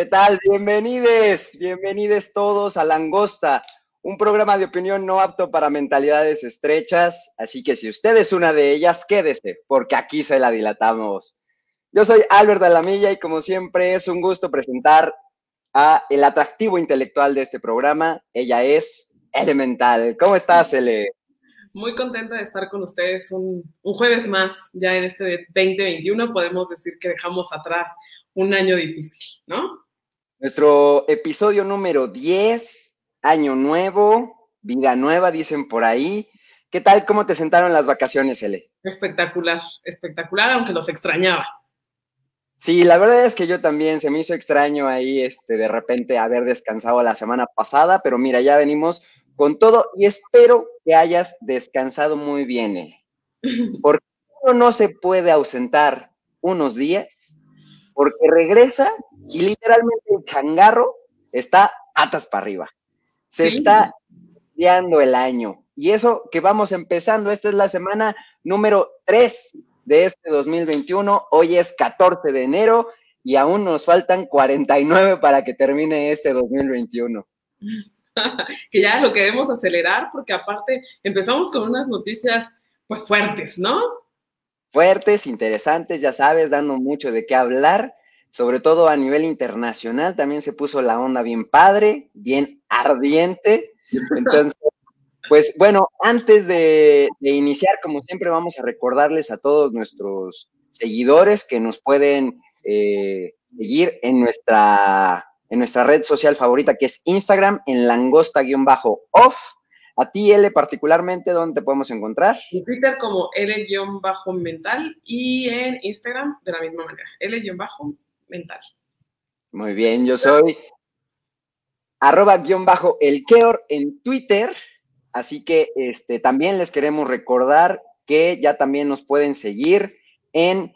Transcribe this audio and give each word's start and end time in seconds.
¿Qué 0.00 0.06
tal? 0.06 0.38
Bienvenidos, 0.48 1.58
bienvenidos 1.58 2.32
todos 2.32 2.78
a 2.78 2.84
Langosta, 2.84 3.62
un 4.00 4.16
programa 4.16 4.56
de 4.56 4.64
opinión 4.64 5.04
no 5.04 5.20
apto 5.20 5.50
para 5.50 5.68
mentalidades 5.68 6.42
estrechas, 6.42 7.34
así 7.36 7.62
que 7.62 7.76
si 7.76 7.90
usted 7.90 8.16
es 8.16 8.32
una 8.32 8.54
de 8.54 8.72
ellas, 8.72 9.04
quédese, 9.06 9.58
porque 9.66 9.96
aquí 9.96 10.22
se 10.22 10.38
la 10.38 10.50
dilatamos. 10.50 11.36
Yo 11.92 12.06
soy 12.06 12.22
Albert 12.30 12.62
Alamilla 12.62 13.12
y 13.12 13.18
como 13.18 13.42
siempre 13.42 13.92
es 13.92 14.08
un 14.08 14.22
gusto 14.22 14.50
presentar 14.50 15.14
a 15.74 16.02
el 16.08 16.24
atractivo 16.24 16.78
intelectual 16.78 17.34
de 17.34 17.42
este 17.42 17.60
programa. 17.60 18.24
Ella 18.32 18.64
es 18.64 19.18
Elemental. 19.34 20.16
¿Cómo 20.18 20.34
estás, 20.34 20.72
Ele? 20.72 21.10
Muy 21.74 21.94
contenta 21.94 22.36
de 22.36 22.44
estar 22.44 22.70
con 22.70 22.82
ustedes 22.84 23.30
un, 23.32 23.62
un 23.82 23.94
jueves 23.94 24.26
más, 24.26 24.56
ya 24.72 24.96
en 24.96 25.04
este 25.04 25.46
2021 25.54 26.32
podemos 26.32 26.70
decir 26.70 26.94
que 26.98 27.10
dejamos 27.10 27.52
atrás 27.52 27.92
un 28.32 28.54
año 28.54 28.76
difícil, 28.76 29.42
¿no? 29.46 29.89
Nuestro 30.40 31.04
episodio 31.06 31.64
número 31.64 32.08
10, 32.08 32.96
año 33.20 33.54
nuevo, 33.56 34.48
vida 34.62 34.96
nueva, 34.96 35.30
dicen 35.30 35.68
por 35.68 35.84
ahí. 35.84 36.30
¿Qué 36.70 36.80
tal? 36.80 37.04
¿Cómo 37.04 37.26
te 37.26 37.34
sentaron 37.36 37.74
las 37.74 37.84
vacaciones, 37.84 38.42
Ele? 38.42 38.70
Espectacular, 38.82 39.60
espectacular, 39.84 40.52
aunque 40.52 40.72
los 40.72 40.88
extrañaba. 40.88 41.46
Sí, 42.56 42.84
la 42.84 42.96
verdad 42.96 43.26
es 43.26 43.34
que 43.34 43.46
yo 43.46 43.60
también 43.60 44.00
se 44.00 44.08
me 44.08 44.20
hizo 44.20 44.32
extraño 44.32 44.88
ahí, 44.88 45.20
este, 45.20 45.58
de 45.58 45.68
repente 45.68 46.16
haber 46.16 46.46
descansado 46.46 47.02
la 47.02 47.14
semana 47.14 47.44
pasada, 47.46 48.00
pero 48.02 48.16
mira, 48.16 48.40
ya 48.40 48.56
venimos 48.56 49.02
con 49.36 49.58
todo 49.58 49.90
y 49.94 50.06
espero 50.06 50.68
que 50.86 50.94
hayas 50.94 51.36
descansado 51.42 52.16
muy 52.16 52.46
bien, 52.46 52.78
Ele. 52.78 53.04
Porque 53.82 54.06
uno 54.42 54.54
no 54.54 54.72
se 54.72 54.88
puede 54.88 55.30
ausentar 55.32 56.12
unos 56.40 56.76
días 56.76 57.39
porque 58.00 58.30
regresa 58.30 58.90
y 59.28 59.42
literalmente 59.42 60.14
el 60.16 60.24
changarro 60.24 60.96
está 61.32 61.70
patas 61.94 62.26
para 62.26 62.42
arriba. 62.44 62.70
Se 63.28 63.48
está 63.48 63.94
guiando 64.54 65.02
el 65.02 65.14
año. 65.14 65.66
Y 65.76 65.90
eso 65.90 66.22
que 66.32 66.40
vamos 66.40 66.72
empezando, 66.72 67.30
esta 67.30 67.50
es 67.50 67.54
la 67.54 67.68
semana 67.68 68.16
número 68.42 68.90
3 69.04 69.58
de 69.84 70.06
este 70.06 70.30
2021. 70.30 71.26
Hoy 71.30 71.56
es 71.56 71.74
14 71.76 72.32
de 72.32 72.42
enero 72.42 72.88
y 73.22 73.36
aún 73.36 73.66
nos 73.66 73.84
faltan 73.84 74.24
49 74.24 75.18
para 75.18 75.44
que 75.44 75.52
termine 75.52 76.10
este 76.10 76.32
2021. 76.32 77.28
que 78.70 78.80
ya 78.80 78.98
lo 79.02 79.12
queremos 79.12 79.50
acelerar 79.50 80.08
porque 80.10 80.32
aparte 80.32 80.82
empezamos 81.02 81.50
con 81.50 81.68
unas 81.68 81.86
noticias 81.86 82.48
pues 82.86 83.04
fuertes, 83.04 83.58
¿no? 83.58 83.99
Fuertes, 84.72 85.26
interesantes, 85.26 86.00
ya 86.00 86.12
sabes, 86.12 86.50
dando 86.50 86.76
mucho 86.76 87.12
de 87.12 87.26
qué 87.26 87.34
hablar, 87.34 87.94
sobre 88.30 88.60
todo 88.60 88.88
a 88.88 88.96
nivel 88.96 89.24
internacional, 89.24 90.16
también 90.16 90.42
se 90.42 90.52
puso 90.52 90.82
la 90.82 91.00
onda 91.00 91.22
bien 91.22 91.44
padre, 91.44 92.10
bien 92.14 92.62
ardiente. 92.68 93.72
Entonces, 94.16 94.54
pues 95.28 95.54
bueno, 95.58 95.88
antes 96.00 96.46
de, 96.46 97.08
iniciar, 97.20 97.78
como 97.82 98.02
siempre, 98.02 98.30
vamos 98.30 98.58
a 98.58 98.62
recordarles 98.62 99.30
a 99.30 99.38
todos 99.38 99.72
nuestros 99.72 100.50
seguidores 100.70 101.44
que 101.44 101.60
nos 101.60 101.80
pueden 101.80 102.40
eh, 102.64 103.34
seguir 103.56 103.98
en 104.02 104.20
nuestra, 104.20 105.26
en 105.48 105.58
nuestra 105.58 105.84
red 105.84 106.04
social 106.04 106.36
favorita, 106.36 106.76
que 106.76 106.86
es 106.86 107.02
Instagram, 107.04 107.60
en 107.66 107.86
langosta-off 107.86 109.36
a 110.00 110.10
ti, 110.10 110.32
L, 110.32 110.50
particularmente, 110.50 111.30
¿dónde 111.32 111.60
te 111.60 111.64
podemos 111.64 111.90
encontrar? 111.90 112.38
En 112.52 112.64
Twitter 112.64 112.96
como 112.98 113.28
L-mental 113.34 114.96
y 115.04 115.48
en 115.50 115.78
Instagram 115.82 116.38
de 116.42 116.52
la 116.52 116.60
misma 116.62 116.86
manera, 116.86 117.08
L-mental. 117.18 118.60
Muy 119.52 119.74
bien, 119.74 120.06
yo 120.06 120.16
soy 120.16 120.56
arroba 121.98 122.38
guion 122.38 122.64
bajo 122.64 122.96
el 123.00 123.24
Keor 123.26 123.66
en 123.68 124.00
Twitter, 124.00 124.56
así 125.12 125.44
que 125.44 125.68
este, 125.76 126.18
también 126.18 126.56
les 126.56 126.72
queremos 126.72 127.06
recordar 127.06 127.82
que 128.06 128.40
ya 128.40 128.56
también 128.56 128.88
nos 128.88 129.04
pueden 129.04 129.34
seguir 129.34 129.98
en 130.32 130.72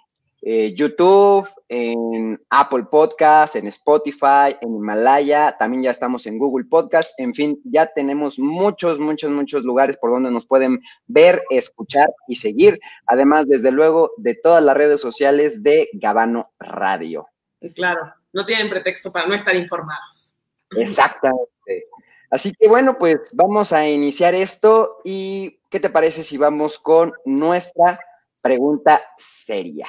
eh, 0.46 0.74
YouTube, 0.74 1.48
en 1.68 2.38
Apple 2.50 2.84
Podcast, 2.90 3.56
en 3.56 3.66
Spotify, 3.68 4.54
en 4.60 4.76
Himalaya, 4.76 5.56
también 5.58 5.84
ya 5.84 5.90
estamos 5.90 6.26
en 6.26 6.38
Google 6.38 6.66
Podcast, 6.66 7.18
en 7.18 7.32
fin, 7.32 7.58
ya 7.64 7.86
tenemos 7.86 8.38
muchos, 8.38 9.00
muchos, 9.00 9.30
muchos 9.30 9.64
lugares 9.64 9.96
por 9.96 10.10
donde 10.10 10.30
nos 10.30 10.44
pueden 10.44 10.82
ver, 11.06 11.42
escuchar 11.48 12.08
y 12.28 12.36
seguir, 12.36 12.78
además, 13.06 13.46
desde 13.46 13.70
luego, 13.70 14.12
de 14.18 14.34
todas 14.34 14.62
las 14.62 14.76
redes 14.76 15.00
sociales 15.00 15.62
de 15.62 15.88
Gabano 15.94 16.52
Radio. 16.58 17.26
Claro, 17.74 18.12
no 18.34 18.44
tienen 18.44 18.68
pretexto 18.68 19.10
para 19.10 19.26
no 19.26 19.34
estar 19.34 19.56
informados. 19.56 20.34
Exactamente. 20.76 21.86
Así 22.30 22.52
que 22.52 22.68
bueno, 22.68 22.98
pues 22.98 23.30
vamos 23.32 23.72
a 23.72 23.88
iniciar 23.88 24.34
esto 24.34 24.98
y 25.04 25.58
¿qué 25.70 25.80
te 25.80 25.88
parece 25.88 26.22
si 26.22 26.36
vamos 26.36 26.78
con 26.78 27.14
nuestra 27.24 27.98
pregunta 28.44 29.00
seria. 29.16 29.86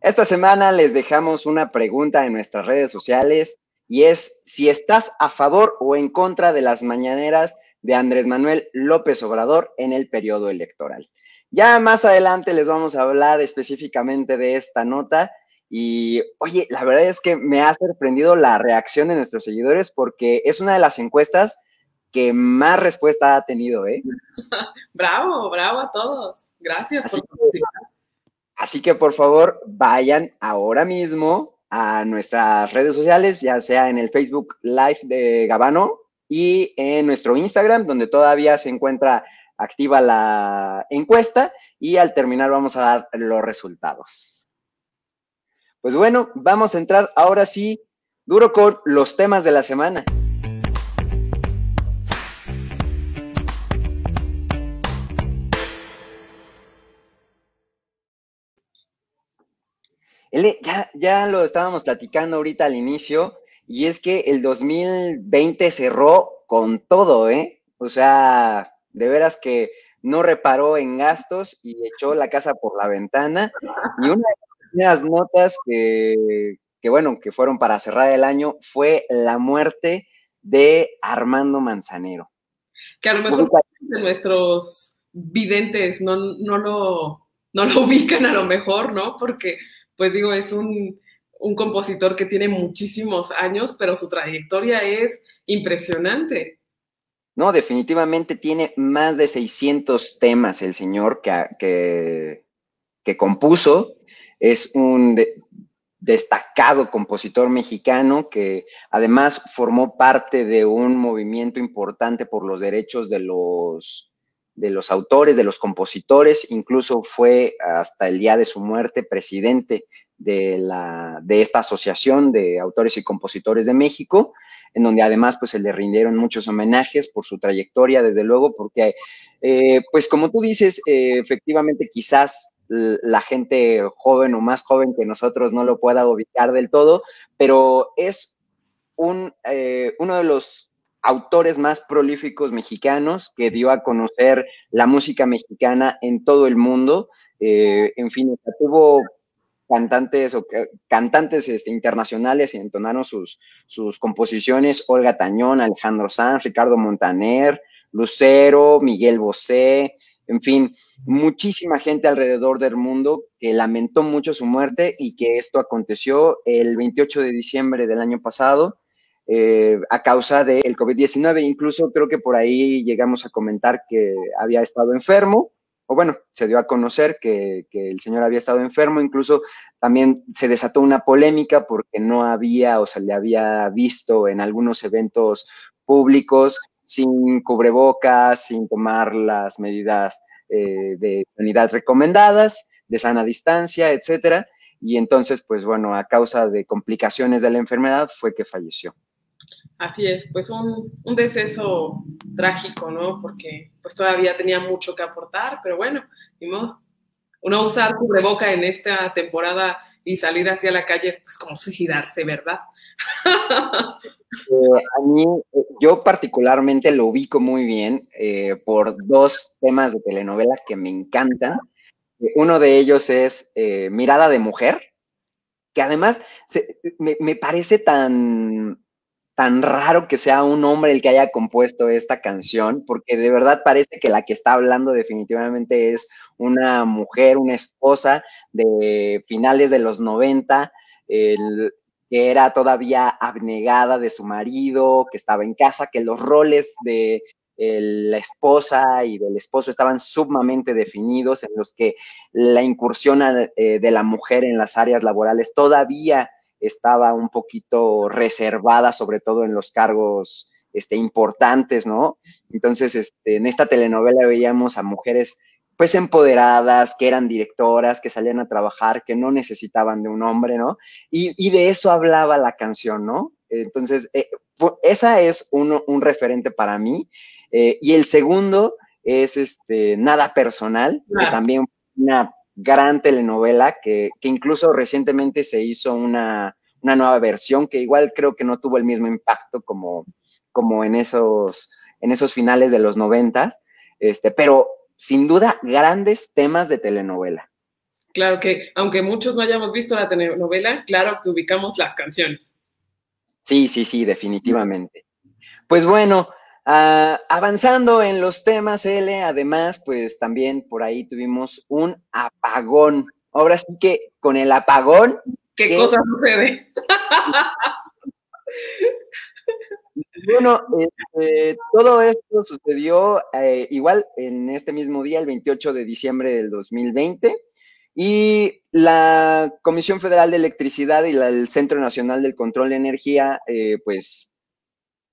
Esta 0.00 0.24
semana 0.24 0.72
les 0.72 0.94
dejamos 0.94 1.44
una 1.44 1.70
pregunta 1.70 2.24
en 2.24 2.32
nuestras 2.32 2.64
redes 2.64 2.90
sociales 2.90 3.60
y 3.88 4.04
es 4.04 4.42
si 4.46 4.70
estás 4.70 5.12
a 5.18 5.28
favor 5.28 5.76
o 5.78 5.94
en 5.94 6.08
contra 6.08 6.54
de 6.54 6.62
las 6.62 6.82
mañaneras 6.82 7.58
de 7.82 7.94
Andrés 7.94 8.26
Manuel 8.26 8.70
López 8.72 9.22
Obrador 9.22 9.74
en 9.76 9.92
el 9.92 10.08
periodo 10.08 10.48
electoral. 10.48 11.10
Ya 11.50 11.78
más 11.78 12.06
adelante 12.06 12.54
les 12.54 12.66
vamos 12.66 12.94
a 12.94 13.02
hablar 13.02 13.42
específicamente 13.42 14.38
de 14.38 14.54
esta 14.56 14.86
nota 14.86 15.30
y 15.70 16.22
oye, 16.38 16.66
la 16.70 16.84
verdad 16.84 17.04
es 17.04 17.20
que 17.20 17.36
me 17.36 17.60
ha 17.60 17.74
sorprendido 17.74 18.36
la 18.36 18.58
reacción 18.58 19.08
de 19.08 19.16
nuestros 19.16 19.44
seguidores 19.44 19.90
porque 19.90 20.42
es 20.44 20.60
una 20.60 20.74
de 20.74 20.78
las 20.78 20.98
encuestas 20.98 21.64
que 22.10 22.32
más 22.32 22.80
respuesta 22.80 23.36
ha 23.36 23.42
tenido, 23.42 23.86
¿eh? 23.86 24.02
bravo, 24.94 25.50
bravo 25.50 25.80
a 25.80 25.90
todos. 25.90 26.48
Gracias 26.58 27.04
así 27.04 27.20
por 27.20 27.50
que, 27.50 27.60
Así 28.56 28.82
que 28.82 28.94
por 28.94 29.12
favor, 29.12 29.60
vayan 29.66 30.34
ahora 30.40 30.84
mismo 30.84 31.58
a 31.70 32.04
nuestras 32.04 32.72
redes 32.72 32.94
sociales, 32.94 33.40
ya 33.40 33.60
sea 33.60 33.90
en 33.90 33.98
el 33.98 34.10
Facebook 34.10 34.56
Live 34.62 35.00
de 35.02 35.46
Gabano 35.46 35.98
y 36.28 36.72
en 36.76 37.06
nuestro 37.06 37.36
Instagram, 37.36 37.84
donde 37.84 38.06
todavía 38.06 38.56
se 38.56 38.70
encuentra 38.70 39.24
activa 39.58 40.00
la 40.00 40.86
encuesta 40.88 41.52
y 41.78 41.96
al 41.96 42.14
terminar 42.14 42.50
vamos 42.50 42.76
a 42.76 42.80
dar 42.80 43.08
los 43.12 43.42
resultados. 43.42 44.37
Pues 45.80 45.94
bueno, 45.94 46.30
vamos 46.34 46.74
a 46.74 46.78
entrar 46.78 47.10
ahora 47.14 47.46
sí 47.46 47.80
duro 48.26 48.52
con 48.52 48.78
los 48.84 49.16
temas 49.16 49.44
de 49.44 49.52
la 49.52 49.62
semana. 49.62 50.04
Ya, 60.32 60.90
ya 60.94 61.26
lo 61.26 61.44
estábamos 61.44 61.84
platicando 61.84 62.36
ahorita 62.36 62.64
al 62.64 62.74
inicio, 62.74 63.38
y 63.66 63.86
es 63.86 64.00
que 64.00 64.20
el 64.20 64.42
2020 64.42 65.70
cerró 65.70 66.44
con 66.46 66.80
todo, 66.80 67.30
¿eh? 67.30 67.62
O 67.78 67.88
sea, 67.88 68.74
de 68.92 69.08
veras 69.08 69.38
que 69.40 69.70
no 70.02 70.22
reparó 70.22 70.76
en 70.76 70.98
gastos 70.98 71.60
y 71.62 71.86
echó 71.86 72.14
la 72.14 72.28
casa 72.28 72.54
por 72.54 72.76
la 72.76 72.88
ventana. 72.88 73.52
Y 74.02 74.08
una 74.08 74.28
unas 74.72 75.04
notas 75.04 75.56
que, 75.64 76.56
bueno, 76.84 77.18
que 77.20 77.32
fueron 77.32 77.58
para 77.58 77.78
cerrar 77.80 78.12
el 78.12 78.24
año 78.24 78.56
fue 78.60 79.06
la 79.08 79.38
muerte 79.38 80.08
de 80.42 80.90
Armando 81.02 81.60
Manzanero. 81.60 82.30
Que 83.00 83.10
a 83.10 83.14
lo 83.14 83.22
mejor 83.22 83.50
de 83.80 84.00
nuestros 84.00 84.96
videntes 85.12 86.00
no, 86.00 86.16
no, 86.16 86.58
lo, 86.58 87.28
no 87.52 87.64
lo 87.64 87.80
ubican 87.84 88.26
a 88.26 88.32
lo 88.32 88.44
mejor, 88.44 88.92
¿no? 88.92 89.16
Porque, 89.18 89.58
pues 89.96 90.12
digo, 90.12 90.32
es 90.32 90.52
un, 90.52 91.00
un 91.40 91.54
compositor 91.54 92.16
que 92.16 92.26
tiene 92.26 92.48
muchísimos 92.48 93.30
años, 93.32 93.76
pero 93.78 93.94
su 93.94 94.08
trayectoria 94.08 94.80
es 94.80 95.22
impresionante. 95.46 96.60
No, 97.36 97.52
definitivamente 97.52 98.34
tiene 98.34 98.72
más 98.76 99.16
de 99.16 99.28
600 99.28 100.18
temas 100.18 100.60
el 100.60 100.74
señor 100.74 101.20
que, 101.22 101.46
que, 101.58 102.44
que 103.04 103.16
compuso 103.16 103.94
es 104.40 104.72
un 104.74 105.18
destacado 106.00 106.90
compositor 106.90 107.48
mexicano 107.48 108.28
que 108.28 108.66
además 108.90 109.42
formó 109.54 109.96
parte 109.96 110.44
de 110.44 110.64
un 110.64 110.96
movimiento 110.96 111.58
importante 111.58 112.24
por 112.24 112.46
los 112.46 112.60
derechos 112.60 113.10
de 113.10 113.18
los, 113.18 114.12
de 114.54 114.70
los 114.70 114.90
autores, 114.90 115.36
de 115.36 115.44
los 115.44 115.58
compositores, 115.58 116.50
incluso 116.50 117.02
fue 117.02 117.56
hasta 117.60 118.08
el 118.08 118.18
día 118.18 118.36
de 118.36 118.44
su 118.44 118.60
muerte 118.60 119.02
presidente 119.02 119.86
de, 120.16 120.58
la, 120.58 121.20
de 121.22 121.42
esta 121.42 121.60
asociación 121.60 122.32
de 122.32 122.58
autores 122.58 122.96
y 122.96 123.04
compositores 123.04 123.66
de 123.66 123.74
México, 123.74 124.34
en 124.74 124.82
donde 124.84 125.02
además 125.02 125.36
pues 125.38 125.52
se 125.52 125.60
le 125.60 125.72
rindieron 125.72 126.16
muchos 126.16 126.46
homenajes 126.46 127.08
por 127.08 127.24
su 127.24 127.38
trayectoria, 127.38 128.02
desde 128.02 128.24
luego, 128.24 128.54
porque 128.54 128.94
eh, 129.40 129.80
pues 129.90 130.08
como 130.08 130.30
tú 130.30 130.40
dices, 130.40 130.80
eh, 130.86 131.18
efectivamente 131.18 131.88
quizás 131.92 132.54
la 132.68 133.20
gente 133.20 133.82
joven 133.96 134.34
o 134.34 134.40
más 134.40 134.62
joven 134.62 134.94
que 134.98 135.06
nosotros 135.06 135.52
no 135.52 135.64
lo 135.64 135.78
pueda 135.78 136.06
ubicar 136.06 136.52
del 136.52 136.70
todo, 136.70 137.02
pero 137.36 137.92
es 137.96 138.38
un, 138.96 139.34
eh, 139.44 139.94
uno 139.98 140.16
de 140.16 140.24
los 140.24 140.70
autores 141.02 141.58
más 141.58 141.84
prolíficos 141.88 142.52
mexicanos 142.52 143.32
que 143.36 143.50
dio 143.50 143.70
a 143.70 143.82
conocer 143.82 144.46
la 144.70 144.86
música 144.86 145.26
mexicana 145.26 145.98
en 146.02 146.24
todo 146.24 146.46
el 146.46 146.56
mundo. 146.56 147.08
en 147.40 148.10
fin, 148.10 148.36
tuvo 148.58 149.02
cantantes 149.68 150.34
o 150.34 150.46
cantantes 150.88 151.48
este, 151.48 151.70
internacionales 151.70 152.54
y 152.54 152.58
entonaron 152.58 153.04
sus, 153.04 153.38
sus 153.66 153.98
composiciones, 153.98 154.84
Olga 154.88 155.16
Tañón, 155.16 155.60
Alejandro 155.60 156.08
Sanz, 156.08 156.44
Ricardo 156.44 156.76
Montaner, 156.76 157.60
Lucero, 157.92 158.80
Miguel 158.80 159.18
Bosé, 159.18 159.98
en 160.28 160.40
fin, 160.40 160.76
muchísima 161.04 161.78
gente 161.78 162.06
alrededor 162.06 162.58
del 162.58 162.76
mundo 162.76 163.24
que 163.40 163.52
lamentó 163.52 164.02
mucho 164.02 164.34
su 164.34 164.46
muerte 164.46 164.94
y 164.98 165.16
que 165.16 165.38
esto 165.38 165.58
aconteció 165.58 166.38
el 166.44 166.76
28 166.76 167.22
de 167.22 167.32
diciembre 167.32 167.86
del 167.86 168.00
año 168.00 168.20
pasado 168.20 168.78
eh, 169.26 169.80
a 169.90 170.02
causa 170.02 170.44
del 170.44 170.76
COVID-19. 170.76 171.42
Incluso 171.42 171.90
creo 171.92 172.08
que 172.08 172.18
por 172.18 172.36
ahí 172.36 172.84
llegamos 172.84 173.26
a 173.26 173.30
comentar 173.30 173.82
que 173.88 174.14
había 174.38 174.62
estado 174.62 174.92
enfermo 174.92 175.52
o 175.90 175.94
bueno, 175.94 176.18
se 176.32 176.46
dio 176.46 176.58
a 176.58 176.66
conocer 176.66 177.16
que, 177.18 177.66
el 177.72 177.98
señor 177.98 178.22
había 178.22 178.36
estado 178.36 178.60
enfermo, 178.60 179.00
incluso 179.00 179.40
también 179.80 180.22
se 180.34 180.46
desató 180.46 180.82
una 180.82 181.00
polémica 181.00 181.66
porque 181.66 181.98
no 181.98 182.24
había 182.24 182.78
o 182.80 182.86
se 182.86 183.00
le 183.00 183.14
había 183.14 183.70
visto 183.70 184.28
en 184.28 184.42
algunos 184.42 184.84
eventos 184.84 185.48
públicos 185.86 186.60
sin 186.88 187.42
cubrebocas, 187.42 188.46
sin 188.46 188.66
tomar 188.66 189.14
las 189.14 189.60
medidas 189.60 190.22
eh, 190.48 190.96
de 190.98 191.26
sanidad 191.28 191.70
recomendadas, 191.70 192.70
de 192.88 192.98
sana 192.98 193.24
distancia, 193.24 193.92
etcétera. 193.92 194.48
Y 194.80 194.96
entonces, 194.96 195.44
pues 195.46 195.66
bueno, 195.66 195.94
a 195.94 196.04
causa 196.04 196.48
de 196.48 196.64
complicaciones 196.64 197.42
de 197.42 197.50
la 197.50 197.58
enfermedad 197.58 198.08
fue 198.18 198.34
que 198.34 198.46
falleció. 198.46 198.94
Así 199.76 200.06
es, 200.06 200.28
pues 200.32 200.48
un, 200.48 200.90
un, 201.04 201.14
deceso 201.14 202.04
trágico, 202.34 202.90
¿no? 202.90 203.20
Porque 203.20 203.70
pues 203.82 203.94
todavía 203.94 204.34
tenía 204.34 204.58
mucho 204.58 204.94
que 204.94 205.02
aportar, 205.02 205.60
pero 205.62 205.76
bueno, 205.76 206.02
ni 206.40 206.48
modo. 206.48 206.80
Uno 207.42 207.64
usar 207.64 207.96
cubreboca 207.96 208.50
en 208.52 208.64
esta 208.64 209.12
temporada 209.12 209.78
y 210.04 210.16
salir 210.16 210.48
hacia 210.48 210.72
la 210.72 210.86
calle 210.86 211.10
es 211.10 211.20
pues 211.20 211.36
como 211.36 211.54
suicidarse, 211.54 212.24
¿verdad? 212.24 212.58
Eh, 214.30 214.82
a 214.98 215.02
mí, 215.02 215.24
eh, 215.52 215.64
yo 215.80 216.04
particularmente 216.04 216.90
lo 216.90 217.06
ubico 217.06 217.40
muy 217.40 217.64
bien 217.64 218.08
eh, 218.18 218.56
por 218.64 218.96
dos 219.06 219.54
temas 219.60 219.92
de 219.92 220.00
telenovela 220.00 220.56
que 220.66 220.76
me 220.76 220.90
encantan. 220.90 221.58
Uno 222.34 222.58
de 222.58 222.78
ellos 222.78 223.10
es 223.10 223.52
Mirada 223.90 224.28
de 224.28 224.40
Mujer, 224.40 224.92
que 225.74 225.82
además 225.82 226.24
me, 226.98 227.16
me 227.20 227.36
parece 227.36 227.78
tan 227.78 228.82
tan 229.36 229.62
raro 229.62 230.08
que 230.08 230.18
sea 230.18 230.42
un 230.42 230.64
hombre 230.64 230.90
el 230.90 231.00
que 231.00 231.10
haya 231.10 231.30
compuesto 231.30 231.88
esta 231.88 232.20
canción, 232.20 232.84
porque 232.84 233.16
de 233.16 233.30
verdad 233.30 233.62
parece 233.64 234.00
que 234.00 234.08
la 234.08 234.22
que 234.22 234.32
está 234.32 234.54
hablando 234.54 234.90
definitivamente 234.90 235.92
es 235.92 236.08
una 236.38 236.84
mujer, 236.84 237.38
una 237.38 237.54
esposa 237.54 238.24
de 238.50 239.24
finales 239.28 239.70
de 239.70 239.78
los 239.78 240.00
90, 240.00 240.72
el, 241.06 241.72
que 242.08 242.30
era 242.30 242.52
todavía 242.52 243.08
abnegada 243.08 243.98
de 243.98 244.10
su 244.10 244.24
marido, 244.24 245.06
que 245.10 245.18
estaba 245.18 245.44
en 245.44 245.54
casa, 245.54 245.88
que 245.92 246.00
los 246.00 246.20
roles 246.20 246.74
de 246.84 247.22
la 247.58 248.18
esposa 248.18 249.04
y 249.04 249.18
del 249.18 249.36
esposo 249.36 249.70
estaban 249.70 249.98
sumamente 249.98 250.74
definidos, 250.74 251.42
en 251.42 251.50
los 251.56 251.74
que 251.74 251.96
la 252.32 252.62
incursión 252.62 253.20
eh, 253.56 253.80
de 253.80 253.90
la 253.90 254.04
mujer 254.04 254.44
en 254.44 254.58
las 254.58 254.76
áreas 254.78 255.02
laborales 255.02 255.52
todavía 255.54 256.30
estaba 256.60 257.14
un 257.14 257.28
poquito 257.28 258.08
reservada, 258.08 258.92
sobre 258.92 259.20
todo 259.20 259.44
en 259.44 259.54
los 259.54 259.72
cargos 259.72 260.50
este, 260.72 260.96
importantes, 260.96 261.86
¿no? 261.86 262.18
Entonces, 262.50 262.94
este, 262.94 263.36
en 263.36 263.46
esta 263.46 263.66
telenovela 263.66 264.26
veíamos 264.26 264.78
a 264.78 264.82
mujeres 264.82 265.38
pues 265.78 265.94
empoderadas, 265.94 266.96
que 266.98 267.06
eran 267.06 267.28
directoras, 267.28 268.00
que 268.00 268.10
salían 268.10 268.40
a 268.40 268.48
trabajar, 268.48 269.04
que 269.06 269.14
no 269.14 269.30
necesitaban 269.30 270.02
de 270.02 270.08
un 270.08 270.24
hombre, 270.24 270.58
¿no? 270.58 270.76
Y, 271.08 271.50
de 271.50 271.68
eso 271.68 271.92
hablaba 271.92 272.36
la 272.36 272.56
canción, 272.56 273.06
¿no? 273.06 273.32
Entonces, 273.48 274.10
eh, 274.12 274.28
esa 274.82 275.20
es 275.20 275.46
uno, 275.52 275.84
un 275.86 276.00
referente 276.00 276.50
para 276.50 276.80
mí. 276.80 277.08
Eh, 277.52 277.78
y 277.80 277.92
el 277.92 278.06
segundo 278.06 278.74
es 279.04 279.36
este, 279.36 279.96
Nada 279.96 280.34
Personal, 280.34 281.00
que 281.16 281.26
también 281.26 281.64
una 281.96 282.34
gran 282.56 283.00
telenovela 283.00 283.76
que, 283.80 284.10
incluso 284.22 284.72
recientemente 284.72 285.44
se 285.44 285.62
hizo 285.62 285.94
una, 285.94 286.56
nueva 286.82 287.20
versión 287.20 287.68
que 287.68 287.78
igual 287.78 288.12
creo 288.16 288.34
que 288.34 288.42
no 288.42 288.58
tuvo 288.58 288.78
el 288.78 288.84
mismo 288.84 289.06
impacto 289.06 289.62
como, 289.62 290.06
como 290.50 290.82
en, 290.82 290.96
esos, 290.96 291.70
en 292.00 292.10
esos 292.10 292.32
finales 292.32 292.72
de 292.72 292.80
los 292.80 292.96
noventas, 292.96 293.60
este, 294.00 294.32
pero 294.32 294.68
sin 294.98 295.26
duda 295.26 295.58
grandes 295.62 296.34
temas 296.34 296.68
de 296.68 296.76
telenovela. 296.76 297.50
Claro 298.12 298.40
que, 298.40 298.72
aunque 298.74 299.00
muchos 299.00 299.34
no 299.34 299.40
hayamos 299.40 299.72
visto 299.72 299.94
la 299.94 300.08
telenovela, 300.08 300.84
claro 300.84 301.20
que 301.22 301.30
ubicamos 301.30 301.78
las 301.78 301.94
canciones. 301.94 302.54
Sí, 303.40 303.68
sí, 303.68 303.86
sí, 303.86 304.04
definitivamente. 304.04 305.06
Pues 305.66 305.86
bueno, 305.86 306.28
Ah, 306.70 307.18
avanzando 307.30 308.02
en 308.02 308.20
los 308.20 308.44
temas, 308.44 308.84
L, 308.84 309.22
además, 309.22 309.82
pues 309.86 310.18
también 310.18 310.68
por 310.68 310.82
ahí 310.82 311.04
tuvimos 311.04 311.64
un 311.68 311.96
apagón. 312.12 313.06
Ahora 313.32 313.56
sí 313.56 313.78
que 313.80 314.12
con 314.20 314.36
el 314.36 314.52
apagón. 314.52 315.18
¿Qué, 315.56 315.74
cosa 315.74 315.98
sucede? 316.04 316.70
Bueno, 320.32 320.62
este, 320.78 321.56
todo 321.72 322.02
esto 322.02 322.44
sucedió 322.44 323.22
eh, 323.32 323.66
igual 323.70 324.04
en 324.16 324.50
este 324.50 324.72
mismo 324.72 325.02
día, 325.02 325.20
el 325.20 325.26
28 325.26 325.72
de 325.72 325.84
diciembre 325.84 326.32
del 326.32 326.50
2020, 326.50 327.36
y 327.94 328.62
la 328.70 329.52
Comisión 329.62 330.00
Federal 330.00 330.30
de 330.30 330.36
Electricidad 330.36 331.04
y 331.04 331.16
el 331.16 331.48
Centro 331.48 331.80
Nacional 331.80 332.22
del 332.22 332.36
Control 332.36 332.70
de 332.70 332.76
Energía, 332.76 333.40
eh, 333.46 333.78
pues 333.84 334.30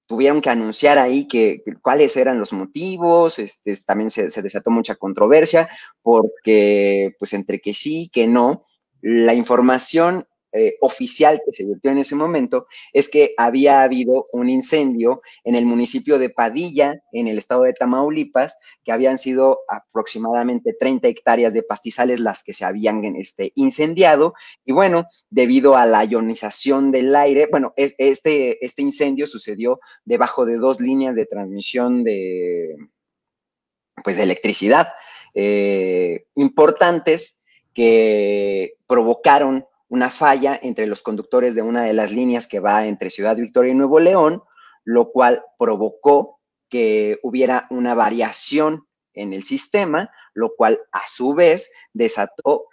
tuvieron 0.07 0.39
que 0.39 0.51
anunciar 0.51 0.99
ahí 0.99 1.27
que, 1.27 1.63
cuáles 1.81 2.15
eran 2.15 2.39
los 2.39 2.53
motivos, 2.53 3.39
este, 3.39 3.75
también 3.85 4.11
se, 4.11 4.29
se, 4.29 4.43
desató 4.43 4.69
mucha 4.69 4.95
controversia, 4.95 5.67
porque 6.03 7.15
pues 7.17 7.33
entre 7.33 7.59
que 7.59 7.73
sí, 7.73 8.11
que 8.13 8.27
no, 8.27 8.65
la 9.01 9.33
información 9.33 10.27
eh, 10.57 10.77
oficial 10.79 11.41
que 11.45 11.51
se 11.51 11.65
virtió 11.65 11.91
en 11.91 11.97
ese 11.97 12.15
momento 12.15 12.67
es 12.93 13.09
que 13.09 13.33
había 13.35 13.81
habido 13.81 14.27
un 14.31 14.47
incendio 14.47 15.21
en 15.43 15.55
el 15.55 15.65
municipio 15.65 16.17
de 16.17 16.29
Padilla, 16.29 17.03
en 17.11 17.27
el 17.27 17.37
estado 17.37 17.63
de 17.63 17.73
Tamaulipas, 17.73 18.57
que 18.85 18.93
habían 18.93 19.17
sido 19.17 19.59
aproximadamente 19.67 20.73
30 20.79 21.09
hectáreas 21.09 21.53
de 21.53 21.63
pastizales 21.63 22.21
las 22.21 22.41
que 22.41 22.53
se 22.53 22.63
habían 22.63 23.03
este, 23.17 23.51
incendiado. 23.55 24.33
Y 24.63 24.71
bueno, 24.71 25.07
debido 25.29 25.75
a 25.75 25.85
la 25.85 26.05
ionización 26.05 26.91
del 26.91 27.13
aire, 27.17 27.49
bueno, 27.51 27.73
este, 27.75 28.63
este 28.65 28.81
incendio 28.81 29.27
sucedió 29.27 29.81
debajo 30.05 30.45
de 30.45 30.55
dos 30.55 30.79
líneas 30.79 31.17
de 31.17 31.25
transmisión 31.25 32.05
de, 32.05 32.77
pues, 34.05 34.15
de 34.15 34.23
electricidad 34.23 34.87
eh, 35.33 36.27
importantes 36.35 37.43
que 37.73 38.75
provocaron 38.87 39.65
una 39.95 40.09
falla 40.09 40.59
entre 40.61 40.87
los 40.87 41.01
conductores 41.01 41.55
de 41.55 41.61
una 41.61 41.83
de 41.83 41.93
las 41.93 42.11
líneas 42.11 42.47
que 42.47 42.59
va 42.59 42.85
entre 42.85 43.09
Ciudad 43.09 43.37
Victoria 43.37 43.71
y 43.71 43.75
Nuevo 43.75 44.01
León, 44.01 44.43
lo 44.83 45.09
cual 45.13 45.41
provocó 45.57 46.41
que 46.69 47.17
hubiera 47.23 47.65
una 47.69 47.95
variación 47.95 48.85
en 49.13 49.31
el 49.31 49.43
sistema, 49.43 50.11
lo 50.33 50.53
cual 50.57 50.81
a 50.91 51.03
su 51.07 51.33
vez 51.33 51.71
desató 51.93 52.65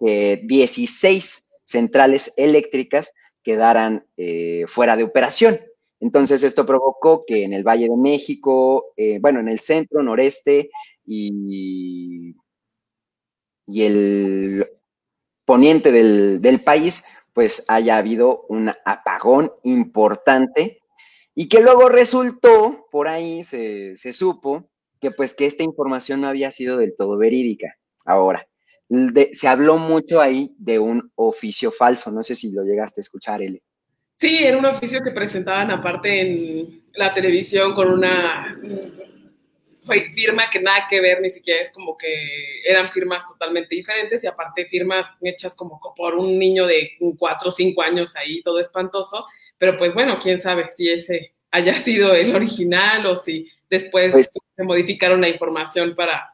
que 0.00 0.40
16 0.42 1.44
centrales 1.64 2.32
eléctricas 2.38 3.12
quedaran 3.42 4.06
eh, 4.16 4.64
fuera 4.66 4.96
de 4.96 5.04
operación. 5.04 5.60
Entonces 6.00 6.42
esto 6.42 6.64
provocó 6.64 7.24
que 7.26 7.44
en 7.44 7.52
el 7.52 7.62
Valle 7.62 7.90
de 7.90 7.96
México, 7.96 8.94
eh, 8.96 9.18
bueno, 9.20 9.40
en 9.40 9.48
el 9.48 9.60
centro, 9.60 10.02
noreste 10.02 10.70
y, 11.04 12.34
y 13.66 13.82
el 13.82 14.66
poniente 15.44 15.92
del, 15.92 16.60
país, 16.62 17.04
pues 17.32 17.64
haya 17.68 17.96
habido 17.96 18.46
un 18.48 18.70
apagón 18.84 19.52
importante 19.62 20.80
y 21.34 21.48
que 21.48 21.60
luego 21.60 21.88
resultó, 21.88 22.86
por 22.90 23.08
ahí 23.08 23.44
se, 23.44 23.96
supo, 24.12 24.70
que 25.00 25.10
pues 25.10 25.34
que 25.34 25.46
esta 25.46 25.62
información 25.62 26.20
no 26.20 26.28
había 26.28 26.50
sido 26.50 26.76
del 26.76 26.94
todo 26.96 27.16
verídica. 27.18 27.76
Ahora, 28.04 28.46
se 29.32 29.48
habló 29.48 29.78
mucho 29.78 30.20
ahí 30.20 30.54
de 30.58 30.78
un 30.78 31.10
oficio 31.16 31.70
falso. 31.70 32.10
No 32.10 32.22
sé 32.22 32.34
si 32.34 32.52
lo 32.52 32.62
llegaste 32.62 33.00
a 33.00 33.02
escuchar, 33.02 33.42
Eli. 33.42 33.60
Sí, 34.16 34.38
era 34.44 34.56
un 34.56 34.64
oficio 34.64 35.02
que 35.02 35.10
presentaban 35.10 35.70
aparte 35.70 36.20
en 36.20 36.84
la 36.94 37.12
televisión 37.12 37.74
con 37.74 37.90
una 37.90 38.56
firma 40.12 40.48
que 40.50 40.60
nada 40.60 40.86
que 40.88 41.00
ver, 41.00 41.20
ni 41.20 41.30
siquiera 41.30 41.62
es 41.62 41.70
como 41.70 41.96
que 41.96 42.62
eran 42.64 42.90
firmas 42.90 43.26
totalmente 43.26 43.74
diferentes 43.74 44.22
y 44.24 44.26
aparte 44.26 44.66
firmas 44.66 45.10
hechas 45.22 45.54
como 45.54 45.80
por 45.96 46.14
un 46.14 46.38
niño 46.38 46.66
de 46.66 46.92
cuatro 47.18 47.48
o 47.48 47.52
cinco 47.52 47.82
años 47.82 48.14
ahí, 48.16 48.42
todo 48.42 48.60
espantoso, 48.60 49.26
pero 49.58 49.76
pues 49.76 49.94
bueno, 49.94 50.18
quién 50.20 50.40
sabe 50.40 50.70
si 50.70 50.90
ese 50.90 51.34
haya 51.50 51.74
sido 51.74 52.14
el 52.14 52.34
original 52.34 53.06
o 53.06 53.14
si 53.14 53.46
después 53.70 54.12
pues 54.12 54.30
se 54.56 54.62
modificaron 54.64 55.20
la 55.20 55.28
información 55.28 55.94
para 55.94 56.30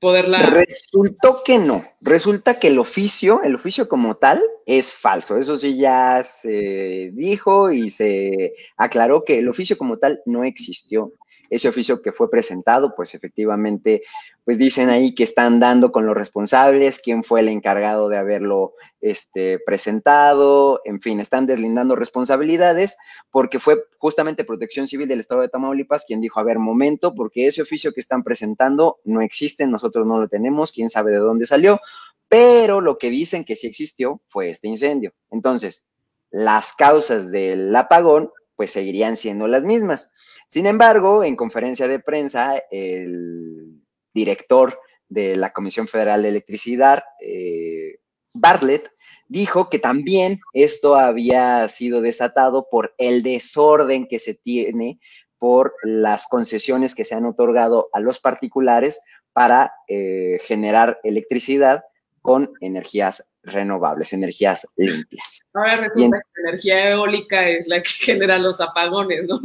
poderla... 0.00 0.46
Resultó 0.46 1.42
que 1.44 1.58
no, 1.58 1.84
resulta 2.00 2.58
que 2.58 2.68
el 2.68 2.78
oficio, 2.78 3.42
el 3.42 3.54
oficio 3.54 3.88
como 3.88 4.16
tal, 4.16 4.42
es 4.66 4.92
falso, 4.92 5.38
eso 5.38 5.56
sí 5.56 5.76
ya 5.76 6.22
se 6.22 7.10
dijo 7.12 7.70
y 7.70 7.90
se 7.90 8.54
aclaró 8.76 9.24
que 9.24 9.38
el 9.38 9.48
oficio 9.48 9.76
como 9.76 9.98
tal 9.98 10.20
no 10.24 10.44
existió 10.44 11.12
ese 11.50 11.68
oficio 11.68 12.00
que 12.00 12.12
fue 12.12 12.30
presentado, 12.30 12.94
pues 12.94 13.14
efectivamente, 13.14 14.02
pues 14.44 14.56
dicen 14.56 14.88
ahí 14.88 15.14
que 15.14 15.24
están 15.24 15.60
dando 15.60 15.92
con 15.92 16.06
los 16.06 16.16
responsables, 16.16 17.00
quién 17.00 17.24
fue 17.24 17.40
el 17.40 17.48
encargado 17.48 18.08
de 18.08 18.16
haberlo 18.16 18.74
este, 19.00 19.58
presentado, 19.58 20.80
en 20.84 21.00
fin, 21.00 21.20
están 21.20 21.46
deslindando 21.46 21.96
responsabilidades, 21.96 22.96
porque 23.30 23.58
fue 23.58 23.82
justamente 23.98 24.44
Protección 24.44 24.86
Civil 24.86 25.08
del 25.08 25.20
Estado 25.20 25.42
de 25.42 25.48
Tamaulipas 25.48 26.04
quien 26.06 26.20
dijo, 26.20 26.38
a 26.38 26.44
ver, 26.44 26.58
momento, 26.58 27.14
porque 27.14 27.46
ese 27.46 27.62
oficio 27.62 27.92
que 27.92 28.00
están 28.00 28.22
presentando 28.22 29.00
no 29.04 29.20
existe, 29.20 29.66
nosotros 29.66 30.06
no 30.06 30.20
lo 30.20 30.28
tenemos, 30.28 30.72
quién 30.72 30.88
sabe 30.88 31.10
de 31.10 31.18
dónde 31.18 31.46
salió, 31.46 31.80
pero 32.28 32.80
lo 32.80 32.96
que 32.96 33.10
dicen 33.10 33.44
que 33.44 33.56
sí 33.56 33.66
existió 33.66 34.20
fue 34.28 34.50
este 34.50 34.68
incendio. 34.68 35.12
Entonces, 35.32 35.86
las 36.30 36.72
causas 36.74 37.32
del 37.32 37.74
apagón, 37.74 38.30
pues 38.54 38.70
seguirían 38.70 39.16
siendo 39.16 39.48
las 39.48 39.64
mismas. 39.64 40.12
Sin 40.50 40.66
embargo, 40.66 41.22
en 41.22 41.36
conferencia 41.36 41.86
de 41.86 42.00
prensa, 42.00 42.60
el 42.72 43.84
director 44.12 44.80
de 45.08 45.36
la 45.36 45.52
Comisión 45.52 45.86
Federal 45.86 46.22
de 46.22 46.28
Electricidad, 46.28 47.04
eh, 47.20 48.00
Bartlett, 48.34 48.90
dijo 49.28 49.70
que 49.70 49.78
también 49.78 50.40
esto 50.52 50.96
había 50.96 51.68
sido 51.68 52.00
desatado 52.00 52.66
por 52.68 52.94
el 52.98 53.22
desorden 53.22 54.08
que 54.08 54.18
se 54.18 54.34
tiene 54.34 54.98
por 55.38 55.72
las 55.84 56.26
concesiones 56.26 56.96
que 56.96 57.04
se 57.04 57.14
han 57.14 57.26
otorgado 57.26 57.88
a 57.92 58.00
los 58.00 58.18
particulares 58.18 59.00
para 59.32 59.72
eh, 59.86 60.40
generar 60.42 60.98
electricidad 61.04 61.84
con 62.22 62.50
energías 62.60 63.24
renovables, 63.44 64.12
energías 64.12 64.66
limpias. 64.76 65.42
Ahora 65.54 65.76
resulta 65.76 66.18
que 66.18 66.42
la 66.42 66.48
energía 66.50 66.90
eólica 66.90 67.48
es 67.48 67.68
la 67.68 67.80
que 67.80 67.88
genera 68.00 68.36
los 68.38 68.60
apagones, 68.60 69.28
¿no? 69.28 69.40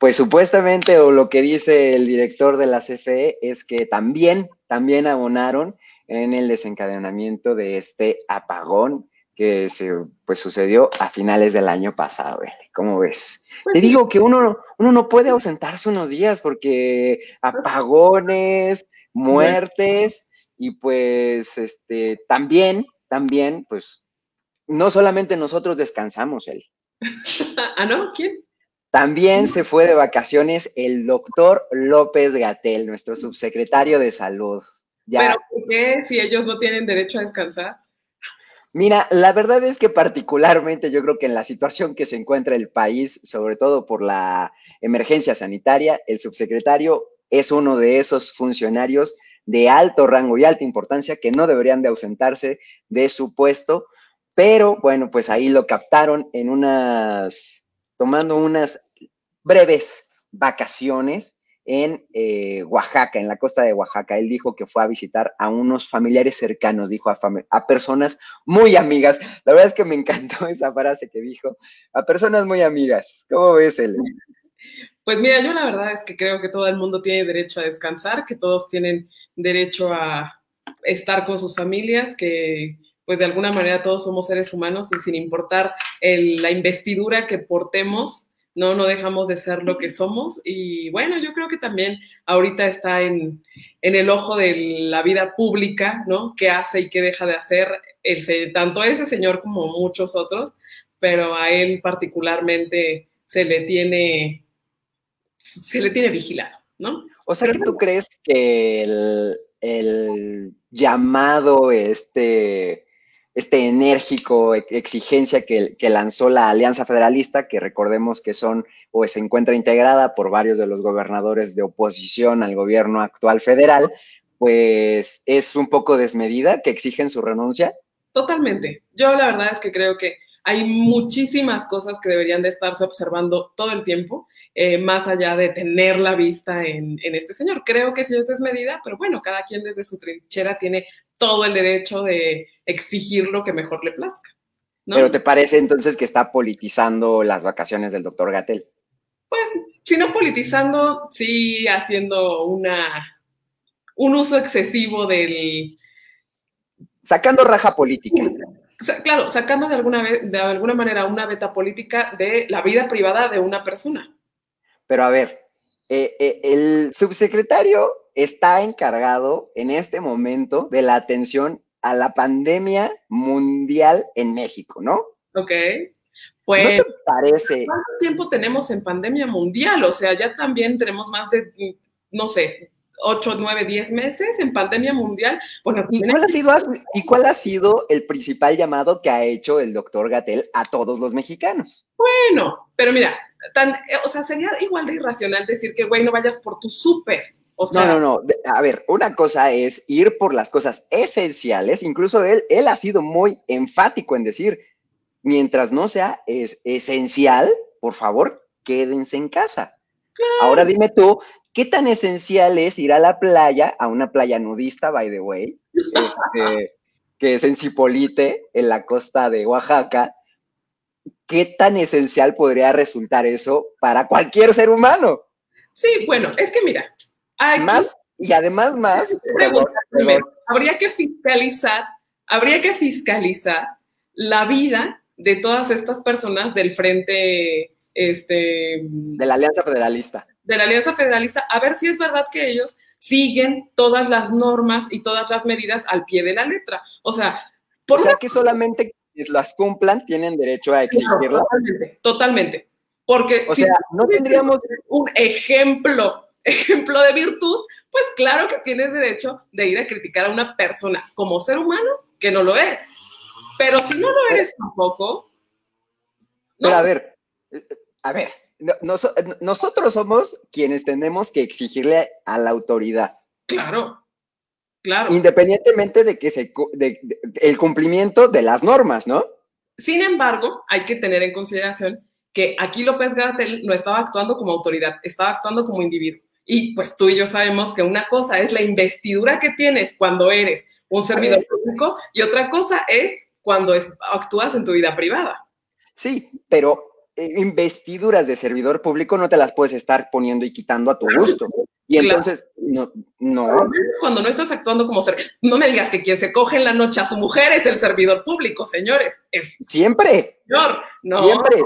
Pues 0.00 0.16
supuestamente, 0.16 0.98
o 0.98 1.10
lo 1.10 1.28
que 1.28 1.42
dice 1.42 1.94
el 1.94 2.06
director 2.06 2.56
de 2.56 2.64
la 2.64 2.80
CFE, 2.80 3.36
es 3.42 3.66
que 3.66 3.84
también, 3.84 4.48
también 4.66 5.06
abonaron 5.06 5.76
en 6.08 6.32
el 6.32 6.48
desencadenamiento 6.48 7.54
de 7.54 7.76
este 7.76 8.20
apagón 8.26 9.10
que 9.34 9.68
se 9.68 9.90
pues 10.24 10.38
sucedió 10.38 10.88
a 11.00 11.10
finales 11.10 11.52
del 11.52 11.68
año 11.68 11.94
pasado. 11.94 12.40
¿Cómo 12.72 12.98
ves? 13.00 13.44
Pues 13.62 13.74
Te 13.74 13.82
digo 13.82 14.08
que 14.08 14.20
uno, 14.20 14.56
uno 14.78 14.90
no 14.90 15.06
puede 15.06 15.28
ausentarse 15.28 15.90
unos 15.90 16.08
días 16.08 16.40
porque 16.40 17.20
apagones, 17.42 18.88
muertes 19.12 20.30
y 20.56 20.76
pues 20.76 21.58
este 21.58 22.24
también, 22.26 22.86
también, 23.06 23.66
pues 23.68 24.08
no 24.66 24.90
solamente 24.90 25.36
nosotros 25.36 25.76
descansamos, 25.76 26.48
él. 26.48 26.64
¿Ah, 27.76 27.84
no? 27.84 28.12
¿Quién? 28.14 28.42
También 28.90 29.46
se 29.46 29.62
fue 29.62 29.86
de 29.86 29.94
vacaciones 29.94 30.72
el 30.74 31.06
doctor 31.06 31.66
López 31.70 32.34
Gatel, 32.34 32.86
nuestro 32.86 33.14
subsecretario 33.14 33.98
de 33.98 34.10
salud. 34.10 34.62
¿Pero 35.08 35.36
por 35.50 35.68
qué 35.68 36.02
si 36.06 36.18
ellos 36.18 36.44
no 36.44 36.58
tienen 36.58 36.86
derecho 36.86 37.18
a 37.18 37.22
descansar? 37.22 37.76
Mira, 38.72 39.08
la 39.10 39.32
verdad 39.32 39.62
es 39.64 39.78
que 39.78 39.88
particularmente 39.88 40.90
yo 40.90 41.02
creo 41.02 41.18
que 41.18 41.26
en 41.26 41.34
la 41.34 41.44
situación 41.44 41.94
que 41.94 42.06
se 42.06 42.16
encuentra 42.16 42.54
el 42.54 42.68
país, 42.68 43.20
sobre 43.24 43.56
todo 43.56 43.84
por 43.84 44.02
la 44.02 44.52
emergencia 44.80 45.34
sanitaria, 45.34 46.00
el 46.06 46.20
subsecretario 46.20 47.04
es 47.30 47.50
uno 47.50 47.76
de 47.76 47.98
esos 47.98 48.32
funcionarios 48.32 49.18
de 49.44 49.68
alto 49.68 50.06
rango 50.06 50.38
y 50.38 50.44
alta 50.44 50.62
importancia 50.62 51.16
que 51.16 51.32
no 51.32 51.46
deberían 51.46 51.82
de 51.82 51.88
ausentarse 51.88 52.60
de 52.88 53.08
su 53.08 53.34
puesto, 53.34 53.86
pero 54.34 54.78
bueno, 54.80 55.10
pues 55.10 55.30
ahí 55.30 55.48
lo 55.48 55.66
captaron 55.66 56.28
en 56.32 56.48
unas 56.48 57.59
tomando 58.00 58.38
unas 58.38 58.80
breves 59.42 60.08
vacaciones 60.32 61.38
en 61.66 62.06
eh, 62.14 62.64
Oaxaca, 62.64 63.20
en 63.20 63.28
la 63.28 63.36
costa 63.36 63.62
de 63.62 63.74
Oaxaca. 63.74 64.16
Él 64.16 64.26
dijo 64.26 64.56
que 64.56 64.64
fue 64.64 64.82
a 64.82 64.86
visitar 64.86 65.34
a 65.38 65.50
unos 65.50 65.86
familiares 65.86 66.38
cercanos, 66.38 66.88
dijo 66.88 67.10
a, 67.10 67.18
a 67.50 67.66
personas 67.66 68.18
muy 68.46 68.74
amigas. 68.74 69.20
La 69.44 69.52
verdad 69.52 69.68
es 69.68 69.74
que 69.74 69.84
me 69.84 69.96
encantó 69.96 70.46
esa 70.48 70.72
frase 70.72 71.10
que 71.10 71.20
dijo, 71.20 71.58
a 71.92 72.06
personas 72.06 72.46
muy 72.46 72.62
amigas. 72.62 73.26
¿Cómo 73.28 73.52
ves, 73.52 73.78
él? 73.78 73.98
Pues 75.04 75.18
mira, 75.18 75.42
yo 75.42 75.52
la 75.52 75.66
verdad 75.66 75.92
es 75.92 76.02
que 76.02 76.16
creo 76.16 76.40
que 76.40 76.48
todo 76.48 76.68
el 76.68 76.78
mundo 76.78 77.02
tiene 77.02 77.26
derecho 77.26 77.60
a 77.60 77.64
descansar, 77.64 78.24
que 78.24 78.36
todos 78.36 78.70
tienen 78.70 79.10
derecho 79.36 79.92
a 79.92 80.40
estar 80.84 81.26
con 81.26 81.36
sus 81.36 81.54
familias, 81.54 82.16
que 82.16 82.78
pues 83.10 83.18
de 83.18 83.24
alguna 83.24 83.50
manera 83.50 83.82
todos 83.82 84.04
somos 84.04 84.28
seres 84.28 84.52
humanos 84.54 84.86
y 84.96 85.00
sin 85.00 85.16
importar 85.16 85.74
la 86.00 86.52
investidura 86.52 87.26
que 87.26 87.38
portemos, 87.38 88.24
no, 88.54 88.76
no 88.76 88.84
dejamos 88.84 89.26
de 89.26 89.36
ser 89.36 89.64
lo 89.64 89.78
que 89.78 89.90
somos. 89.90 90.40
Y 90.44 90.90
bueno, 90.90 91.18
yo 91.18 91.32
creo 91.32 91.48
que 91.48 91.58
también 91.58 91.98
ahorita 92.24 92.68
está 92.68 93.02
en, 93.02 93.42
el 93.82 94.10
ojo 94.10 94.36
de 94.36 94.54
la 94.82 95.02
vida 95.02 95.34
pública, 95.34 96.04
¿no? 96.06 96.34
¿Qué 96.36 96.50
hace 96.50 96.82
y 96.82 96.88
qué 96.88 97.02
deja 97.02 97.26
de 97.26 97.32
hacer 97.32 97.66
el, 98.04 98.52
tanto 98.52 98.84
ese 98.84 99.06
señor 99.06 99.40
como 99.40 99.66
muchos 99.66 100.14
otros? 100.14 100.54
Pero 101.00 101.34
a 101.34 101.50
él 101.50 101.80
particularmente 101.82 103.08
se 103.26 103.44
le 103.44 103.62
tiene, 103.62 104.44
se 105.36 105.80
le 105.80 105.90
tiene 105.90 106.10
vigilado, 106.10 106.58
¿no? 106.78 107.06
O 107.26 107.34
sea, 107.34 107.50
que 107.50 107.58
tú 107.58 107.76
crees 107.76 108.06
que 108.22 108.84
el, 108.84 109.36
el 109.60 110.52
llamado, 110.70 111.72
este, 111.72 112.86
este 113.40 113.66
enérgico 113.66 114.54
exigencia 114.54 115.42
que, 115.42 115.76
lanzó 115.90 116.30
la 116.30 116.50
Alianza 116.50 116.84
Federalista, 116.84 117.48
que 117.48 117.58
recordemos 117.58 118.20
que 118.20 118.34
son 118.34 118.66
o 118.92 119.06
se 119.08 119.18
encuentra 119.20 119.54
integrada 119.54 120.14
por 120.14 120.30
varios 120.30 120.58
de 120.58 120.66
los 120.66 120.80
gobernadores 120.80 121.54
de 121.54 121.62
oposición 121.62 122.42
al 122.42 122.54
gobierno 122.54 123.02
actual 123.02 123.40
federal, 123.40 123.92
pues 124.38 125.22
es 125.26 125.56
un 125.56 125.68
poco 125.68 125.96
desmedida, 125.96 126.60
que 126.60 126.70
exigen 126.70 127.10
su 127.10 127.20
renuncia. 127.22 127.74
Totalmente. 128.12 128.84
Yo 128.92 129.14
la 129.14 129.26
verdad 129.26 129.48
es 129.52 129.58
que 129.58 129.72
creo 129.72 129.96
que 129.98 130.16
hay 130.44 130.64
muchísimas 130.64 131.66
cosas 131.66 131.98
que 132.00 132.08
deberían 132.08 132.42
de 132.42 132.48
estarse 132.48 132.84
observando 132.84 133.52
todo 133.56 133.72
el 133.72 133.84
tiempo, 133.84 134.28
eh, 134.54 134.78
más 134.78 135.06
allá 135.06 135.36
de 135.36 135.50
tener 135.50 135.98
la 135.98 136.14
vista 136.14 136.64
en, 136.64 136.98
en, 137.02 137.14
este 137.14 137.34
señor. 137.34 137.62
Creo 137.64 137.94
que 137.94 138.04
sí 138.04 138.16
es 138.16 138.26
desmedida, 138.26 138.80
pero 138.82 138.96
bueno, 138.96 139.20
cada 139.22 139.44
quien 139.44 139.62
desde 139.62 139.84
su 139.84 139.98
trinchera 139.98 140.58
tiene 140.58 140.86
todo 141.20 141.44
el 141.44 141.52
derecho 141.52 142.02
de 142.02 142.48
exigir 142.64 143.26
lo 143.26 143.44
que 143.44 143.52
mejor 143.52 143.84
le 143.84 143.92
plazca. 143.92 144.30
¿Pero 144.86 145.10
te 145.10 145.20
parece 145.20 145.58
entonces 145.58 145.96
que 145.96 146.06
está 146.06 146.32
politizando 146.32 147.22
las 147.22 147.44
vacaciones 147.44 147.92
del 147.92 148.02
doctor 148.02 148.32
Gatel? 148.32 148.66
Pues, 149.28 149.48
si 149.84 149.96
no 149.96 150.12
politizando, 150.12 151.08
sí 151.10 151.68
haciendo 151.68 152.46
una, 152.46 153.20
un 153.96 154.16
uso 154.16 154.38
excesivo 154.38 155.06
del... 155.06 155.78
Sacando 157.02 157.44
raja 157.44 157.76
política. 157.76 158.24
Claro, 159.04 159.28
sacando 159.28 159.68
de 159.68 159.74
alguna, 159.74 160.02
de 160.22 160.38
alguna 160.38 160.74
manera 160.74 161.04
una 161.04 161.26
beta 161.26 161.52
política 161.52 162.14
de 162.18 162.46
la 162.48 162.62
vida 162.62 162.88
privada 162.88 163.28
de 163.28 163.38
una 163.38 163.62
persona. 163.62 164.16
Pero 164.86 165.04
a 165.04 165.10
ver, 165.10 165.46
eh, 165.88 166.16
eh, 166.18 166.40
el 166.42 166.94
subsecretario 166.94 167.99
está 168.14 168.62
encargado 168.62 169.50
en 169.54 169.70
este 169.70 170.00
momento 170.00 170.68
de 170.70 170.82
la 170.82 170.94
atención 170.94 171.62
a 171.82 171.94
la 171.94 172.12
pandemia 172.12 172.90
mundial 173.08 174.06
en 174.14 174.34
México, 174.34 174.80
¿no? 174.82 175.00
Ok. 175.34 175.50
Pues, 176.44 176.78
¿No 176.78 176.84
te 176.84 176.90
parece? 177.06 177.66
¿Cuánto 177.66 177.90
tiempo 178.00 178.28
tenemos 178.28 178.70
en 178.70 178.82
pandemia 178.82 179.26
mundial? 179.26 179.84
O 179.84 179.92
sea, 179.92 180.12
ya 180.14 180.34
también 180.34 180.78
tenemos 180.78 181.08
más 181.08 181.30
de, 181.30 181.78
no 182.10 182.26
sé, 182.26 182.72
8, 183.02 183.36
9, 183.38 183.64
10 183.64 183.92
meses 183.92 184.38
en 184.38 184.52
pandemia 184.52 184.92
mundial. 184.92 185.40
Bueno, 185.64 185.86
¿Y 185.90 186.00
cuál, 186.02 186.24
ha 186.24 186.28
sido, 186.28 186.52
¿Y 186.94 187.06
cuál 187.06 187.24
ha 187.26 187.34
sido 187.34 187.86
el 187.88 188.04
principal 188.04 188.56
llamado 188.56 189.00
que 189.00 189.10
ha 189.10 189.24
hecho 189.24 189.60
el 189.60 189.72
doctor 189.72 190.10
Gatel 190.10 190.50
a 190.52 190.64
todos 190.64 190.98
los 190.98 191.14
mexicanos? 191.14 191.86
Bueno, 191.96 192.70
pero 192.76 192.92
mira, 192.92 193.16
tan, 193.54 193.76
o 194.04 194.08
sea, 194.08 194.22
sería 194.22 194.50
igual 194.60 194.86
de 194.86 194.94
irracional 194.94 195.46
decir 195.46 195.74
que, 195.74 195.84
güey, 195.84 196.04
no 196.04 196.12
vayas 196.12 196.36
por 196.38 196.58
tu 196.58 196.68
súper 196.68 197.34
no, 197.72 197.86
no, 197.86 198.00
no. 198.00 198.22
A 198.44 198.62
ver, 198.62 198.84
una 198.88 199.14
cosa 199.14 199.50
es 199.52 199.84
ir 199.86 200.16
por 200.18 200.34
las 200.34 200.50
cosas 200.50 200.86
esenciales. 200.90 201.82
Incluso 201.82 202.24
él, 202.24 202.44
él 202.48 202.68
ha 202.68 202.76
sido 202.76 203.02
muy 203.02 203.38
enfático 203.48 204.16
en 204.16 204.24
decir, 204.24 204.60
mientras 205.22 205.72
no 205.72 205.88
sea 205.88 206.22
es 206.26 206.60
esencial, 206.64 207.50
por 207.80 207.94
favor, 207.94 208.46
quédense 208.64 209.16
en 209.16 209.28
casa. 209.28 209.76
Ahora 210.40 210.64
dime 210.64 210.88
tú, 210.88 211.20
¿qué 211.52 211.64
tan 211.64 211.86
esencial 211.86 212.58
es 212.58 212.78
ir 212.78 212.92
a 212.92 212.98
la 212.98 213.18
playa, 213.18 213.74
a 213.78 213.88
una 213.88 214.12
playa 214.12 214.38
nudista, 214.38 214.90
by 214.90 215.10
the 215.10 215.20
way, 215.20 215.58
este, 215.72 216.74
que 217.18 217.34
es 217.34 217.44
en 217.44 217.56
Cipolite, 217.56 218.46
en 218.52 218.68
la 218.68 218.84
costa 218.84 219.30
de 219.30 219.46
Oaxaca? 219.46 220.14
¿Qué 221.26 221.44
tan 221.46 221.76
esencial 221.76 222.34
podría 222.34 222.72
resultar 222.72 223.24
eso 223.24 223.68
para 223.80 224.08
cualquier 224.08 224.52
ser 224.52 224.68
humano? 224.68 225.22
Sí, 225.72 225.88
bueno, 226.06 226.30
es 226.36 226.50
que 226.50 226.60
mira, 226.62 226.94
más 227.60 227.96
y 228.20 228.32
además 228.32 228.76
más. 228.76 229.16
habría 230.46 230.78
que 230.78 230.90
fiscalizar, 230.90 231.84
habría 232.26 232.60
que 232.60 232.74
fiscalizar 232.74 233.66
la 234.12 234.44
vida 234.44 235.02
de 235.16 235.36
todas 235.36 235.70
estas 235.70 236.00
personas 236.00 236.54
del 236.54 236.74
frente, 236.74 237.76
este, 237.94 238.82
de 238.84 239.26
la 239.26 239.34
Alianza 239.34 239.62
Federalista. 239.62 240.26
De 240.42 240.56
la 240.56 240.64
Alianza 240.64 240.94
Federalista, 240.94 241.46
a 241.48 241.60
ver 241.60 241.74
si 241.74 241.88
es 241.88 241.98
verdad 241.98 242.24
que 242.30 242.50
ellos 242.50 242.76
siguen 242.98 243.70
todas 243.74 244.08
las 244.08 244.30
normas 244.30 244.86
y 244.90 245.02
todas 245.02 245.30
las 245.30 245.44
medidas 245.44 245.84
al 245.88 246.04
pie 246.04 246.22
de 246.22 246.34
la 246.34 246.44
letra. 246.44 246.82
O 247.02 247.12
sea, 247.12 247.40
por 247.86 248.00
o 248.00 248.02
sea 248.02 248.16
que 248.20 248.28
solamente 248.28 248.94
quienes 249.12 249.30
las 249.30 249.54
cumplan 249.54 250.04
tienen 250.04 250.36
derecho 250.36 250.74
a 250.74 250.84
exigirlas. 250.84 251.42
totalmente, 251.42 251.98
totalmente. 252.02 252.70
Porque 253.06 253.46
o 253.48 253.54
sea, 253.54 253.74
no 253.92 254.06
tendríamos 254.06 254.60
un 254.88 255.10
ejemplo 255.14 256.26
ejemplo 256.44 257.00
de 257.02 257.12
virtud, 257.12 257.64
pues 257.90 258.04
claro 258.16 258.48
que 258.48 258.58
tienes 258.58 258.92
derecho 258.92 259.42
de 259.52 259.66
ir 259.66 259.78
a 259.78 259.86
criticar 259.86 260.26
a 260.26 260.30
una 260.30 260.56
persona 260.56 261.02
como 261.14 261.40
ser 261.40 261.58
humano 261.58 261.90
que 262.18 262.30
no 262.30 262.42
lo 262.42 262.56
es. 262.56 262.78
Pero 263.58 263.82
si 263.82 263.94
no 263.94 264.10
lo 264.10 264.18
eres 264.30 264.54
tampoco. 264.56 265.30
Pero 266.58 266.76
a 266.76 266.82
ver, 266.82 267.18
a 268.02 268.12
ver, 268.12 268.32
nosotros 269.40 269.94
somos 269.94 270.40
quienes 270.50 270.84
tenemos 270.84 271.32
que 271.32 271.42
exigirle 271.42 272.10
a 272.24 272.38
la 272.38 272.50
autoridad. 272.50 273.18
Claro, 273.46 274.04
claro. 274.82 275.14
Independientemente 275.14 276.04
de 276.04 276.18
que 276.18 276.30
se, 276.30 276.52
de, 276.74 277.00
el 277.36 277.58
cumplimiento 277.58 278.28
de 278.28 278.42
las 278.42 278.62
normas, 278.62 279.06
¿no? 279.06 279.24
Sin 279.78 280.02
embargo, 280.02 280.64
hay 280.68 280.84
que 280.84 280.96
tener 280.96 281.22
en 281.22 281.32
consideración 281.32 282.06
que 282.32 282.54
aquí 282.58 282.82
López 282.82 283.14
Gatel 283.14 283.66
no 283.66 283.72
estaba 283.72 283.98
actuando 283.98 284.36
como 284.36 284.52
autoridad, 284.52 284.96
estaba 285.02 285.30
actuando 285.30 285.64
como 285.64 285.82
individuo. 285.82 286.22
Y 286.44 286.74
pues 286.74 286.96
tú 286.96 287.08
y 287.08 287.16
yo 287.16 287.26
sabemos 287.26 287.74
que 287.74 287.82
una 287.82 288.08
cosa 288.08 288.38
es 288.38 288.52
la 288.52 288.62
investidura 288.62 289.38
que 289.38 289.50
tienes 289.50 289.94
cuando 289.96 290.30
eres 290.30 290.66
un 290.88 291.04
servidor 291.04 291.46
público 291.46 291.96
y 292.12 292.22
otra 292.22 292.50
cosa 292.50 292.84
es 292.88 293.14
cuando 293.42 293.74
actúas 294.12 294.54
en 294.54 294.64
tu 294.64 294.72
vida 294.72 294.94
privada. 294.94 295.46
Sí, 295.94 296.30
pero 296.48 296.90
eh, 297.16 297.34
investiduras 297.36 298.26
de 298.26 298.36
servidor 298.36 298.82
público 298.82 299.18
no 299.18 299.28
te 299.28 299.36
las 299.36 299.52
puedes 299.52 299.72
estar 299.74 300.08
poniendo 300.10 300.44
y 300.44 300.52
quitando 300.52 300.90
a 300.90 300.98
tu 300.98 301.06
gusto. 301.16 301.46
Y 301.86 301.98
entonces, 301.98 302.46
no, 302.56 302.92
no. 303.18 303.68
Cuando 303.98 304.22
no 304.22 304.28
estás 304.28 304.52
actuando 304.52 304.86
como 304.86 305.02
ser, 305.02 305.16
no 305.42 305.58
me 305.58 305.68
digas 305.68 305.90
que 305.90 306.02
quien 306.02 306.20
se 306.20 306.32
coge 306.32 306.56
en 306.56 306.64
la 306.64 306.72
noche 306.72 307.00
a 307.00 307.06
su 307.06 307.16
mujer 307.16 307.52
es 307.52 307.66
el 307.66 307.78
servidor 307.78 308.22
público, 308.22 308.64
señores. 308.64 309.12
Es 309.32 309.56
siempre. 309.66 310.40
Señor, 310.46 310.78
no. 311.02 311.22
Siempre. 311.22 311.62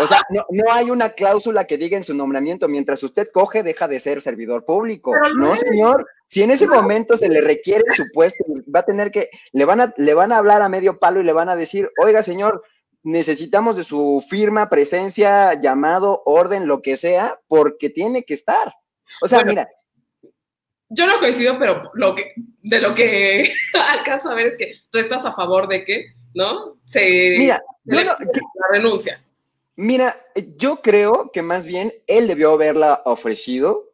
O 0.00 0.06
sea, 0.06 0.22
no, 0.30 0.44
hay 0.70 0.90
una 0.90 1.10
cláusula 1.10 1.64
que 1.64 1.78
diga 1.78 1.96
en 1.96 2.04
su 2.04 2.14
nombramiento, 2.14 2.68
mientras 2.68 3.02
usted 3.02 3.28
coge, 3.32 3.62
deja 3.62 3.88
de 3.88 4.00
ser 4.00 4.22
servidor 4.22 4.64
público. 4.64 5.12
no, 5.36 5.56
señor. 5.56 6.06
Si 6.28 6.42
en 6.42 6.50
ese 6.50 6.66
momento 6.66 7.16
se 7.16 7.28
le 7.28 7.40
requiere 7.40 7.84
su 7.94 8.04
puesto, 8.12 8.44
va 8.74 8.80
a 8.80 8.84
tener 8.84 9.10
que, 9.10 9.30
le 9.52 9.64
van 9.64 9.80
a, 9.80 9.94
le 9.96 10.14
van 10.14 10.32
a 10.32 10.38
hablar 10.38 10.62
a 10.62 10.68
medio 10.68 10.98
palo 10.98 11.20
y 11.20 11.24
le 11.24 11.32
van 11.32 11.48
a 11.48 11.56
decir, 11.56 11.90
oiga, 12.02 12.22
señor, 12.22 12.62
necesitamos 13.02 13.76
de 13.76 13.84
su 13.84 14.24
firma, 14.28 14.68
presencia, 14.68 15.54
llamado, 15.54 16.22
orden, 16.26 16.66
lo 16.66 16.82
que 16.82 16.96
sea, 16.96 17.40
porque 17.46 17.88
tiene 17.88 18.24
que 18.24 18.34
estar. 18.34 18.74
O 19.22 19.28
sea, 19.28 19.44
mira. 19.44 19.68
Yo 20.88 21.06
no 21.06 21.18
coincido, 21.18 21.58
pero 21.58 21.90
lo 21.94 22.14
que, 22.14 22.32
de 22.62 22.80
lo 22.80 22.94
que 22.94 23.52
alcanzo 23.90 24.30
a 24.30 24.34
ver 24.34 24.46
es 24.46 24.56
que 24.56 24.74
tú 24.90 24.98
estás 24.98 25.24
a 25.24 25.32
favor 25.32 25.68
de 25.68 25.84
que, 25.84 26.14
¿no? 26.34 26.78
Se, 26.84 27.36
mira, 27.38 27.62
la 27.84 28.16
renuncia. 28.70 29.20
Mira, 29.76 30.16
yo 30.56 30.76
creo 30.76 31.30
que 31.32 31.42
más 31.42 31.66
bien 31.66 31.92
él 32.06 32.28
debió 32.28 32.52
haberla 32.52 33.02
ofrecido, 33.04 33.92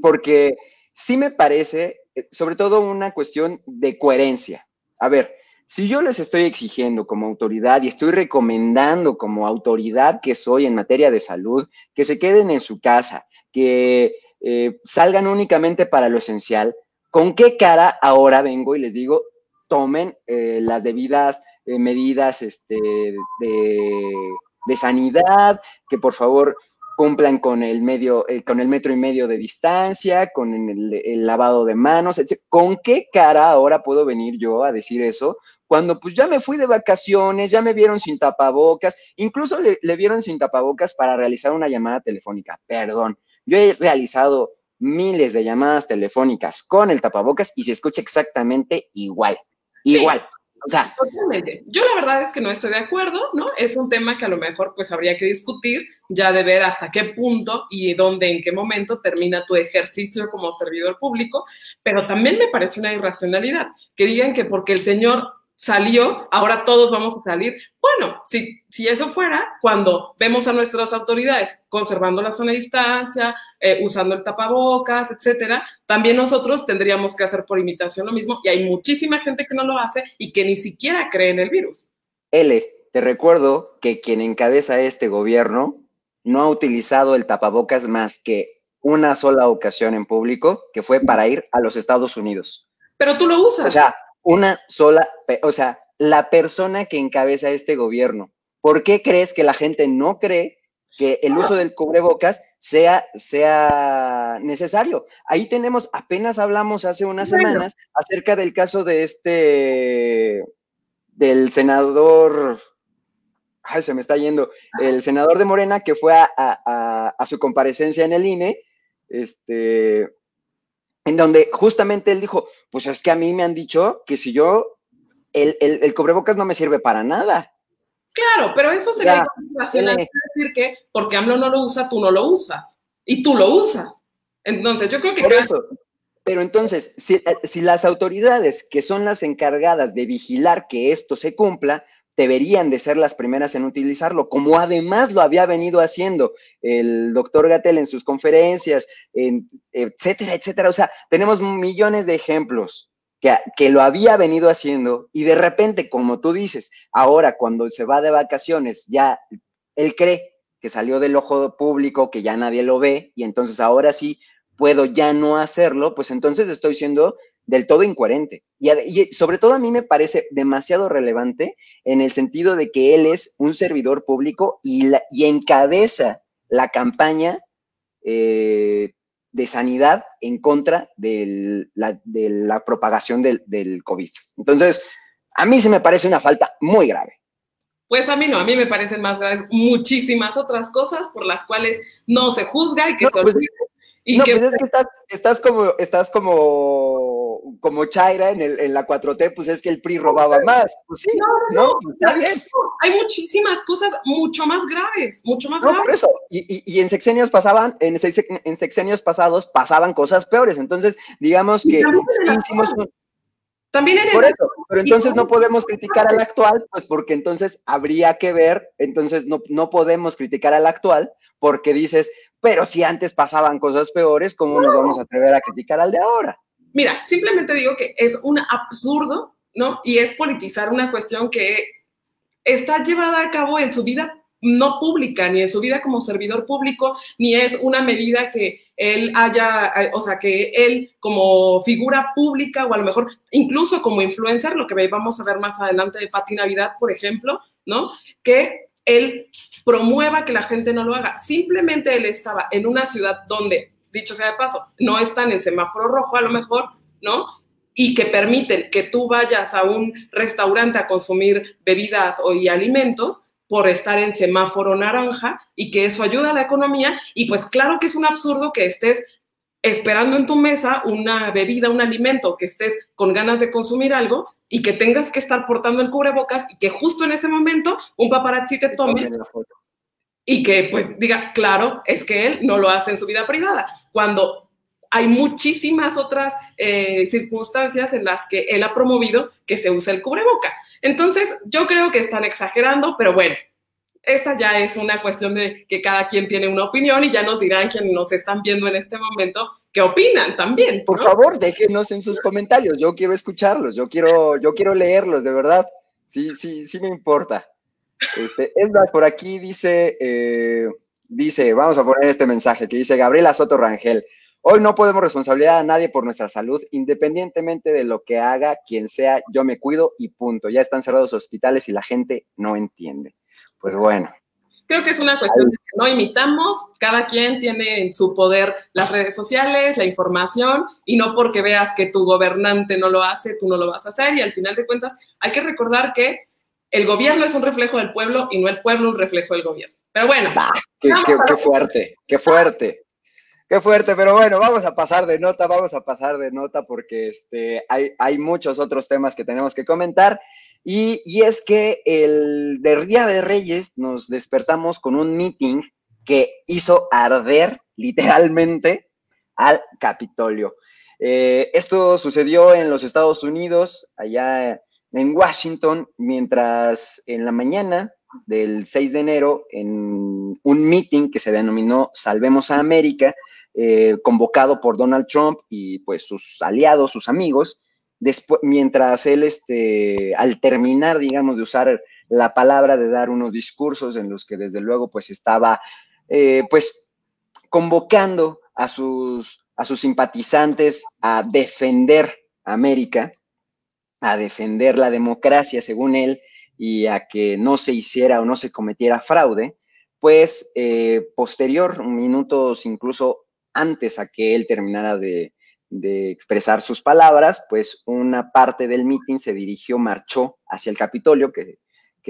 porque 0.00 0.56
sí 0.94 1.18
me 1.18 1.30
parece, 1.30 2.00
eh, 2.14 2.28
sobre 2.32 2.56
todo 2.56 2.80
una 2.80 3.12
cuestión 3.12 3.60
de 3.66 3.98
coherencia. 3.98 4.66
A 4.98 5.10
ver, 5.10 5.34
si 5.66 5.86
yo 5.86 6.00
les 6.00 6.18
estoy 6.18 6.44
exigiendo 6.44 7.06
como 7.06 7.26
autoridad 7.26 7.82
y 7.82 7.88
estoy 7.88 8.10
recomendando 8.10 9.18
como 9.18 9.46
autoridad 9.46 10.20
que 10.22 10.34
soy 10.34 10.64
en 10.64 10.74
materia 10.74 11.10
de 11.10 11.20
salud, 11.20 11.68
que 11.94 12.06
se 12.06 12.18
queden 12.18 12.50
en 12.50 12.60
su 12.60 12.80
casa, 12.80 13.26
que 13.52 14.14
eh, 14.40 14.80
salgan 14.84 15.26
únicamente 15.26 15.84
para 15.84 16.08
lo 16.08 16.16
esencial, 16.16 16.74
¿con 17.10 17.34
qué 17.34 17.58
cara 17.58 17.90
ahora 18.00 18.40
vengo 18.40 18.74
y 18.76 18.78
les 18.78 18.94
digo, 18.94 19.24
tomen 19.68 20.16
eh, 20.26 20.60
las 20.62 20.84
debidas 20.84 21.42
medidas 21.66 22.40
este, 22.40 22.76
de 23.40 24.10
de 24.68 24.76
sanidad, 24.76 25.60
que 25.88 25.98
por 25.98 26.12
favor 26.12 26.56
cumplan 26.96 27.38
con 27.38 27.62
el 27.62 27.80
medio, 27.80 28.28
eh, 28.28 28.42
con 28.42 28.60
el 28.60 28.68
metro 28.68 28.92
y 28.92 28.96
medio 28.96 29.26
de 29.28 29.36
distancia, 29.36 30.30
con 30.34 30.52
el, 30.52 31.26
lavado 31.26 31.64
de 31.64 31.74
manos, 31.74 32.18
etc. 32.18 32.40
¿Con 32.48 32.76
qué 32.76 33.08
cara 33.12 33.48
ahora 33.48 33.82
puedo 33.82 34.04
venir 34.04 34.34
yo 34.38 34.64
a 34.64 34.72
decir 34.72 35.02
eso? 35.02 35.38
Cuando 35.66 36.00
pues 36.00 36.14
ya 36.14 36.26
me 36.26 36.40
fui 36.40 36.56
de 36.56 36.66
vacaciones, 36.66 37.50
ya 37.50 37.62
me 37.62 37.72
vieron 37.72 38.00
sin 38.00 38.18
tapabocas, 38.18 38.96
incluso 39.16 39.60
le, 39.60 39.78
le 39.80 39.96
vieron 39.96 40.22
sin 40.22 40.38
tapabocas 40.38 40.94
para 40.94 41.16
realizar 41.16 41.52
una 41.52 41.68
llamada 41.68 42.00
telefónica. 42.00 42.58
Perdón, 42.66 43.18
yo 43.46 43.58
he 43.58 43.74
realizado 43.74 44.52
miles 44.80 45.32
de 45.32 45.44
llamadas 45.44 45.86
telefónicas 45.86 46.62
con 46.62 46.90
el 46.90 47.00
tapabocas 47.00 47.52
y 47.56 47.64
se 47.64 47.72
escucha 47.72 48.00
exactamente 48.00 48.88
igual, 48.94 49.38
igual. 49.84 50.26
Totalmente. 50.66 51.62
Yo 51.66 51.82
la 51.84 52.00
verdad 52.00 52.22
es 52.22 52.32
que 52.32 52.40
no 52.40 52.50
estoy 52.50 52.70
de 52.70 52.78
acuerdo, 52.78 53.30
¿no? 53.34 53.46
Es 53.56 53.76
un 53.76 53.88
tema 53.88 54.18
que 54.18 54.24
a 54.24 54.28
lo 54.28 54.36
mejor 54.36 54.72
pues 54.74 54.90
habría 54.92 55.16
que 55.16 55.26
discutir 55.26 55.86
ya 56.08 56.32
de 56.32 56.42
ver 56.42 56.62
hasta 56.62 56.90
qué 56.90 57.04
punto 57.04 57.66
y 57.70 57.94
dónde, 57.94 58.28
en 58.30 58.42
qué 58.42 58.52
momento 58.52 59.00
termina 59.00 59.44
tu 59.46 59.56
ejercicio 59.56 60.28
como 60.30 60.52
servidor 60.52 60.98
público, 60.98 61.44
pero 61.82 62.06
también 62.06 62.38
me 62.38 62.48
parece 62.48 62.80
una 62.80 62.92
irracionalidad 62.92 63.68
que 63.94 64.06
digan 64.06 64.34
que 64.34 64.44
porque 64.44 64.72
el 64.72 64.80
señor 64.80 65.37
salió, 65.58 66.28
ahora 66.30 66.64
todos 66.64 66.88
vamos 66.92 67.16
a 67.16 67.22
salir. 67.22 67.56
Bueno, 67.82 68.22
si, 68.26 68.62
si 68.70 68.86
eso 68.86 69.08
fuera, 69.08 69.56
cuando 69.60 70.14
vemos 70.16 70.46
a 70.46 70.52
nuestras 70.52 70.92
autoridades 70.92 71.60
conservando 71.68 72.22
la 72.22 72.30
zona 72.30 72.52
de 72.52 72.58
distancia, 72.58 73.34
eh, 73.58 73.80
usando 73.82 74.14
el 74.14 74.22
tapabocas, 74.22 75.10
etcétera, 75.10 75.66
también 75.84 76.16
nosotros 76.16 76.64
tendríamos 76.64 77.16
que 77.16 77.24
hacer 77.24 77.44
por 77.44 77.58
imitación 77.58 78.06
lo 78.06 78.12
mismo 78.12 78.38
y 78.44 78.48
hay 78.48 78.64
muchísima 78.64 79.18
gente 79.18 79.46
que 79.46 79.54
no 79.54 79.64
lo 79.64 79.76
hace 79.78 80.04
y 80.16 80.32
que 80.32 80.44
ni 80.44 80.54
siquiera 80.54 81.10
cree 81.10 81.30
en 81.30 81.40
el 81.40 81.50
virus. 81.50 81.90
L, 82.30 82.64
te 82.92 83.00
recuerdo 83.00 83.78
que 83.80 84.00
quien 84.00 84.20
encabeza 84.20 84.80
este 84.80 85.08
gobierno 85.08 85.82
no 86.22 86.40
ha 86.40 86.48
utilizado 86.48 87.16
el 87.16 87.26
tapabocas 87.26 87.88
más 87.88 88.22
que 88.22 88.60
una 88.80 89.16
sola 89.16 89.48
ocasión 89.48 89.94
en 89.94 90.06
público, 90.06 90.66
que 90.72 90.84
fue 90.84 91.00
para 91.00 91.26
ir 91.26 91.48
a 91.50 91.58
los 91.58 91.74
Estados 91.74 92.16
Unidos. 92.16 92.68
Pero 92.96 93.18
tú 93.18 93.26
lo 93.26 93.44
usas. 93.44 93.66
O 93.66 93.70
sea, 93.72 93.94
una 94.22 94.60
sola, 94.68 95.08
o 95.42 95.52
sea, 95.52 95.80
la 95.98 96.30
persona 96.30 96.84
que 96.84 96.98
encabeza 96.98 97.50
este 97.50 97.76
gobierno. 97.76 98.30
¿Por 98.60 98.82
qué 98.82 99.02
crees 99.02 99.34
que 99.34 99.44
la 99.44 99.54
gente 99.54 99.88
no 99.88 100.18
cree 100.18 100.58
que 100.96 101.20
el 101.22 101.36
uso 101.36 101.54
del 101.54 101.74
cubrebocas 101.74 102.42
sea, 102.58 103.04
sea 103.14 104.38
necesario? 104.42 105.06
Ahí 105.26 105.46
tenemos, 105.46 105.88
apenas 105.92 106.38
hablamos 106.38 106.84
hace 106.84 107.04
unas 107.04 107.28
semanas 107.28 107.76
acerca 107.94 108.36
del 108.36 108.52
caso 108.52 108.84
de 108.84 109.02
este, 109.02 110.44
del 111.08 111.50
senador, 111.50 112.60
ay, 113.62 113.82
se 113.82 113.94
me 113.94 114.00
está 114.00 114.16
yendo, 114.16 114.50
el 114.80 115.02
senador 115.02 115.38
de 115.38 115.44
Morena 115.44 115.80
que 115.80 115.94
fue 115.94 116.14
a, 116.14 117.14
a 117.16 117.26
su 117.26 117.38
comparecencia 117.38 118.04
en 118.04 118.12
el 118.12 118.26
INE, 118.26 118.64
este, 119.08 120.02
en 121.04 121.16
donde 121.16 121.48
justamente 121.52 122.12
él 122.12 122.20
dijo, 122.20 122.48
pues 122.70 122.86
es 122.86 123.02
que 123.02 123.10
a 123.10 123.16
mí 123.16 123.32
me 123.32 123.42
han 123.42 123.54
dicho 123.54 124.02
que 124.06 124.16
si 124.16 124.32
yo, 124.32 124.78
el, 125.32 125.56
el, 125.60 125.94
cubrebocas 125.94 126.36
no 126.36 126.44
me 126.44 126.54
sirve 126.54 126.78
para 126.78 127.02
nada. 127.02 127.52
Claro, 128.12 128.52
pero 128.54 128.72
eso 128.72 128.94
sería 128.94 129.26
racional 129.54 129.96
decir 129.96 130.52
que 130.54 130.76
porque 130.90 131.16
AMLO 131.16 131.36
no 131.36 131.48
lo 131.48 131.62
usa, 131.62 131.88
tú 131.88 132.00
no 132.00 132.10
lo 132.10 132.26
usas. 132.26 132.78
Y 133.04 133.22
tú 133.22 133.36
lo 133.36 133.54
usas. 133.54 134.02
Entonces, 134.44 134.90
yo 134.90 135.00
creo 135.00 135.14
que... 135.14 135.22
Por 135.22 135.32
eso. 135.32 135.64
Pero 136.24 136.42
entonces, 136.42 136.94
si, 136.98 137.14
eh, 137.14 137.38
si 137.44 137.62
las 137.62 137.84
autoridades 137.86 138.66
que 138.68 138.82
son 138.82 139.04
las 139.04 139.22
encargadas 139.22 139.94
de 139.94 140.04
vigilar 140.04 140.66
que 140.68 140.92
esto 140.92 141.16
se 141.16 141.34
cumpla, 141.34 141.86
deberían 142.18 142.68
de 142.68 142.80
ser 142.80 142.96
las 142.96 143.14
primeras 143.14 143.54
en 143.54 143.64
utilizarlo, 143.64 144.28
como 144.28 144.58
además 144.58 145.12
lo 145.12 145.22
había 145.22 145.46
venido 145.46 145.78
haciendo 145.78 146.34
el 146.60 147.14
doctor 147.14 147.48
Gatel 147.48 147.78
en 147.78 147.86
sus 147.86 148.02
conferencias, 148.02 148.88
etcétera, 149.14 150.34
etcétera. 150.34 150.68
O 150.68 150.72
sea, 150.72 150.90
tenemos 151.10 151.40
millones 151.40 152.06
de 152.06 152.16
ejemplos 152.16 152.90
que, 153.20 153.36
que, 153.56 153.70
lo 153.70 153.82
había 153.82 154.16
venido 154.16 154.50
haciendo 154.50 155.08
y 155.12 155.22
de 155.22 155.36
repente, 155.36 155.88
como 155.88 156.18
tú 156.18 156.32
dices, 156.32 156.72
ahora 156.90 157.36
cuando 157.38 157.70
se 157.70 157.84
va 157.84 158.00
de 158.00 158.10
vacaciones, 158.10 158.86
ya 158.88 159.20
él 159.76 159.94
cree 159.94 160.34
que 160.60 160.68
salió 160.68 160.98
del 160.98 161.14
ojo 161.14 161.56
público, 161.56 162.10
que 162.10 162.22
ya 162.22 162.36
nadie 162.36 162.64
lo 162.64 162.80
ve 162.80 163.12
y 163.14 163.22
entonces 163.22 163.60
ahora 163.60 163.92
sí 163.92 164.18
puedo 164.56 164.86
ya 164.86 165.12
no 165.12 165.38
hacerlo, 165.38 165.94
pues 165.94 166.10
entonces 166.10 166.48
estoy 166.48 166.74
siendo 166.74 167.16
del 167.48 167.66
todo 167.66 167.82
incoherente. 167.82 168.44
Y, 168.60 169.06
sobre 169.06 169.38
todo 169.38 169.54
a 169.54 169.58
mí 169.58 169.70
me 169.70 169.82
parece 169.82 170.26
demasiado 170.30 170.88
relevante 170.88 171.56
en 171.82 172.02
el 172.02 172.12
sentido 172.12 172.56
de 172.56 172.70
que 172.70 172.94
él 172.94 173.06
es 173.06 173.34
un 173.38 173.54
servidor 173.54 174.04
público 174.04 174.60
y, 174.62 174.90
y 175.10 175.24
encabeza 175.24 176.22
la 176.48 176.68
campaña 176.68 177.38
eh, 178.04 178.92
de 179.32 179.46
sanidad 179.46 180.04
en 180.20 180.38
contra 180.38 180.90
de 180.96 181.68
la, 181.74 182.64
propagación 182.64 183.22
del, 183.22 183.42
del, 183.46 183.82
COVID. 183.82 184.10
Entonces, 184.36 184.86
a 185.34 185.46
mí 185.46 185.60
se 185.60 185.70
me 185.70 185.80
parece 185.80 186.06
una 186.06 186.20
falta 186.20 186.52
muy 186.60 186.86
grave. 186.86 187.14
Pues 187.86 188.10
a 188.10 188.16
mí 188.16 188.28
no, 188.28 188.38
a 188.38 188.44
mí 188.44 188.56
me 188.56 188.66
parecen 188.66 189.00
más 189.00 189.18
graves 189.18 189.44
muchísimas 189.50 190.36
otras 190.36 190.68
cosas 190.70 191.08
por 191.14 191.24
las 191.24 191.44
cuales 191.44 191.80
no 192.06 192.30
se 192.30 192.44
juzga 192.44 192.90
y 192.90 192.96
que 192.96 193.06
pues, 193.10 193.34
y 194.08 194.22
que, 194.22 194.36
pues 194.36 194.52
es 194.52 194.56
que 194.56 194.64
estás, 194.64 194.86
estás 195.08 195.40
como, 195.40 195.74
estás 195.78 196.10
como 196.10 197.18
como 197.60 197.86
Chaira 197.86 198.30
en, 198.30 198.40
el, 198.40 198.60
en 198.60 198.74
la 198.74 198.86
4T, 198.86 199.34
pues 199.34 199.48
es 199.48 199.62
que 199.62 199.68
el 199.68 199.80
PRI 199.80 199.98
robaba 199.98 200.40
más. 200.40 200.74
Pues 200.86 201.00
sí, 201.00 201.10
no, 201.18 201.62
no, 201.62 201.78
pues 201.82 201.96
está 202.00 202.14
bien. 202.14 202.42
Hay 202.80 202.96
muchísimas 202.96 203.60
cosas 203.62 203.92
mucho 204.04 204.46
más 204.46 204.64
graves, 204.66 205.20
mucho 205.24 205.48
más 205.50 205.62
graves. 205.62 205.80
Por 205.80 205.90
eso, 205.90 206.10
y, 206.30 206.62
y, 206.64 206.80
en 206.80 206.88
sexenios 206.88 207.30
pasaban, 207.30 207.76
en, 207.80 207.98
en, 208.44 208.56
sexenios 208.56 209.02
pasados 209.02 209.46
pasaban 209.46 209.92
cosas 209.92 210.26
peores. 210.26 210.58
Entonces, 210.58 210.96
digamos 211.20 211.62
que 211.62 211.82
hicimos 212.38 212.72
un, 212.76 212.90
también 213.70 213.98
en 213.98 214.10
Por 214.12 214.24
eso, 214.24 214.50
pero 214.68 214.80
entonces 214.80 215.14
no 215.14 215.28
podemos 215.28 215.66
criticar 215.66 216.08
al 216.08 216.20
actual, 216.20 216.64
pues 216.70 216.84
porque 216.86 217.12
entonces 217.12 217.62
habría 217.66 218.16
que 218.16 218.32
ver, 218.32 218.70
entonces 218.78 219.26
no, 219.26 219.40
no 219.50 219.68
podemos 219.68 220.16
criticar 220.16 220.54
al 220.54 220.66
actual 220.66 221.12
porque 221.38 221.74
dices, 221.74 222.10
pero 222.40 222.66
si 222.66 222.82
antes 222.82 223.14
pasaban 223.14 223.58
cosas 223.58 223.90
peores, 223.90 224.34
¿cómo 224.34 224.60
nos 224.60 224.74
vamos 224.74 224.98
a 224.98 225.02
atrever 225.02 225.34
a 225.34 225.40
criticar 225.40 225.80
al 225.80 225.90
de 225.90 225.98
ahora? 225.98 226.38
Mira, 226.72 227.02
simplemente 227.04 227.54
digo 227.54 227.76
que 227.76 227.94
es 227.96 228.18
un 228.22 228.38
absurdo, 228.38 229.36
¿no? 229.54 229.80
Y 229.84 229.98
es 229.98 230.14
politizar 230.14 230.72
una 230.72 230.90
cuestión 230.90 231.30
que 231.30 231.66
está 232.44 232.82
llevada 232.82 233.22
a 233.22 233.30
cabo 233.30 233.58
en 233.58 233.72
su 233.72 233.82
vida 233.82 234.14
no 234.40 234.78
pública, 234.78 235.28
ni 235.28 235.42
en 235.42 235.50
su 235.50 235.60
vida 235.60 235.80
como 235.80 236.00
servidor 236.00 236.46
público, 236.46 236.96
ni 237.18 237.34
es 237.34 237.58
una 237.60 237.82
medida 237.82 238.30
que 238.30 238.60
él 238.76 239.12
haya, 239.16 239.72
o 239.92 240.00
sea, 240.00 240.18
que 240.18 240.50
él 240.50 240.92
como 241.00 241.62
figura 241.64 242.12
pública 242.14 242.66
o 242.66 242.72
a 242.72 242.78
lo 242.78 242.84
mejor 242.84 243.10
incluso 243.32 243.82
como 243.82 244.00
influencer, 244.00 244.54
lo 244.54 244.66
que 244.66 244.88
vamos 244.88 245.20
a 245.20 245.24
ver 245.24 245.38
más 245.38 245.60
adelante 245.60 245.98
de 245.98 246.08
Pati 246.08 246.36
Navidad, 246.36 246.72
por 246.78 246.92
ejemplo, 246.92 247.40
¿no? 247.66 247.90
Que 248.22 248.67
él 248.88 249.28
promueva 249.64 250.24
que 250.24 250.32
la 250.32 250.42
gente 250.42 250.72
no 250.72 250.84
lo 250.84 250.94
haga. 250.94 251.18
Simplemente 251.18 251.94
él 251.94 252.06
estaba 252.06 252.48
en 252.50 252.66
una 252.66 252.86
ciudad 252.86 253.20
donde 253.28 253.72
dicho 253.92 254.14
sea 254.14 254.32
de 254.32 254.36
paso, 254.36 254.66
no 254.78 254.98
están 254.98 255.32
en 255.32 255.42
semáforo 255.42 255.88
rojo 255.88 256.16
a 256.16 256.20
lo 256.20 256.30
mejor, 256.30 256.64
¿no? 257.02 257.26
Y 257.74 257.94
que 257.94 258.06
permiten 258.06 258.70
que 258.70 258.84
tú 258.84 259.08
vayas 259.08 259.54
a 259.54 259.62
un 259.62 259.92
restaurante 260.10 260.78
a 260.78 260.86
consumir 260.86 261.58
bebidas 261.64 262.20
y 262.34 262.48
alimentos 262.48 263.24
por 263.46 263.68
estar 263.68 263.98
en 263.98 264.14
semáforo 264.14 264.76
naranja 264.76 265.40
y 265.54 265.70
que 265.70 265.86
eso 265.86 266.02
ayuda 266.02 266.30
a 266.30 266.34
la 266.34 266.42
economía. 266.42 267.00
Y 267.14 267.26
pues 267.26 267.46
claro 267.46 267.78
que 267.80 267.86
es 267.86 267.94
un 267.94 268.04
absurdo 268.04 268.52
que 268.52 268.66
estés 268.66 269.02
esperando 269.62 270.16
en 270.16 270.26
tu 270.26 270.36
mesa 270.36 270.82
una 270.84 271.30
bebida, 271.30 271.70
un 271.70 271.80
alimento, 271.80 272.36
que 272.36 272.46
estés 272.46 272.76
con 272.94 273.12
ganas 273.12 273.40
de 273.40 273.50
consumir 273.50 273.92
algo 273.92 274.34
y 274.48 274.62
que 274.62 274.72
tengas 274.72 275.10
que 275.10 275.18
estar 275.18 275.46
portando 275.46 275.82
el 275.82 275.90
cubrebocas 275.90 276.46
y 276.50 276.58
que 276.58 276.70
justo 276.70 277.04
en 277.04 277.12
ese 277.12 277.28
momento 277.28 277.78
un 277.96 278.08
paparazzi 278.08 278.58
te 278.58 278.70
tome 278.70 279.10
y 280.24 280.42
que 280.42 280.64
pues 280.64 280.98
diga, 280.98 281.32
claro, 281.32 281.82
es 281.86 282.04
que 282.04 282.26
él 282.26 282.40
no 282.42 282.58
lo 282.58 282.68
hace 282.68 282.90
en 282.90 282.98
su 282.98 283.06
vida 283.06 283.26
privada, 283.26 283.66
cuando 283.92 284.50
hay 284.90 285.06
muchísimas 285.06 285.96
otras 285.96 286.34
eh, 286.56 287.06
circunstancias 287.10 287.92
en 287.94 288.04
las 288.04 288.26
que 288.28 288.40
él 288.40 288.62
ha 288.62 288.74
promovido 288.74 289.32
que 289.46 289.58
se 289.58 289.70
use 289.70 289.90
el 289.90 290.02
cubreboca. 290.02 290.54
Entonces, 290.80 291.36
yo 291.44 291.66
creo 291.66 291.90
que 291.90 291.98
están 291.98 292.24
exagerando, 292.24 292.94
pero 292.98 293.12
bueno, 293.12 293.36
esta 294.02 294.36
ya 294.36 294.58
es 294.58 294.76
una 294.76 295.02
cuestión 295.02 295.34
de 295.34 295.66
que 295.68 295.82
cada 295.82 296.08
quien 296.08 296.28
tiene 296.28 296.48
una 296.48 296.64
opinión 296.64 297.02
y 297.04 297.10
ya 297.10 297.22
nos 297.22 297.40
dirán 297.40 297.68
quienes 297.68 297.92
nos 297.92 298.12
están 298.12 298.42
viendo 298.42 298.66
en 298.68 298.76
este 298.76 298.96
momento 298.98 299.48
qué 299.72 299.80
opinan 299.80 300.36
también. 300.36 300.84
Por 300.84 301.02
favor, 301.02 301.38
déjenos 301.38 301.90
en 301.90 302.02
sus 302.02 302.20
comentarios, 302.20 302.78
yo 302.78 302.94
quiero 302.94 303.12
escucharlos, 303.12 303.76
yo 303.76 303.86
quiero, 303.86 304.36
yo 304.40 304.54
quiero 304.54 304.74
leerlos, 304.74 305.24
de 305.24 305.32
verdad. 305.32 305.66
Sí, 306.06 306.34
sí, 306.34 306.66
sí 306.66 306.80
me 306.80 306.88
importa. 306.88 307.46
Este, 308.16 308.52
es 308.54 308.70
más, 308.70 308.90
por 308.90 309.04
aquí 309.04 309.38
dice, 309.38 309.96
eh, 310.00 310.68
dice, 311.08 311.52
vamos 311.52 311.78
a 311.78 311.84
poner 311.84 312.08
este 312.08 312.26
mensaje 312.26 312.68
que 312.68 312.76
dice 312.76 312.96
Gabriela 312.96 313.34
Soto 313.34 313.56
Rangel. 313.56 314.04
Hoy 314.40 314.60
no 314.60 314.74
podemos 314.74 315.02
responsabilizar 315.02 315.60
a 315.60 315.64
nadie 315.64 315.88
por 315.88 316.04
nuestra 316.04 316.28
salud, 316.28 316.62
independientemente 316.70 317.72
de 317.72 317.84
lo 317.84 318.04
que 318.04 318.18
haga 318.18 318.56
quien 318.66 318.88
sea, 318.88 319.20
yo 319.32 319.44
me 319.44 319.58
cuido 319.58 319.94
y 319.98 320.08
punto. 320.08 320.48
Ya 320.48 320.60
están 320.60 320.82
cerrados 320.82 321.12
hospitales 321.12 321.68
y 321.68 321.72
la 321.72 321.82
gente 321.82 322.26
no 322.36 322.56
entiende. 322.56 323.14
Pues 323.60 323.74
bueno. 323.74 324.12
Creo 324.66 324.84
que 324.84 324.90
es 324.90 324.98
una 324.98 325.18
cuestión 325.18 325.48
de 325.48 325.56
que 325.56 325.76
no 325.76 325.88
imitamos, 325.88 326.66
cada 326.78 327.06
quien 327.06 327.40
tiene 327.40 327.80
en 327.80 327.94
su 327.94 328.14
poder 328.14 328.54
las 328.74 328.92
redes 328.92 329.16
sociales, 329.16 329.78
la 329.78 329.84
información, 329.84 330.66
y 330.84 330.96
no 330.96 331.14
porque 331.14 331.40
veas 331.40 331.72
que 331.74 331.86
tu 331.86 332.04
gobernante 332.04 332.76
no 332.76 332.90
lo 332.90 333.02
hace, 333.02 333.36
tú 333.40 333.48
no 333.48 333.56
lo 333.56 333.70
vas 333.70 333.86
a 333.86 333.88
hacer, 333.88 334.14
y 334.14 334.20
al 334.20 334.32
final 334.32 334.54
de 334.54 334.66
cuentas 334.66 334.94
hay 335.20 335.32
que 335.32 335.40
recordar 335.40 335.94
que 335.94 336.28
el 336.70 336.86
gobierno 336.86 337.24
es 337.24 337.34
un 337.34 337.42
reflejo 337.42 337.78
del 337.78 337.94
pueblo 337.94 338.28
y 338.30 338.42
no 338.42 338.48
el 338.48 338.60
pueblo 338.60 338.90
un 338.90 338.98
reflejo 338.98 339.32
del 339.32 339.42
gobierno. 339.42 339.74
Pero 339.90 340.06
bueno. 340.06 340.30
qué, 340.80 341.36
fuerte, 341.36 341.96
qué 342.06 342.18
fuerte. 342.18 342.82
Qué 343.48 343.62
fuerte, 343.62 343.96
pero 343.96 344.12
bueno, 344.12 344.38
vamos 344.38 344.66
a 344.66 344.74
pasar 344.74 345.06
de 345.06 345.18
nota, 345.18 345.46
vamos 345.46 345.72
a 345.72 345.80
pasar 345.80 346.18
de 346.18 346.30
nota 346.30 346.64
porque 346.64 347.08
este, 347.08 347.64
hay, 347.70 347.92
hay 347.98 348.18
muchos 348.18 348.58
otros 348.58 348.86
temas 348.86 349.16
que 349.16 349.24
tenemos 349.24 349.54
que 349.54 349.64
comentar. 349.64 350.20
Y, 350.70 351.22
es 351.22 351.42
que 351.42 351.80
el 351.86 352.60
Día 352.60 353.06
de 353.06 353.22
Reyes 353.22 353.78
nos 353.78 354.06
despertamos 354.06 354.78
con 354.78 354.96
un 354.96 355.16
meeting 355.16 355.62
que 356.04 356.42
hizo 356.46 356.88
arder 356.90 357.62
literalmente 357.76 358.90
al 359.34 359.62
Capitolio. 359.80 360.56
Eh, 360.98 361.50
esto 361.54 361.96
sucedió 361.96 362.52
en 362.52 362.68
los 362.68 362.84
Estados 362.84 363.24
Unidos, 363.24 363.88
allá 363.96 364.60
en 364.92 365.16
Washington, 365.16 365.88
mientras 365.96 367.02
en 367.06 367.24
la 367.24 367.32
mañana 367.32 367.90
del 368.26 368.66
6 368.66 368.92
de 368.92 369.00
enero, 369.00 369.46
en 369.50 370.38
un 370.42 370.68
meeting 370.68 371.10
que 371.10 371.18
se 371.18 371.32
denominó 371.32 371.90
Salvemos 371.94 372.50
a 372.50 372.58
América, 372.58 373.14
eh, 373.54 373.96
convocado 374.04 374.60
por 374.60 374.76
Donald 374.76 375.06
Trump 375.06 375.38
y 375.48 375.78
pues 375.78 376.06
sus 376.06 376.36
aliados, 376.42 376.92
sus 376.92 377.08
amigos, 377.08 377.58
después, 378.00 378.40
mientras 378.42 379.06
él, 379.06 379.22
este, 379.22 380.14
al 380.16 380.40
terminar, 380.40 380.98
digamos, 380.98 381.36
de 381.36 381.42
usar 381.42 381.82
la 382.08 382.34
palabra, 382.34 382.76
de 382.76 382.88
dar 382.88 383.10
unos 383.10 383.32
discursos 383.32 383.96
en 383.96 384.08
los 384.08 384.24
que 384.24 384.36
desde 384.36 384.60
luego 384.60 384.90
pues 384.90 385.10
estaba, 385.10 385.60
eh, 386.08 386.44
pues, 386.50 386.88
convocando 387.48 388.40
a 388.54 388.68
sus, 388.68 389.44
a 389.56 389.64
sus 389.64 389.80
simpatizantes 389.80 390.84
a 391.00 391.22
defender 391.22 392.14
América, 392.44 393.12
a 394.00 394.16
defender 394.16 394.78
la 394.78 394.90
democracia, 394.90 395.60
según 395.60 395.96
él, 395.96 396.20
y 396.56 396.86
a 396.86 397.06
que 397.06 397.36
no 397.36 397.56
se 397.56 397.72
hiciera 397.72 398.20
o 398.20 398.24
no 398.24 398.36
se 398.36 398.50
cometiera 398.50 399.00
fraude, 399.00 399.56
pues 400.00 400.52
eh, 400.54 401.08
posterior, 401.14 401.84
minutos 401.84 402.66
incluso 402.66 403.26
antes 403.52 403.98
a 403.98 404.08
que 404.08 404.34
él 404.34 404.46
terminara 404.46 404.96
de, 404.96 405.32
expresar 405.70 406.60
sus 406.60 406.82
palabras, 406.82 407.44
pues 407.48 407.82
una 407.86 408.30
parte 408.30 408.68
del 408.68 408.84
mitin 408.84 409.18
se 409.20 409.34
dirigió, 409.34 409.78
marchó 409.78 410.38
hacia 410.46 410.70
el 410.70 410.78
Capitolio, 410.78 411.32
que, 411.32 411.58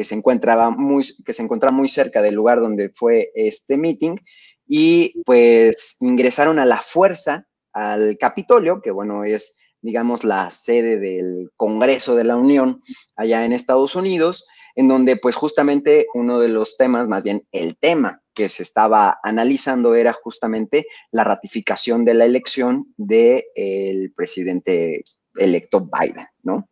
se 0.05 0.15
encontraba 0.15 0.71
muy, 0.71 1.05
que 1.25 1.33
se 1.33 1.47
muy 1.73 1.89
cerca 1.89 2.23
del 2.23 2.37
lugar 2.37 2.61
donde 2.61 2.91
fue 2.91 3.33
este 3.35 3.77
mitin, 3.77 4.21
y 4.67 5.21
pues 5.25 5.97
ingresaron 6.01 6.59
a 6.59 6.67
la 6.67 6.79
fuerza 6.79 7.49
al 7.73 8.17
Capitolio, 8.19 8.81
que 8.81 8.93
bueno, 8.93 9.25
es 9.25 9.59
digamos, 9.81 10.25
la 10.25 10.51
sede 10.51 10.99
del 10.99 11.51
Congreso 11.57 12.17
de 12.17 12.25
la 12.25 12.37
Unión 12.37 12.83
allá 13.17 13.45
en 13.45 13.53
Estados 13.53 13.95
Unidos, 13.95 14.47
en 14.75 14.89
donde 14.89 15.17
pues 15.17 15.37
justamente 15.37 16.07
uno 16.15 16.41
de 16.41 16.49
los 16.49 16.77
temas, 16.77 17.09
más 17.09 17.23
bien 17.23 17.47
el 17.53 17.77
tema 17.77 18.23
que 18.39 18.49
se 18.49 18.63
estaba 18.63 19.19
analizando 19.25 19.97
era 19.97 20.13
justamente 20.13 20.87
la 21.11 21.25
ratificación 21.25 22.05
de 22.05 22.15
la 22.15 22.25
elección 22.25 22.95
del 22.97 24.13
presidente 24.15 25.03
electo 25.35 25.81
Biden, 25.81 26.29
¿no? 26.45 26.69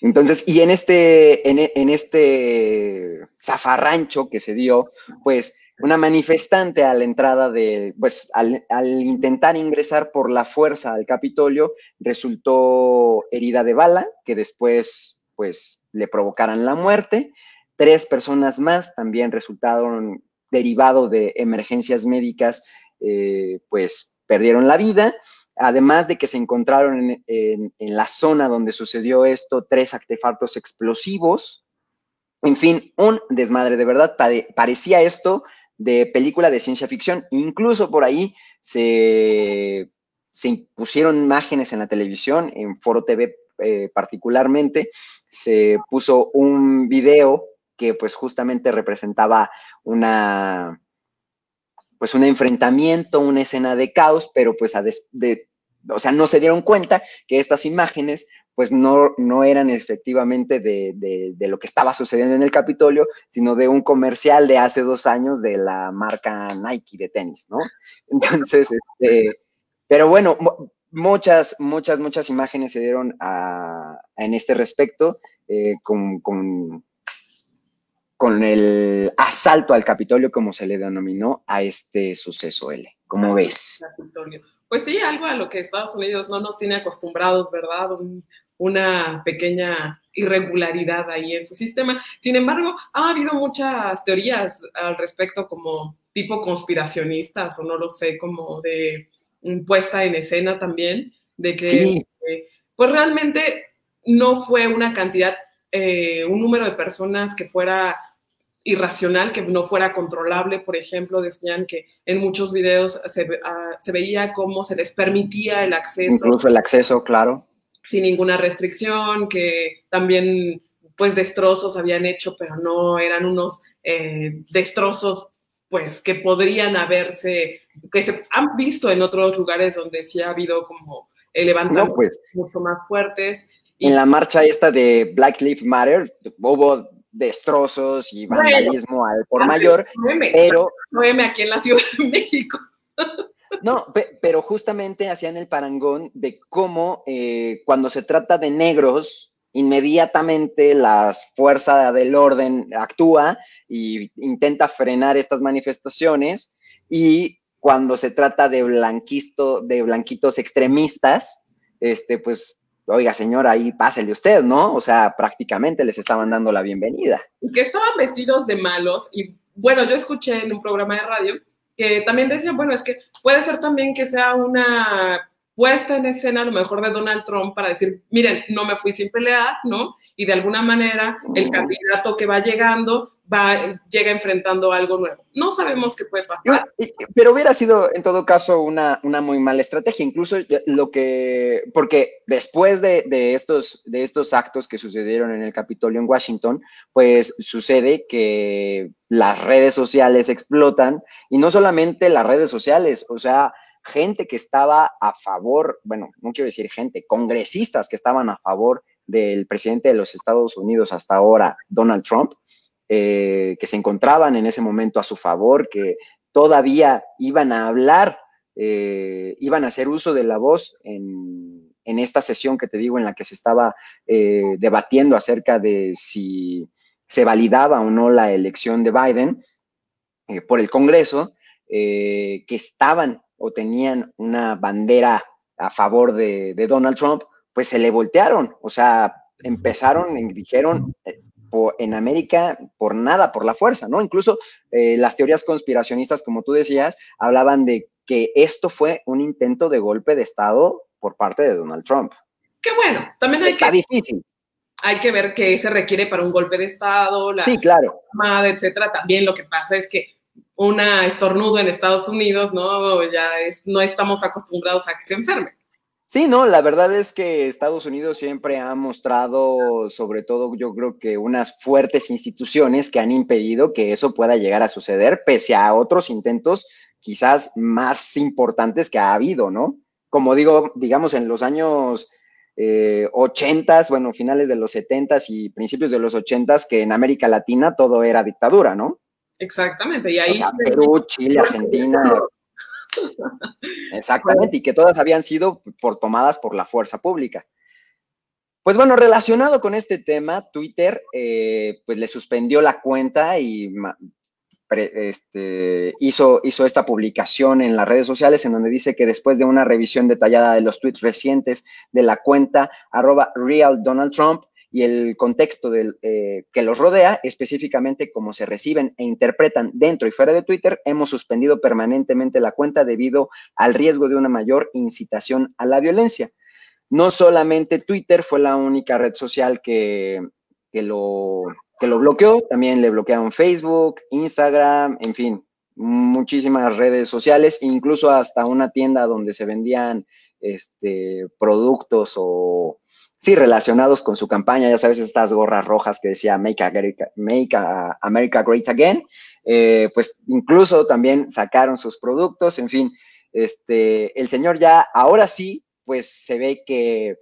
Entonces, 0.00 0.44
y 0.48 0.62
en 0.62 0.70
este, 0.70 1.46
en, 1.46 1.58
en 1.74 1.90
este 1.90 3.18
zafarrancho 3.38 4.30
que 4.30 4.40
se 4.40 4.54
dio, 4.54 4.92
pues 5.22 5.58
una 5.80 5.98
manifestante 5.98 6.84
a 6.84 6.94
la 6.94 7.04
entrada 7.04 7.50
de, 7.50 7.94
pues 8.00 8.30
al, 8.32 8.64
al, 8.70 8.88
intentar 8.88 9.56
ingresar 9.56 10.10
por 10.10 10.30
la 10.30 10.46
fuerza 10.46 10.94
al 10.94 11.04
Capitolio, 11.04 11.74
resultó 12.00 13.24
herida 13.30 13.62
de 13.62 13.74
bala, 13.74 14.08
que 14.24 14.34
después, 14.34 15.22
pues, 15.34 15.84
le 15.92 16.08
provocaran 16.08 16.64
la 16.64 16.74
muerte. 16.74 17.34
Tres 17.78 18.06
personas 18.06 18.58
más 18.58 18.96
también 18.96 19.30
resultaron 19.30 20.24
derivado 20.50 21.08
de 21.08 21.32
emergencias 21.36 22.04
médicas, 22.04 22.64
eh, 22.98 23.60
pues, 23.68 24.20
perdieron 24.26 24.66
la 24.66 24.76
vida. 24.76 25.14
Además 25.54 26.08
de 26.08 26.18
que 26.18 26.26
se 26.26 26.38
encontraron 26.38 27.22
en, 27.26 27.72
en, 27.78 27.96
la 27.96 28.08
zona 28.08 28.48
donde 28.48 28.72
sucedió 28.72 29.24
esto 29.24 29.64
tres 29.64 29.94
artefactos 29.94 30.56
explosivos, 30.56 31.64
en 32.42 32.56
fin, 32.56 32.92
un 32.96 33.20
desmadre, 33.30 33.76
de 33.76 33.84
verdad, 33.84 34.16
pare, 34.16 34.48
parecía 34.56 35.00
esto 35.02 35.44
de 35.76 36.06
película 36.06 36.50
de 36.50 36.58
ciencia 36.58 36.88
ficción. 36.88 37.26
Incluso 37.30 37.92
por 37.92 38.02
ahí 38.02 38.34
se, 38.60 39.88
se 40.32 40.68
pusieron 40.74 41.22
imágenes 41.22 41.72
en 41.72 41.78
la 41.78 41.86
televisión, 41.86 42.50
en 42.56 42.80
Foro 42.80 43.04
TV 43.04 43.36
eh, 43.58 43.88
particularmente, 43.94 44.90
se 45.28 45.78
puso 45.88 46.30
un 46.32 46.88
video 46.88 47.44
que 47.78 47.94
pues 47.94 48.14
justamente 48.14 48.72
representaba 48.72 49.50
una 49.84 50.82
pues 51.98 52.14
un 52.14 52.24
enfrentamiento, 52.24 53.18
una 53.20 53.40
escena 53.40 53.74
de 53.74 53.92
caos, 53.92 54.30
pero 54.34 54.56
pues 54.56 54.76
a 54.76 54.84
o 55.90 55.98
sea, 55.98 56.12
no 56.12 56.26
se 56.26 56.40
dieron 56.40 56.62
cuenta 56.62 57.02
que 57.26 57.40
estas 57.40 57.64
imágenes 57.64 58.28
pues 58.54 58.72
no, 58.72 59.14
no 59.18 59.44
eran 59.44 59.70
efectivamente 59.70 60.58
de, 60.58 60.92
de, 60.96 61.48
lo 61.48 61.60
que 61.60 61.68
estaba 61.68 61.94
sucediendo 61.94 62.34
en 62.34 62.42
el 62.42 62.50
Capitolio, 62.50 63.06
sino 63.28 63.54
de 63.54 63.68
un 63.68 63.82
comercial 63.82 64.48
de 64.48 64.58
hace 64.58 64.82
dos 64.82 65.06
años 65.06 65.40
de 65.42 65.56
la 65.58 65.92
marca 65.92 66.48
Nike 66.48 66.98
de 66.98 67.08
tenis, 67.08 67.46
¿no? 67.48 67.58
Entonces, 68.08 68.68
este, 68.72 69.38
pero 69.86 70.08
bueno, 70.08 70.36
muchas, 70.90 71.54
muchas, 71.60 72.00
muchas 72.00 72.30
imágenes 72.30 72.72
se 72.72 72.80
dieron 72.80 73.16
a, 73.20 74.00
en 74.16 74.34
este 74.34 74.54
respecto 74.54 75.20
eh, 75.46 75.74
con, 75.82 76.84
con, 78.18 78.44
el 78.44 79.12
asalto 79.16 79.72
al 79.72 79.84
Capitolio, 79.84 80.30
como 80.30 80.52
se 80.52 80.66
le 80.66 80.76
denominó 80.76 81.44
a 81.46 81.62
este 81.62 82.14
suceso 82.14 82.70
L. 82.70 82.86
¿Cómo 83.06 83.32
ves? 83.32 83.82
Pues 84.68 84.84
sí, 84.84 84.98
algo 84.98 85.24
a 85.24 85.34
lo 85.34 85.48
que 85.48 85.60
Estados 85.60 85.94
Unidos 85.94 86.28
no 86.28 86.40
nos 86.40 86.58
tiene 86.58 86.74
acostumbrados, 86.76 87.50
¿verdad? 87.50 87.92
Un, 87.92 88.22
una 88.58 89.22
pequeña 89.24 90.02
irregularidad 90.12 91.10
ahí 91.10 91.34
en 91.34 91.46
su 91.46 91.54
sistema. 91.54 92.04
Sin 92.20 92.36
embargo, 92.36 92.74
ha 92.92 93.10
habido 93.10 93.32
muchas 93.34 94.04
teorías 94.04 94.60
al 94.74 94.96
respecto 94.96 95.46
como 95.46 95.96
tipo 96.12 96.42
conspiracionistas 96.42 97.58
o 97.58 97.62
no 97.62 97.76
lo 97.76 97.88
sé, 97.88 98.18
como 98.18 98.60
de 98.60 99.08
puesta 99.66 100.04
en 100.04 100.16
escena 100.16 100.58
también, 100.58 101.14
de 101.36 101.56
que 101.56 101.66
sí. 101.66 102.06
eh, 102.28 102.48
pues 102.74 102.90
realmente 102.90 103.66
no 104.04 104.42
fue 104.42 104.66
una 104.66 104.92
cantidad, 104.92 105.36
eh, 105.70 106.24
un 106.24 106.40
número 106.40 106.64
de 106.64 106.72
personas 106.72 107.34
que 107.36 107.48
fuera 107.48 107.96
irracional, 108.68 109.32
que 109.32 109.42
no 109.42 109.62
fuera 109.62 109.92
controlable. 109.92 110.60
Por 110.60 110.76
ejemplo, 110.76 111.20
decían 111.20 111.66
que 111.66 111.86
en 112.04 112.18
muchos 112.18 112.52
videos 112.52 113.00
se, 113.06 113.24
uh, 113.24 113.76
se 113.80 113.92
veía 113.92 114.32
cómo 114.32 114.64
se 114.64 114.76
les 114.76 114.92
permitía 114.92 115.64
el 115.64 115.72
acceso. 115.72 116.24
Incluso 116.24 116.48
el 116.48 116.56
acceso, 116.56 117.02
claro 117.02 117.48
sin 117.88 118.02
ninguna 118.02 118.36
restricción, 118.36 119.28
que 119.28 119.84
también 119.88 120.62
pues 120.94 121.14
destrozos 121.14 121.76
habían 121.76 122.04
hecho, 122.04 122.36
pero 122.38 122.56
no 122.56 122.98
eran 122.98 123.24
unos 123.24 123.60
eh, 123.82 124.42
destrozos 124.50 125.32
pues 125.70 126.00
que 126.00 126.16
podrían 126.16 126.76
haberse, 126.76 127.62
que 127.92 128.02
se 128.02 128.22
han 128.30 128.56
visto 128.56 128.90
en 128.90 129.00
otros 129.00 129.36
lugares 129.38 129.74
donde 129.74 130.02
sí 130.02 130.20
ha 130.20 130.30
habido 130.30 130.66
como 130.66 131.10
levantamientos 131.32 131.88
no, 131.88 131.94
pues, 131.94 132.20
mucho 132.34 132.60
más 132.60 132.78
fuertes. 132.88 133.46
En 133.78 133.94
la 133.94 134.04
marcha 134.04 134.44
esta 134.44 134.70
de 134.70 135.12
Black 135.14 135.40
Lives 135.40 135.62
Matter 135.62 136.12
hubo 136.40 136.90
destrozos 137.10 138.12
y 138.12 138.26
vandalismo 138.26 138.98
bueno, 138.98 139.14
al 139.20 139.26
por 139.26 139.46
mayor, 139.46 139.86
pero... 140.32 140.70
aquí 141.24 141.42
en 141.42 141.50
la 141.50 141.60
Ciudad 141.60 141.82
de 141.98 142.04
México. 142.04 142.58
No, 143.62 143.86
pe 143.94 144.18
pero 144.20 144.42
justamente 144.42 145.08
hacían 145.08 145.36
el 145.36 145.48
parangón 145.48 146.10
de 146.14 146.38
cómo 146.48 147.02
eh, 147.06 147.62
cuando 147.64 147.88
se 147.88 148.02
trata 148.02 148.36
de 148.36 148.50
negros, 148.50 149.32
inmediatamente 149.52 150.74
la 150.74 151.16
fuerza 151.34 151.92
del 151.92 152.14
orden 152.14 152.68
actúa 152.76 153.38
y 153.66 154.10
intenta 154.22 154.68
frenar 154.68 155.16
estas 155.16 155.40
manifestaciones 155.40 156.56
y 156.88 157.38
cuando 157.60 157.96
se 157.96 158.10
trata 158.10 158.48
de, 158.48 158.62
blanquisto, 158.62 159.60
de 159.60 159.82
blanquitos 159.82 160.38
extremistas, 160.38 161.46
este, 161.80 162.18
pues, 162.18 162.57
oiga, 162.88 163.12
señora, 163.12 163.52
ahí 163.52 163.72
pásele 163.72 164.12
usted, 164.12 164.42
¿no? 164.42 164.74
O 164.74 164.80
sea, 164.80 165.14
prácticamente 165.16 165.84
les 165.84 165.98
estaban 165.98 166.30
dando 166.30 166.50
la 166.50 166.62
bienvenida. 166.62 167.20
Y 167.40 167.52
que 167.52 167.60
estaban 167.60 167.90
vestidos 167.96 168.46
de 168.46 168.56
malos 168.56 169.08
y, 169.12 169.34
bueno, 169.54 169.84
yo 169.84 169.94
escuché 169.94 170.44
en 170.44 170.52
un 170.52 170.62
programa 170.62 170.94
de 170.94 171.00
radio 171.00 171.34
que 171.76 172.02
también 172.02 172.28
decían, 172.28 172.56
bueno, 172.56 172.72
es 172.72 172.82
que 172.82 172.98
puede 173.22 173.42
ser 173.42 173.60
también 173.60 173.94
que 173.94 174.06
sea 174.06 174.34
una 174.34 175.27
puesta 175.58 175.96
en 175.96 176.06
escena 176.06 176.42
a 176.42 176.44
lo 176.44 176.52
mejor 176.52 176.80
de 176.80 176.90
Donald 176.90 177.24
Trump 177.24 177.52
para 177.52 177.70
decir, 177.70 178.04
miren, 178.10 178.44
no 178.48 178.64
me 178.64 178.76
fui 178.76 178.92
sin 178.92 179.10
pelear, 179.10 179.56
¿no? 179.64 179.96
Y 180.14 180.24
de 180.24 180.32
alguna 180.32 180.62
manera 180.62 181.18
el 181.34 181.50
candidato 181.50 182.16
que 182.16 182.26
va 182.26 182.38
llegando 182.38 183.14
va, 183.32 183.76
llega 183.90 184.12
enfrentando 184.12 184.70
algo 184.70 184.98
nuevo. 184.98 185.24
No 185.34 185.50
sabemos 185.50 185.96
qué 185.96 186.04
puede 186.04 186.26
pasar. 186.26 186.70
Pero 187.12 187.32
hubiera 187.32 187.54
sido 187.54 187.90
en 187.92 188.04
todo 188.04 188.24
caso 188.24 188.60
una, 188.62 189.00
una 189.02 189.20
muy 189.20 189.40
mala 189.40 189.62
estrategia, 189.62 190.06
incluso 190.06 190.36
lo 190.66 190.92
que, 190.92 191.64
porque 191.74 192.22
después 192.28 192.80
de, 192.80 193.02
de, 193.08 193.34
estos, 193.34 193.82
de 193.84 194.04
estos 194.04 194.32
actos 194.32 194.68
que 194.68 194.78
sucedieron 194.78 195.34
en 195.34 195.42
el 195.42 195.52
Capitolio 195.52 196.00
en 196.00 196.08
Washington, 196.08 196.62
pues 196.92 197.34
sucede 197.40 198.06
que 198.08 198.90
las 199.08 199.42
redes 199.42 199.74
sociales 199.74 200.28
explotan 200.28 201.02
y 201.30 201.38
no 201.38 201.50
solamente 201.50 202.10
las 202.10 202.24
redes 202.24 202.48
sociales, 202.48 203.06
o 203.08 203.18
sea, 203.18 203.52
gente 203.88 204.26
que 204.26 204.36
estaba 204.36 204.92
a 205.00 205.14
favor, 205.14 205.80
bueno, 205.82 206.10
no 206.20 206.32
quiero 206.32 206.46
decir 206.46 206.70
gente, 206.70 207.04
congresistas 207.06 207.88
que 207.88 207.96
estaban 207.96 208.30
a 208.30 208.38
favor 208.38 208.84
del 209.06 209.46
presidente 209.46 209.88
de 209.88 209.94
los 209.94 210.14
Estados 210.14 210.56
Unidos 210.56 210.92
hasta 210.92 211.16
ahora, 211.16 211.56
Donald 211.68 212.04
Trump, 212.04 212.32
eh, 212.90 213.56
que 213.58 213.66
se 213.66 213.76
encontraban 213.76 214.36
en 214.36 214.46
ese 214.46 214.62
momento 214.62 215.00
a 215.00 215.02
su 215.02 215.16
favor, 215.16 215.68
que 215.68 215.96
todavía 216.32 217.04
iban 217.18 217.52
a 217.52 217.68
hablar, 217.68 218.18
eh, 218.54 219.36
iban 219.40 219.64
a 219.64 219.68
hacer 219.68 219.88
uso 219.88 220.14
de 220.14 220.24
la 220.24 220.38
voz 220.38 220.74
en, 220.84 221.74
en, 221.84 221.98
esta 221.98 222.22
sesión 222.22 222.56
que 222.56 222.68
te 222.68 222.78
digo 222.78 222.98
en 222.98 223.04
la 223.04 223.14
que 223.14 223.24
se 223.24 223.34
estaba 223.34 223.74
eh, 224.06 224.56
debatiendo 224.58 225.16
acerca 225.16 225.58
de 225.58 225.92
si 225.94 226.68
se 227.08 227.24
validaba 227.24 227.80
o 227.80 227.90
no 227.90 228.10
la 228.10 228.32
elección 228.32 228.82
de 228.84 228.92
Biden 228.92 229.44
por 230.46 230.60
el 230.60 230.68
Congreso, 230.68 231.32
que 231.66 232.44
estaban 232.48 233.22
o 233.38 233.52
tenían 233.52 234.12
una 234.16 234.54
bandera 234.54 235.24
a 235.56 235.70
favor 235.70 236.12
de, 236.12 236.54
de, 236.54 236.66
Donald 236.66 236.96
Trump, 236.96 237.22
pues 237.52 237.68
se 237.68 237.78
le 237.78 237.90
voltearon, 237.90 238.54
o 238.60 238.70
sea, 238.70 239.14
empezaron 239.40 240.16
y 240.16 240.32
dijeron 240.32 240.94
eh, 241.04 241.20
por, 241.50 241.74
en 241.78 241.94
América 241.94 242.58
por 242.76 242.94
nada, 242.94 243.32
por 243.32 243.44
la 243.44 243.54
fuerza, 243.54 243.88
¿no? 243.88 244.00
Incluso 244.00 244.38
eh, 244.70 244.96
las 244.96 245.16
teorías 245.16 245.44
conspiracionistas, 245.44 246.22
como 246.22 246.42
tú 246.42 246.52
decías, 246.52 246.96
hablaban 247.18 247.64
de 247.64 247.88
que 248.06 248.32
esto 248.34 248.68
fue 248.68 249.02
un 249.06 249.20
intento 249.20 249.68
de 249.68 249.78
golpe 249.78 250.14
de 250.14 250.22
Estado 250.22 250.82
por 250.98 251.16
parte 251.16 251.42
de 251.42 251.56
Donald 251.56 251.84
Trump. 251.84 252.12
Qué 252.60 252.70
bueno, 252.74 253.06
también 253.18 253.42
hay 253.42 253.52
Está 253.52 253.70
que... 253.70 253.78
difícil. 253.78 254.22
Hay 254.84 255.00
que 255.00 255.10
ver 255.10 255.34
qué 255.34 255.58
se 255.58 255.70
requiere 255.70 256.06
para 256.06 256.22
un 256.22 256.30
golpe 256.30 256.56
de 256.56 256.64
Estado, 256.64 257.32
la 257.32 257.44
sí, 257.44 257.58
claro. 257.58 258.02
armada, 258.12 258.48
etcétera. 258.48 258.92
También 258.92 259.24
lo 259.24 259.34
que 259.34 259.42
pasa 259.42 259.76
es 259.76 259.88
que 259.88 260.17
una 260.58 261.06
estornudo 261.06 261.58
en 261.58 261.68
Estados 261.68 262.08
Unidos, 262.08 262.52
¿no? 262.52 263.02
Ya 263.10 263.40
es, 263.46 263.62
no 263.64 263.80
estamos 263.80 264.24
acostumbrados 264.24 264.88
a 264.88 264.98
que 264.98 265.04
se 265.04 265.14
enferme. 265.14 265.52
Sí, 266.08 266.26
no, 266.26 266.46
la 266.46 266.62
verdad 266.62 266.92
es 266.92 267.12
que 267.12 267.46
Estados 267.46 267.86
Unidos 267.86 268.18
siempre 268.18 268.58
ha 268.58 268.74
mostrado, 268.74 269.88
sobre 269.88 270.24
todo 270.24 270.54
yo 270.56 270.74
creo 270.74 270.98
que 270.98 271.16
unas 271.16 271.62
fuertes 271.62 272.10
instituciones 272.10 272.90
que 272.90 272.98
han 272.98 273.12
impedido 273.12 273.72
que 273.72 273.92
eso 273.92 274.14
pueda 274.14 274.36
llegar 274.36 274.62
a 274.62 274.68
suceder, 274.68 275.22
pese 275.24 275.54
a 275.54 275.74
otros 275.74 276.10
intentos 276.10 276.66
quizás 276.98 277.52
más 277.56 278.16
importantes 278.16 278.90
que 278.90 278.98
ha 278.98 279.14
habido, 279.14 279.50
¿no? 279.50 279.76
Como 280.08 280.34
digo, 280.34 280.72
digamos, 280.74 281.14
en 281.14 281.28
los 281.28 281.42
años 281.42 282.08
eh, 282.56 283.08
80, 283.12 283.86
bueno, 283.90 284.12
finales 284.12 284.48
de 284.48 284.56
los 284.56 284.72
70 284.72 285.18
y 285.28 285.50
principios 285.50 285.92
de 285.92 286.00
los 286.00 286.14
80, 286.14 286.56
que 286.68 286.82
en 286.82 286.90
América 286.90 287.28
Latina 287.28 287.76
todo 287.76 288.02
era 288.02 288.24
dictadura, 288.24 288.74
¿no? 288.74 288.98
Exactamente, 289.38 290.10
y 290.10 290.18
ahí... 290.18 290.32
O 290.32 290.34
sea, 290.34 290.52
Perú, 290.52 291.04
Chile, 291.06 291.38
Argentina. 291.38 292.20
Exactamente, 293.92 294.58
y 294.58 294.62
que 294.62 294.72
todas 294.72 294.98
habían 294.98 295.22
sido 295.22 295.62
por 295.80 295.98
tomadas 295.98 296.38
por 296.38 296.54
la 296.54 296.64
fuerza 296.64 296.98
pública. 296.98 297.46
pues 298.62 298.76
bueno, 298.76 298.96
relacionado 298.96 299.60
con 299.60 299.74
este 299.74 299.98
tema, 299.98 300.50
Twitter 300.50 301.02
eh, 301.12 301.82
pues 301.86 301.98
le 301.98 302.08
suspendió 302.08 302.60
la 302.60 302.80
cuenta 302.80 303.38
y 303.38 303.72
este, 304.70 305.94
hizo, 305.98 306.40
hizo 306.44 306.66
esta 306.66 306.84
publicación 306.84 307.62
en 307.62 307.76
las 307.76 307.88
redes 307.88 308.06
sociales 308.06 308.44
en 308.44 308.52
donde 308.52 308.68
dice 308.68 308.94
que 308.94 309.06
después 309.06 309.38
de 309.38 309.44
una 309.44 309.64
revisión 309.64 310.08
detallada 310.08 310.54
de 310.54 310.60
los 310.60 310.78
tweets 310.78 311.00
recientes 311.00 311.64
de 311.92 312.02
la 312.02 312.16
cuenta 312.18 312.70
arroba 312.90 313.32
real 313.34 313.82
Donald 313.82 314.12
Trump 314.12 314.44
y 314.70 314.82
el 314.82 315.16
contexto 315.16 315.70
del, 315.70 315.98
eh, 316.02 316.44
que 316.52 316.62
los 316.62 316.78
rodea, 316.78 317.20
específicamente 317.22 318.10
cómo 318.12 318.32
se 318.32 318.46
reciben 318.46 318.94
e 318.98 319.04
interpretan 319.04 319.70
dentro 319.74 320.06
y 320.06 320.10
fuera 320.10 320.32
de 320.32 320.42
Twitter, 320.42 320.80
hemos 320.84 321.10
suspendido 321.10 321.60
permanentemente 321.60 322.40
la 322.40 322.52
cuenta 322.52 322.84
debido 322.84 323.30
al 323.56 323.74
riesgo 323.74 324.08
de 324.08 324.16
una 324.16 324.28
mayor 324.28 324.70
incitación 324.74 325.54
a 325.56 325.66
la 325.66 325.80
violencia. 325.80 326.28
No 326.90 327.10
solamente 327.10 327.80
Twitter 327.80 328.22
fue 328.22 328.40
la 328.40 328.56
única 328.56 328.98
red 328.98 329.14
social 329.14 329.60
que, 329.62 330.26
que 330.70 330.82
lo 330.82 331.44
que 331.78 331.86
lo 331.86 331.98
bloqueó, 331.98 332.42
también 332.42 332.80
le 332.80 332.90
bloquearon 332.90 333.30
Facebook, 333.30 334.00
Instagram, 334.10 334.98
en 335.00 335.14
fin, 335.14 335.44
muchísimas 335.76 336.76
redes 336.76 337.08
sociales, 337.08 337.58
incluso 337.62 338.10
hasta 338.10 338.46
una 338.46 338.70
tienda 338.70 339.06
donde 339.06 339.32
se 339.32 339.44
vendían 339.44 340.04
este, 340.40 341.28
productos 341.38 342.14
o, 342.16 342.80
sí, 343.18 343.34
relacionados 343.34 344.02
con 344.02 344.16
su 344.16 344.26
campaña, 344.26 344.70
ya 344.70 344.78
sabes, 344.78 344.98
estas 344.98 345.32
gorras 345.32 345.64
rojas 345.64 345.98
que 346.00 346.08
decía 346.08 346.38
Make, 346.38 346.62
America, 348.00 348.42
Great 348.42 348.68
Again, 348.68 349.02
eh, 349.44 349.90
pues 349.94 350.18
incluso 350.26 350.86
también 350.86 351.30
sacaron 351.30 351.76
sus 351.76 351.98
productos, 351.98 352.58
en 352.58 352.68
fin, 352.68 352.92
este, 353.32 354.18
el 354.18 354.28
señor 354.28 354.58
ya, 354.58 354.86
ahora 354.94 355.28
sí, 355.28 355.64
pues 355.84 356.24
se 356.24 356.38
ve 356.38 356.62
que 356.66 357.16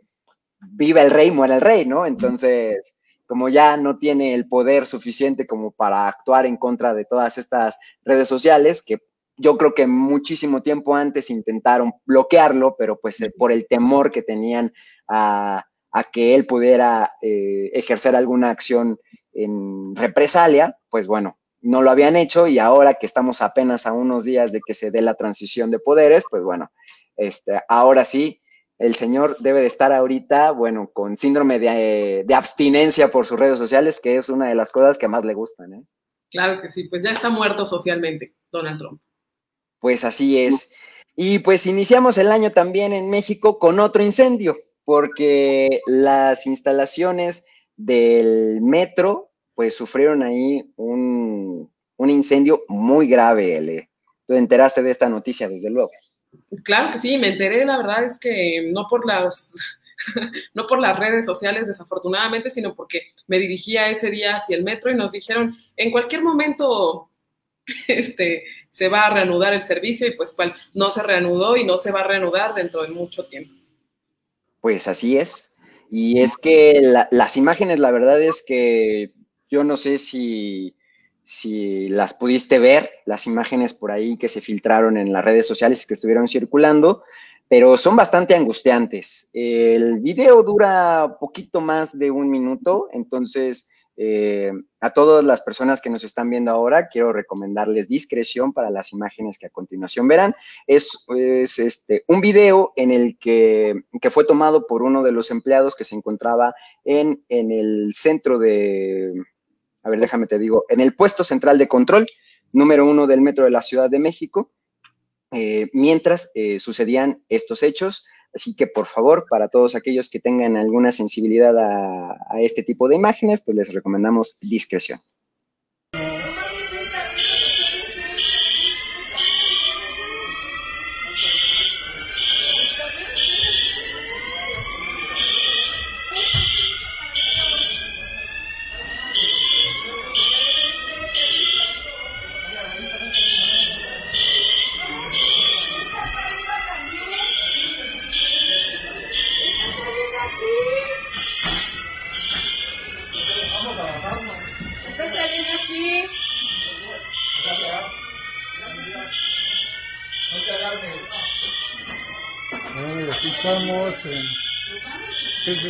viva 0.60 1.02
el 1.02 1.10
rey, 1.10 1.30
muera 1.30 1.56
el 1.56 1.60
rey, 1.60 1.84
¿no? 1.84 2.06
Entonces 2.06 2.96
como 3.26 3.48
ya 3.48 3.76
no 3.76 3.98
tiene 3.98 4.34
el 4.34 4.48
poder 4.48 4.86
suficiente 4.86 5.46
como 5.46 5.72
para 5.72 6.08
actuar 6.08 6.46
en 6.46 6.56
contra 6.56 6.94
de 6.94 7.04
todas 7.04 7.38
estas 7.38 7.78
redes 8.04 8.28
sociales, 8.28 8.82
que 8.82 8.98
yo 9.36 9.58
creo 9.58 9.74
que 9.74 9.86
muchísimo 9.86 10.62
tiempo 10.62 10.94
antes 10.94 11.28
intentaron 11.28 11.92
bloquearlo, 12.06 12.76
pero 12.78 12.98
pues 12.98 13.18
por 13.36 13.52
el 13.52 13.66
temor 13.68 14.10
que 14.10 14.22
tenían 14.22 14.72
a, 15.08 15.64
que 16.04 16.34
él 16.34 16.46
pudiera 16.46 17.12
eh, 17.22 17.70
ejercer 17.74 18.16
alguna 18.16 18.50
acción 18.50 18.98
en 19.32 19.94
represalia, 19.96 20.78
pues 20.88 21.06
bueno, 21.06 21.38
no 21.60 21.82
lo 21.82 21.90
habían 21.90 22.16
hecho 22.16 22.46
y 22.46 22.58
ahora 22.58 22.94
que 22.94 23.06
estamos 23.06 23.42
apenas 23.42 23.86
a 23.86 23.92
unos 23.92 24.24
días 24.24 24.52
de 24.52 24.60
que 24.66 24.74
se 24.74 24.90
dé 24.90 25.02
la 25.02 25.14
transición 25.14 25.70
de 25.70 25.78
poderes, 25.78 26.24
pues 26.30 26.42
bueno, 26.42 26.70
este, 27.16 27.60
ahora 27.68 28.04
sí 28.04 28.40
el 28.78 28.94
señor 28.94 29.36
debe 29.40 29.60
de 29.60 29.66
estar 29.66 29.92
ahorita, 29.92 30.50
bueno, 30.50 30.90
con 30.92 31.16
síndrome 31.16 31.58
de, 31.58 32.26
abstinencia 32.34 33.08
por 33.08 33.24
sus 33.24 33.38
redes 33.38 33.58
sociales, 33.58 34.00
que 34.02 34.16
es 34.16 34.28
una 34.28 34.48
de 34.48 34.54
las 34.54 34.70
cosas 34.70 34.98
que 34.98 35.08
más 35.08 35.24
le 35.24 35.34
gustan. 35.34 35.72
¿eh? 35.72 35.82
Claro 36.30 36.60
que 36.60 36.68
sí, 36.68 36.84
pues 36.88 37.02
ya 37.02 37.10
está 37.10 37.30
muerto 37.30 37.64
socialmente 37.64 38.34
Donald 38.52 38.78
Trump. 38.78 39.00
Pues 39.80 40.04
así 40.04 40.38
es. 40.38 40.74
Y 41.14 41.38
pues 41.38 41.66
iniciamos 41.66 42.18
el 42.18 42.30
año 42.30 42.52
también 42.52 42.92
en 42.92 43.08
México 43.08 43.58
con 43.58 43.80
otro 43.80 44.02
incendio, 44.02 44.58
porque 44.86 45.80
las 45.86 46.46
instalaciones 46.46 47.44
del 47.76 48.60
metro, 48.62 49.32
pues 49.56 49.76
sufrieron 49.76 50.22
ahí 50.22 50.64
un, 50.76 51.70
un 51.96 52.10
incendio 52.10 52.62
muy 52.68 53.08
grave, 53.08 53.56
L. 53.56 53.90
Tú 54.26 54.34
enteraste 54.34 54.84
de 54.84 54.92
esta 54.92 55.08
noticia, 55.08 55.48
desde 55.48 55.70
luego. 55.70 55.90
Claro 56.62 56.92
que 56.92 56.98
sí, 56.98 57.18
me 57.18 57.28
enteré, 57.28 57.64
la 57.64 57.78
verdad 57.78 58.04
es 58.04 58.16
que 58.16 58.70
no 58.72 58.86
por 58.88 59.04
las, 59.04 59.54
no 60.54 60.68
por 60.68 60.78
las 60.78 60.96
redes 60.96 61.26
sociales 61.26 61.66
desafortunadamente, 61.66 62.48
sino 62.48 62.72
porque 62.76 63.08
me 63.26 63.40
dirigía 63.40 63.90
ese 63.90 64.08
día 64.08 64.36
hacia 64.36 64.56
el 64.56 64.62
metro 64.62 64.92
y 64.92 64.94
nos 64.94 65.10
dijeron, 65.10 65.56
en 65.76 65.90
cualquier 65.90 66.22
momento 66.22 67.10
este, 67.88 68.44
se 68.70 68.88
va 68.88 69.06
a 69.06 69.10
reanudar 69.14 69.52
el 69.52 69.64
servicio 69.64 70.06
y 70.06 70.12
pues 70.12 70.32
cual 70.32 70.54
no 70.74 70.90
se 70.90 71.02
reanudó 71.02 71.56
y 71.56 71.64
no 71.64 71.76
se 71.76 71.90
va 71.90 72.02
a 72.02 72.06
reanudar 72.06 72.54
dentro 72.54 72.82
de 72.82 72.88
mucho 72.88 73.26
tiempo. 73.26 73.55
Pues 74.66 74.88
así 74.88 75.16
es. 75.16 75.54
Y 75.92 76.22
es 76.22 76.36
que 76.36 76.82
las 77.12 77.36
imágenes, 77.36 77.78
la 77.78 77.92
verdad 77.92 78.20
es 78.20 78.42
que 78.44 79.12
yo 79.48 79.62
no 79.62 79.76
sé 79.76 79.96
si 79.98 80.74
si 81.22 81.88
las 81.88 82.14
pudiste 82.14 82.58
ver, 82.58 82.90
las 83.04 83.28
imágenes 83.28 83.74
por 83.74 83.92
ahí 83.92 84.18
que 84.18 84.28
se 84.28 84.40
filtraron 84.40 84.96
en 84.96 85.12
las 85.12 85.24
redes 85.24 85.46
sociales 85.46 85.84
y 85.84 85.86
que 85.86 85.94
estuvieron 85.94 86.26
circulando, 86.26 87.04
pero 87.46 87.76
son 87.76 87.94
bastante 87.94 88.34
angustiantes. 88.34 89.30
El 89.32 90.00
video 90.00 90.42
dura 90.42 91.16
poquito 91.20 91.60
más 91.60 91.96
de 91.96 92.10
un 92.10 92.28
minuto, 92.28 92.88
entonces 92.92 93.70
eh, 93.96 94.52
a 94.80 94.90
todas 94.90 95.24
las 95.24 95.42
personas 95.42 95.80
que 95.80 95.90
nos 95.90 96.04
están 96.04 96.30
viendo 96.30 96.50
ahora, 96.50 96.88
quiero 96.88 97.12
recomendarles 97.12 97.88
discreción 97.88 98.52
para 98.52 98.70
las 98.70 98.92
imágenes 98.92 99.38
que 99.38 99.46
a 99.46 99.50
continuación 99.50 100.06
verán. 100.08 100.34
Es, 100.66 101.06
este, 101.58 102.04
un 102.06 102.20
video 102.20 102.72
en 102.76 102.90
el 102.90 103.18
que, 103.18 103.84
fue 104.10 104.24
tomado 104.24 104.66
por 104.66 104.82
uno 104.82 105.02
de 105.02 105.12
los 105.12 105.30
empleados 105.30 105.74
que 105.76 105.84
se 105.84 105.96
encontraba 105.96 106.54
en, 106.84 107.24
en 107.28 107.50
el 107.50 107.92
centro 107.94 108.38
de 108.38 109.14
a 109.86 109.88
ver, 109.88 110.00
déjame 110.00 110.26
te 110.26 110.40
digo, 110.40 110.64
en 110.68 110.80
el 110.80 110.96
puesto 110.96 111.22
central 111.22 111.58
de 111.58 111.68
control 111.68 112.08
número 112.52 112.84
uno 112.84 113.06
del 113.06 113.20
metro 113.20 113.44
de 113.44 113.52
la 113.52 113.62
Ciudad 113.62 113.88
de 113.88 114.00
México, 114.00 114.50
eh, 115.30 115.68
mientras 115.72 116.32
eh, 116.34 116.58
sucedían 116.58 117.22
estos 117.28 117.62
hechos. 117.62 118.04
Así 118.36 118.54
que, 118.54 118.66
por 118.66 118.84
favor, 118.84 119.26
para 119.30 119.48
todos 119.48 119.74
aquellos 119.74 120.10
que 120.10 120.20
tengan 120.20 120.56
alguna 120.56 120.92
sensibilidad 120.92 121.56
a, 121.58 122.42
este 122.42 122.62
tipo 122.62 122.86
de 122.86 122.96
imágenes, 122.96 123.40
pues 123.40 123.56
les 123.56 123.72
recomendamos 123.72 124.36
discreción. 124.40 125.00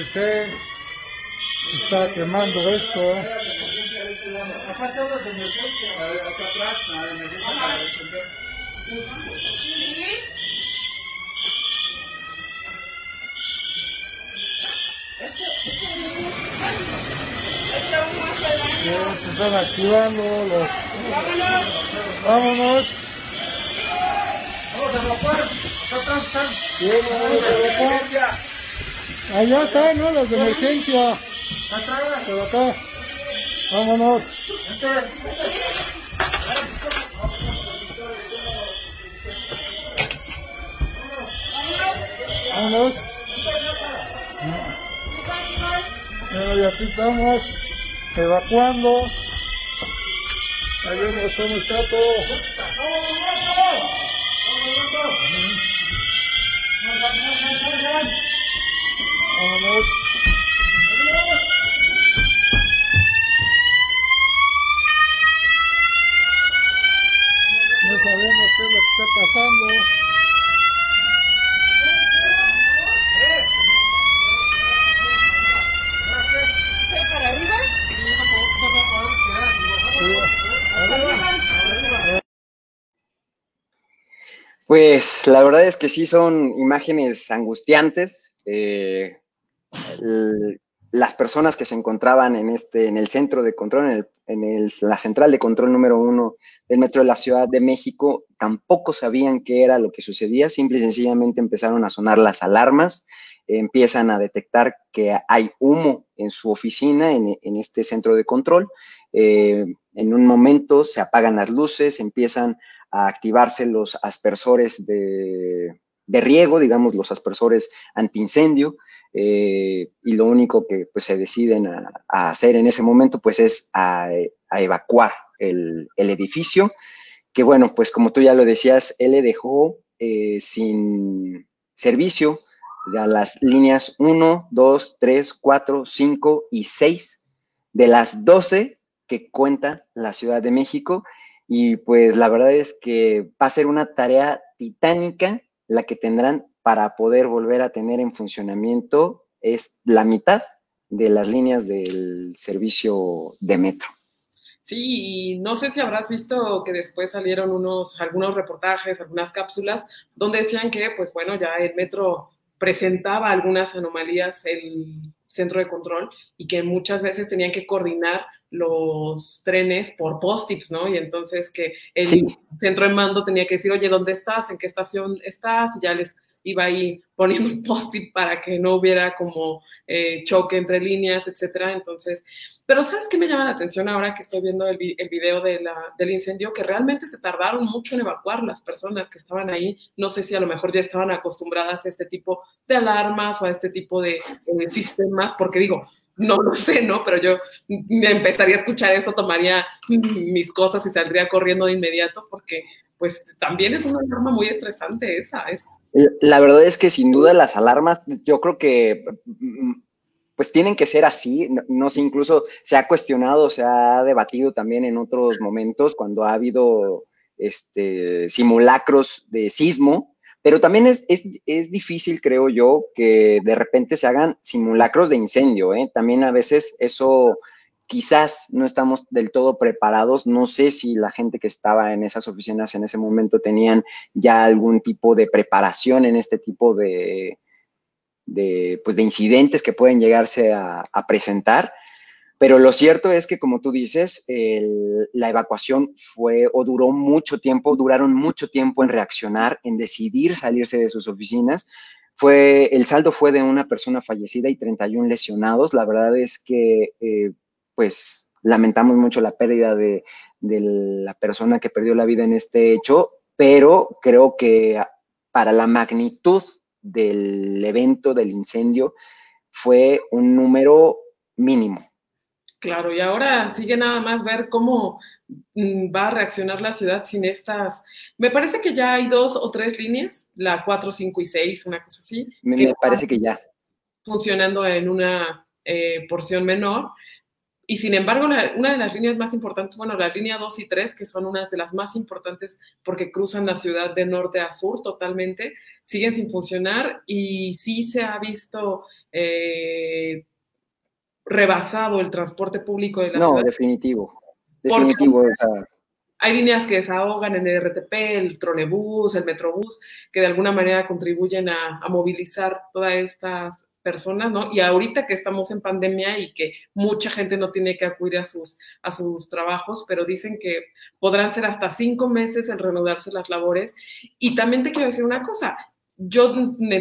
Se 0.05 0.49
está 1.85 2.11
quemando 2.15 2.71
esto. 2.71 3.19
Acá 4.71 4.95
todo 4.95 5.19
de 5.19 5.31
emergencia. 5.31 5.93
Acá 5.93 6.45
atrás, 6.49 6.89
la 6.89 7.11
emergencia 7.11 7.49
para 7.61 7.77
resolver. 7.77 8.27
Se 19.23 19.31
están 19.33 19.55
activando 19.55 20.23
los. 20.49 20.69
¡Vámonos! 21.11 21.65
¡Vámonos! 22.25 22.87
¡Vamos 24.79 25.25
a! 25.25 25.66
¡Acá 25.87 26.17
atrás 26.17 26.51
vamos 26.81 27.43
a 27.43 27.49
evacuar! 27.53 28.47
Allá 29.35 29.63
están, 29.65 29.99
¿no? 29.99 30.11
Las 30.11 30.31
de 30.31 30.37
emergencia. 30.37 31.17
Por 32.27 32.41
acá. 32.41 32.75
Vámonos. 33.73 34.23
Vámonos. 42.55 42.95
Bueno, 46.33 46.59
y 46.59 46.65
aquí 46.65 46.85
estamos 46.85 47.43
evacuando. 48.17 49.07
Ahí 50.89 50.99
vemos 50.99 51.33
cómo 51.37 51.57
está 51.57 51.89
todo. 51.91 52.56
No 67.83 67.97
sabemos 67.99 68.49
qué 68.57 68.63
es 68.63 68.71
lo 68.73 68.81
que 68.81 68.89
está 68.93 69.05
pasando. 69.21 69.67
Pues 84.67 85.27
la 85.27 85.45
verdad 85.45 85.65
es 85.67 85.77
que 85.77 85.89
sí 85.89 86.07
son 86.07 86.59
imágenes 86.59 87.31
angustiantes, 87.31 88.35
eh, 88.47 89.21
las 90.93 91.15
personas 91.15 91.57
que 91.57 91.65
se 91.65 91.75
encontraban 91.75 92.37
en, 92.37 92.51
este, 92.51 92.87
en 92.87 92.97
el 92.97 93.09
centro 93.09 93.43
de 93.43 93.55
control, 93.55 94.09
en, 94.27 94.71
la 94.81 94.99
central 94.99 95.31
de 95.31 95.39
control 95.39 95.73
número 95.73 95.99
uno 95.99 96.37
del 96.69 96.79
metro 96.79 97.03
de 97.03 97.09
la 97.09 97.17
Ciudad 97.17 97.49
de 97.49 97.61
México, 97.61 98.25
tampoco 98.39 98.93
sabían 98.93 99.41
qué 99.41 99.63
era 99.63 99.79
lo 99.79 99.93
que 99.93 100.03
sucedía, 100.03 100.49
simple 100.49 100.79
y 100.79 100.83
sencillamente 100.83 101.41
empezaron 101.41 101.85
a 101.85 101.91
sonar 101.91 102.19
las 102.19 102.43
alarmas, 102.43 103.07
empiezan 103.47 104.11
a 104.11 104.19
detectar 104.19 104.75
que 104.93 105.17
hay 105.29 105.51
humo 105.59 106.07
en 106.17 106.31
su 106.31 106.51
oficina, 106.51 107.13
en, 107.13 107.57
este 107.57 107.85
centro 107.85 108.17
de 108.17 108.25
control. 108.25 108.69
Eh, 109.13 109.65
en 109.95 110.15
un 110.15 110.27
momento 110.27 110.85
se 110.85 111.01
apagan 111.01 111.37
las 111.37 111.51
luces, 111.51 112.01
empiezan 112.01 112.57
a 112.91 113.09
activarse 113.09 113.67
los 113.67 113.99
aspersores 114.03 114.87
de, 114.87 115.81
riego, 116.09 116.59
digamos, 116.59 116.95
los 116.95 117.13
aspersores 117.13 117.71
antiincendio, 117.95 118.77
eh, 119.19 119.93
y 120.05 120.13
lo 120.13 120.27
único 120.27 120.67
que 120.67 120.87
pues, 120.93 121.07
se 121.07 121.17
deciden 121.17 121.67
a, 121.67 121.91
hacer 122.07 122.55
en 122.55 122.67
ese 122.67 122.83
momento, 122.83 123.19
pues, 123.19 123.41
es 123.41 123.71
a, 123.73 124.11
evacuar 124.51 125.13
el, 125.39 125.89
edificio, 125.97 126.71
que 127.33 127.43
bueno, 127.43 127.75
pues 127.75 127.91
como 127.91 128.13
tú 128.13 128.21
ya 128.21 128.35
lo 128.35 128.45
decías, 128.45 128.95
él 128.99 129.13
le 129.13 129.23
dejó 129.23 129.79
eh, 129.99 130.39
sin 130.41 131.49
servicio 131.75 132.41
a 132.99 133.07
las 133.07 133.43
líneas 133.43 133.97
1, 133.99 134.49
2, 134.51 134.97
3, 135.01 135.35
4, 135.35 135.87
5 135.87 136.45
y 136.51 136.65
6 136.65 137.25
de 137.73 137.87
las 137.89 138.25
12 138.27 138.79
que 139.07 139.31
cuenta 139.31 139.87
la 139.95 140.13
Ciudad 140.13 140.43
de 140.43 140.51
México 140.51 141.05
y 141.49 141.77
pues 141.77 142.17
la 142.17 142.29
verdad 142.29 142.53
es 142.53 142.79
que 142.81 143.31
va 143.41 143.47
a 143.47 143.51
ser 143.51 143.67
una 143.67 143.95
tarea 143.95 144.43
titánica 144.59 145.43
la 145.69 145.85
que 145.85 145.97
tendrán 145.97 146.47
para 146.67 146.97
poder 146.97 147.29
volver 147.29 147.63
a 147.63 147.71
tener 147.71 148.01
en 148.01 148.13
funcionamiento 148.13 149.29
es 149.41 149.81
la 149.85 150.03
mitad 150.03 150.43
de 150.89 151.09
las 151.11 151.29
líneas 151.29 151.69
del 151.69 152.35
servicio 152.37 153.35
de 153.39 153.57
metro. 153.57 153.87
Sí, 154.63 155.35
y 155.35 155.39
no 155.39 155.55
sé 155.55 155.71
si 155.71 155.79
habrás 155.79 156.09
visto 156.09 156.65
que 156.65 156.73
después 156.73 157.13
salieron 157.13 157.53
unos, 157.53 158.01
algunos 158.01 158.35
reportajes, 158.35 159.01
algunas 159.01 159.31
cápsulas, 159.31 159.87
donde 160.17 160.39
decían 160.39 160.73
que, 160.73 160.91
pues 160.97 161.13
bueno, 161.13 161.37
ya 161.37 161.55
el 161.55 161.73
metro 161.77 162.31
presentaba 162.59 163.31
algunas 163.31 163.77
anomalías 163.77 164.45
el 164.45 165.15
centro 165.29 165.61
de 165.61 165.69
control 165.69 166.11
y 166.37 166.49
que 166.49 166.65
muchas 166.65 167.01
veces 167.01 167.29
tenían 167.29 167.53
que 167.53 167.65
coordinar 167.65 168.27
los 168.51 169.43
trenes 169.45 169.93
por 169.93 170.19
post-its, 170.19 170.73
¿no? 170.73 170.89
Y 170.89 170.97
entonces 170.97 171.53
que 171.53 171.75
el 171.95 172.27
centro 172.59 172.89
de 172.89 172.93
mando 172.93 173.23
tenía 173.23 173.47
que 173.47 173.55
decir, 173.55 173.71
oye, 173.71 173.89
¿dónde 173.89 174.11
estás? 174.11 174.51
¿En 174.51 174.59
qué 174.59 174.67
estación 174.67 175.17
estás? 175.23 175.77
Y 175.77 175.85
ya 175.85 175.95
les 175.95 176.17
iba 176.47 176.65
ahí 176.65 177.03
poniendo 177.17 177.49
un 177.49 177.63
post-it 177.63 178.13
para 178.13 178.41
que 178.41 178.59
no 178.59 178.75
hubiera 178.75 179.17
como 179.17 179.65
eh, 179.87 180.23
choque 180.25 180.57
entre 180.57 180.79
líneas, 180.79 181.27
etcétera. 181.27 181.73
Entonces, 181.73 182.25
pero 182.65 182.85
¿sabes 182.85 183.09
qué 183.11 183.19
me 183.19 183.27
llama 183.27 183.45
la 183.45 183.51
atención 183.51 183.89
ahora 183.89 184.15
que 184.15 184.23
estoy 184.23 184.41
viendo 184.43 184.67
el, 184.69 184.77
video 184.77 185.41
de 185.41 185.61
la, 185.61 185.75
del 185.99 186.11
incendio? 186.11 186.53
Que 186.53 186.63
realmente 186.63 187.09
se 187.09 187.19
tardaron 187.19 187.65
mucho 187.67 187.97
en 187.97 188.03
evacuar 188.03 188.45
las 188.45 188.63
personas 188.63 189.11
que 189.11 189.19
estaban 189.19 189.51
ahí. 189.51 189.77
No 189.97 190.09
sé 190.09 190.23
si 190.23 190.37
a 190.37 190.41
lo 190.41 190.47
mejor 190.47 190.73
ya 190.73 190.81
estaban 190.81 191.11
acostumbradas 191.11 191.85
a 191.85 191.89
este 191.89 192.07
tipo 192.07 192.43
de 192.69 192.77
alarmas 192.77 193.43
o 193.43 193.47
a 193.47 193.51
este 193.51 193.71
tipo 193.71 194.01
de, 194.01 194.21
de 194.47 194.71
sistemas, 194.71 195.35
porque 195.37 195.59
digo, 195.59 195.89
no 196.15 196.37
lo 196.37 196.55
sé, 196.55 196.81
¿no? 196.83 197.03
Pero 197.03 197.21
yo 197.21 197.39
empezaría 197.69 198.55
a 198.55 198.59
escuchar 198.59 198.95
eso, 198.95 199.13
tomaría 199.13 199.67
mis 199.89 200.53
cosas 200.53 200.87
y 200.87 200.91
saldría 200.91 201.29
corriendo 201.29 201.67
de 201.67 201.73
inmediato 201.73 202.29
porque 202.31 202.65
pues 202.99 203.37
también 203.39 203.75
es 203.75 203.85
una 203.85 203.99
alarma 204.01 204.31
muy 204.31 204.49
estresante 204.49 205.19
esa. 205.19 205.43
Es... 205.45 205.65
La 206.21 206.41
verdad 206.41 206.65
es 206.65 206.79
que 206.79 206.91
sin 206.91 207.13
duda 207.13 207.33
las 207.33 207.57
alarmas, 207.57 208.03
yo 208.25 208.41
creo 208.41 208.59
que 208.59 209.05
pues 210.35 210.53
tienen 210.53 210.77
que 210.77 210.87
ser 210.87 211.05
así, 211.07 211.49
no, 211.69 211.89
sé, 211.89 212.01
incluso 212.01 212.45
se 212.63 212.77
ha 212.77 212.87
cuestionado, 212.87 213.49
se 213.49 213.63
ha 213.63 214.05
debatido 214.05 214.53
también 214.53 214.85
en 214.85 214.99
otros 214.99 215.41
momentos 215.41 215.95
cuando 215.95 216.25
ha 216.25 216.35
habido 216.35 217.05
este, 217.39 218.29
simulacros 218.29 219.27
de 219.31 219.49
sismo, 219.49 220.15
pero 220.43 220.61
también 220.61 220.87
es, 220.87 221.07
es, 221.09 221.71
difícil, 221.73 222.21
creo 222.21 222.49
yo, 222.51 222.85
que 222.95 223.41
de 223.43 223.55
repente 223.55 223.97
se 223.97 224.07
hagan 224.07 224.39
simulacros 224.43 225.09
de 225.09 225.17
incendio. 225.17 225.75
¿eh? 225.75 225.91
También 225.93 226.23
a 226.23 226.31
veces 226.31 226.77
eso 226.79 227.39
quizás 227.87 228.47
no 228.51 228.65
estamos 228.65 229.07
del 229.11 229.31
todo 229.31 229.59
preparados. 229.59 230.27
No 230.27 230.47
sé 230.47 230.71
si 230.71 230.95
la 230.95 231.11
gente 231.11 231.39
que 231.39 231.47
estaba 231.47 231.93
en 231.93 232.05
esas 232.05 232.29
oficinas 232.29 232.75
en 232.75 232.85
ese 232.85 232.99
momento 232.99 233.41
tenían 233.41 233.85
ya 234.15 234.45
algún 234.45 234.81
tipo 234.81 235.15
de 235.15 235.29
preparación 235.29 236.05
en 236.05 236.17
este 236.17 236.39
tipo 236.39 236.75
de, 236.75 237.39
pues 238.85 238.97
de 238.97 239.03
incidentes 239.03 239.63
que 239.63 239.73
pueden 239.73 240.01
llegarse 240.01 240.53
a, 240.53 240.85
a 240.93 241.07
presentar. 241.07 241.73
Pero 242.39 242.59
lo 242.59 242.71
cierto 242.71 243.11
es 243.11 243.27
que, 243.27 243.39
como 243.39 243.61
tú 243.61 243.73
dices, 243.73 244.27
la 245.13 245.31
evacuación 245.31 245.95
fue 245.97 246.49
o 246.53 246.65
duró 246.65 246.93
mucho 246.93 247.39
tiempo, 247.39 247.77
duraron 247.77 248.13
mucho 248.13 248.49
tiempo 248.49 248.83
en 248.83 248.91
reaccionar, 248.91 249.59
en 249.63 249.79
decidir 249.79 250.37
salirse 250.37 250.77
de 250.77 250.91
sus 250.91 251.09
oficinas. 251.09 251.71
Fue, 252.15 252.67
el 252.73 252.85
saldo 252.87 253.11
fue 253.13 253.33
de 253.33 253.43
una 253.43 253.67
persona 253.67 254.03
fallecida 254.03 254.51
y 254.51 254.57
31 254.57 255.09
lesionados. 255.09 255.73
La 255.73 255.87
verdad 255.87 256.17
es 256.17 256.39
que, 256.39 256.91
eh, 257.01 257.33
pues, 257.77 258.33
lamentamos 258.43 258.97
mucho 258.97 259.21
la 259.21 259.31
pérdida 259.31 259.77
de, 259.77 260.03
de 260.41 260.61
la 260.61 261.15
persona 261.15 261.61
que 261.61 261.71
perdió 261.71 261.95
la 261.95 262.05
vida 262.05 262.25
en 262.25 262.33
este 262.33 262.73
hecho, 262.73 263.13
pero 263.37 263.99
creo 264.03 264.35
que 264.37 264.83
para 265.31 265.53
la 265.53 265.69
magnitud 265.69 266.43
del 266.83 267.65
evento, 267.65 268.15
del 268.15 268.33
incendio, 268.33 268.95
fue 269.53 270.01
un 270.11 270.35
número 270.35 270.99
mínimo 271.37 271.87
Claro, 272.59 272.93
y 272.93 273.01
ahora 273.01 273.51
sigue 273.51 273.77
nada 273.77 274.01
más 274.01 274.25
ver 274.25 274.49
cómo 274.49 274.99
mm, 275.55 275.95
va 275.95 276.09
a 276.09 276.11
reaccionar 276.11 276.61
la 276.61 276.73
ciudad 276.73 277.05
sin 277.05 277.25
estas. 277.25 277.85
Me 278.17 278.31
parece 278.31 278.61
que 278.61 278.75
ya 278.75 278.95
hay 278.95 279.09
dos 279.09 279.37
o 279.37 279.51
tres 279.51 279.79
líneas, 279.79 280.29
la 280.35 280.65
4, 280.65 280.91
5 280.91 281.21
y 281.21 281.25
6, 281.25 281.67
una 281.67 281.85
cosa 281.85 282.01
así. 282.01 282.29
Me, 282.43 282.75
parece 282.81 283.07
que 283.07 283.19
ya. 283.19 283.39
Funcionando 284.03 284.67
en 284.67 284.89
una 284.89 285.47
eh, 285.65 286.07
porción 286.09 286.45
menor. 286.45 286.91
Y 287.69 287.77
sin 287.79 287.95
embargo, 287.95 288.27
una 288.27 288.73
de 288.73 288.79
las 288.79 288.95
líneas 288.95 289.17
más 289.17 289.35
importantes, 289.35 289.77
bueno, 289.77 289.97
la 289.97 290.09
línea 290.09 290.39
2 290.39 290.59
y 290.61 290.69
3, 290.69 290.95
que 290.95 291.05
son 291.05 291.27
unas 291.27 291.51
de 291.51 291.57
las 291.57 291.75
más 291.75 291.97
importantes 291.97 292.61
porque 292.85 293.11
cruzan 293.11 293.45
la 293.45 293.57
ciudad 293.57 293.95
de 293.95 294.07
norte 294.07 294.41
a 294.41 294.53
sur 294.53 294.83
totalmente, 294.83 295.55
siguen 295.83 296.15
sin 296.15 296.31
funcionar 296.31 297.03
y 297.07 297.55
sí 297.55 297.83
se 297.83 298.03
ha 298.03 298.19
visto 298.21 298.85
eh, 299.11 300.25
rebasado 301.25 302.01
el 302.01 302.11
transporte 302.11 302.61
público 302.61 303.01
de 303.01 303.09
la 303.09 303.19
ciudad. 303.19 303.33
No, 303.33 303.43
definitivo. 303.43 304.21
Definitivo. 304.63 305.25
Hay 306.19 306.33
líneas 306.33 306.67
que 306.67 306.77
desahogan 306.77 307.37
en 307.37 307.47
el 307.47 307.61
RTP, 307.61 307.93
el 307.93 308.39
trolebús, 308.39 309.15
el 309.17 309.25
metrobús, 309.25 309.81
que 310.11 310.21
de 310.21 310.27
alguna 310.27 310.51
manera 310.51 310.87
contribuyen 310.87 311.49
a, 311.49 311.81
movilizar 311.89 312.63
todas 312.73 312.95
estas 312.95 313.71
personas, 313.87 314.33
¿no? 314.33 314.53
Y 314.53 314.59
ahorita 314.59 315.07
que 315.07 315.15
estamos 315.15 315.53
en 315.53 315.61
pandemia 315.61 316.19
y 316.19 316.33
que 316.33 316.55
mucha 316.75 317.09
gente 317.09 317.37
no 317.37 317.53
tiene 317.53 317.77
que 317.77 317.85
acudir 317.85 318.19
a 318.19 318.25
sus, 318.25 318.59
a 318.83 318.91
sus 318.91 319.29
trabajos, 319.29 319.85
pero 319.87 320.05
dicen 320.05 320.39
que 320.41 320.73
podrán 320.99 321.31
ser 321.31 321.47
hasta 321.47 321.71
cinco 321.71 322.09
meses 322.09 322.49
en 322.49 322.59
reanudarse 322.59 323.13
las 323.13 323.29
labores. 323.29 323.77
Y 324.19 324.35
también 324.35 324.65
te 324.65 324.73
quiero 324.73 324.87
decir 324.87 325.05
una 325.05 325.23
cosa, 325.23 325.57
yo 325.97 326.35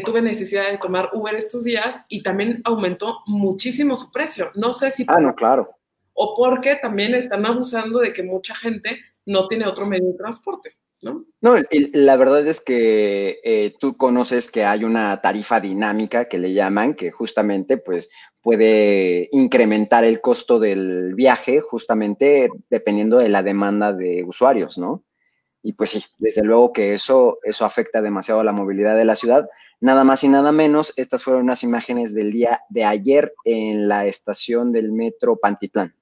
tuve 0.04 0.24
necesidad 0.24 0.72
de 0.72 0.80
tomar 0.80 1.12
Uber 1.14 1.36
estos 1.36 1.64
días 1.64 2.02
y 2.10 2.24
también 2.24 2.62
aumentó 2.64 3.20
muchísimo 3.28 3.96
su 3.96 4.12
precio. 4.12 4.50
No 4.56 4.74
sé 4.74 4.90
si... 4.90 5.06
Ah, 5.08 5.20
no, 5.20 5.36
claro. 5.36 5.70
O 6.14 6.36
porque 6.36 6.76
también 6.78 7.14
están 7.14 7.46
abusando 7.46 8.00
de 8.00 8.14
que 8.14 8.24
mucha 8.24 8.56
gente 8.56 9.00
no 9.28 9.48
tiene 9.48 9.68
otro 9.68 9.86
medio 9.86 10.08
de 10.08 10.18
transporte, 10.18 10.76
¿no? 11.02 11.26
La 11.94 12.18
verdad 12.18 12.48
es 12.48 12.62
que 12.62 13.40
eh, 13.44 13.74
tú 13.80 13.96
conoces 13.98 14.50
que 14.52 14.66
hay 14.66 14.84
una 14.84 15.22
tarifa 15.22 15.60
dinámica 15.60 16.26
que 16.26 16.40
le 16.40 16.54
llaman, 16.54 16.96
que 16.96 17.12
justamente 17.12 17.78
pues 17.78 18.10
puede 18.42 19.30
incrementar 19.32 20.04
el 20.04 20.22
costo 20.22 20.60
del 20.60 21.14
viaje 21.16 21.62
justamente 21.62 22.50
dependiendo 22.70 23.18
de 23.18 23.30
la 23.30 23.44
demanda 23.44 23.94
de 23.94 24.24
usuarios, 24.24 24.78
¿no? 24.78 25.04
Y 25.62 25.74
pues 25.74 25.90
sí, 25.90 26.04
desde 26.20 26.44
luego 26.44 26.72
que 26.72 26.94
eso, 26.94 27.40
eso 27.44 27.66
afecta 27.66 28.02
demasiado 28.02 28.42
a 28.42 28.44
la 28.44 28.52
movilidad 28.52 28.96
de 28.96 29.06
la 29.06 29.16
ciudad. 29.16 29.50
Nada 29.80 30.04
más 30.04 30.24
y 30.24 30.28
nada 30.28 30.52
menos, 30.52 30.94
estas 30.96 31.24
fueron 31.24 31.42
unas 31.42 31.64
imágenes 31.64 32.14
del 32.14 32.32
día 32.32 32.62
de 32.70 32.86
ayer 32.86 33.34
en 33.46 33.88
la 33.88 34.06
estación 34.06 34.72
del 34.72 34.92
metro 34.92 35.38
Pantitlán. 35.38 35.96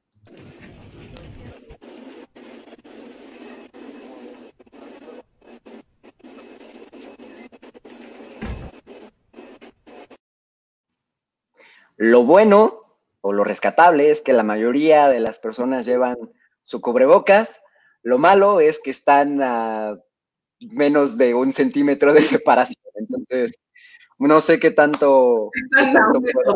Lo 11.97 12.23
bueno 12.23 12.81
o 13.21 13.31
lo 13.31 13.43
rescatable 13.43 14.09
es 14.09 14.21
que 14.21 14.33
la 14.33 14.43
mayoría 14.43 15.09
de 15.09 15.19
las 15.19 15.39
personas 15.39 15.85
llevan 15.85 16.17
su 16.63 16.81
cubrebocas, 16.81 17.61
lo 18.01 18.17
malo 18.17 18.59
es 18.59 18.81
que 18.81 18.91
están 18.91 19.41
a 19.41 19.97
menos 20.59 21.17
de 21.17 21.33
un 21.33 21.53
centímetro 21.53 22.13
de 22.13 22.21
separación. 22.21 22.83
Entonces, 22.95 23.55
no 24.19 24.41
sé 24.41 24.59
qué 24.59 24.71
tanto... 24.71 25.49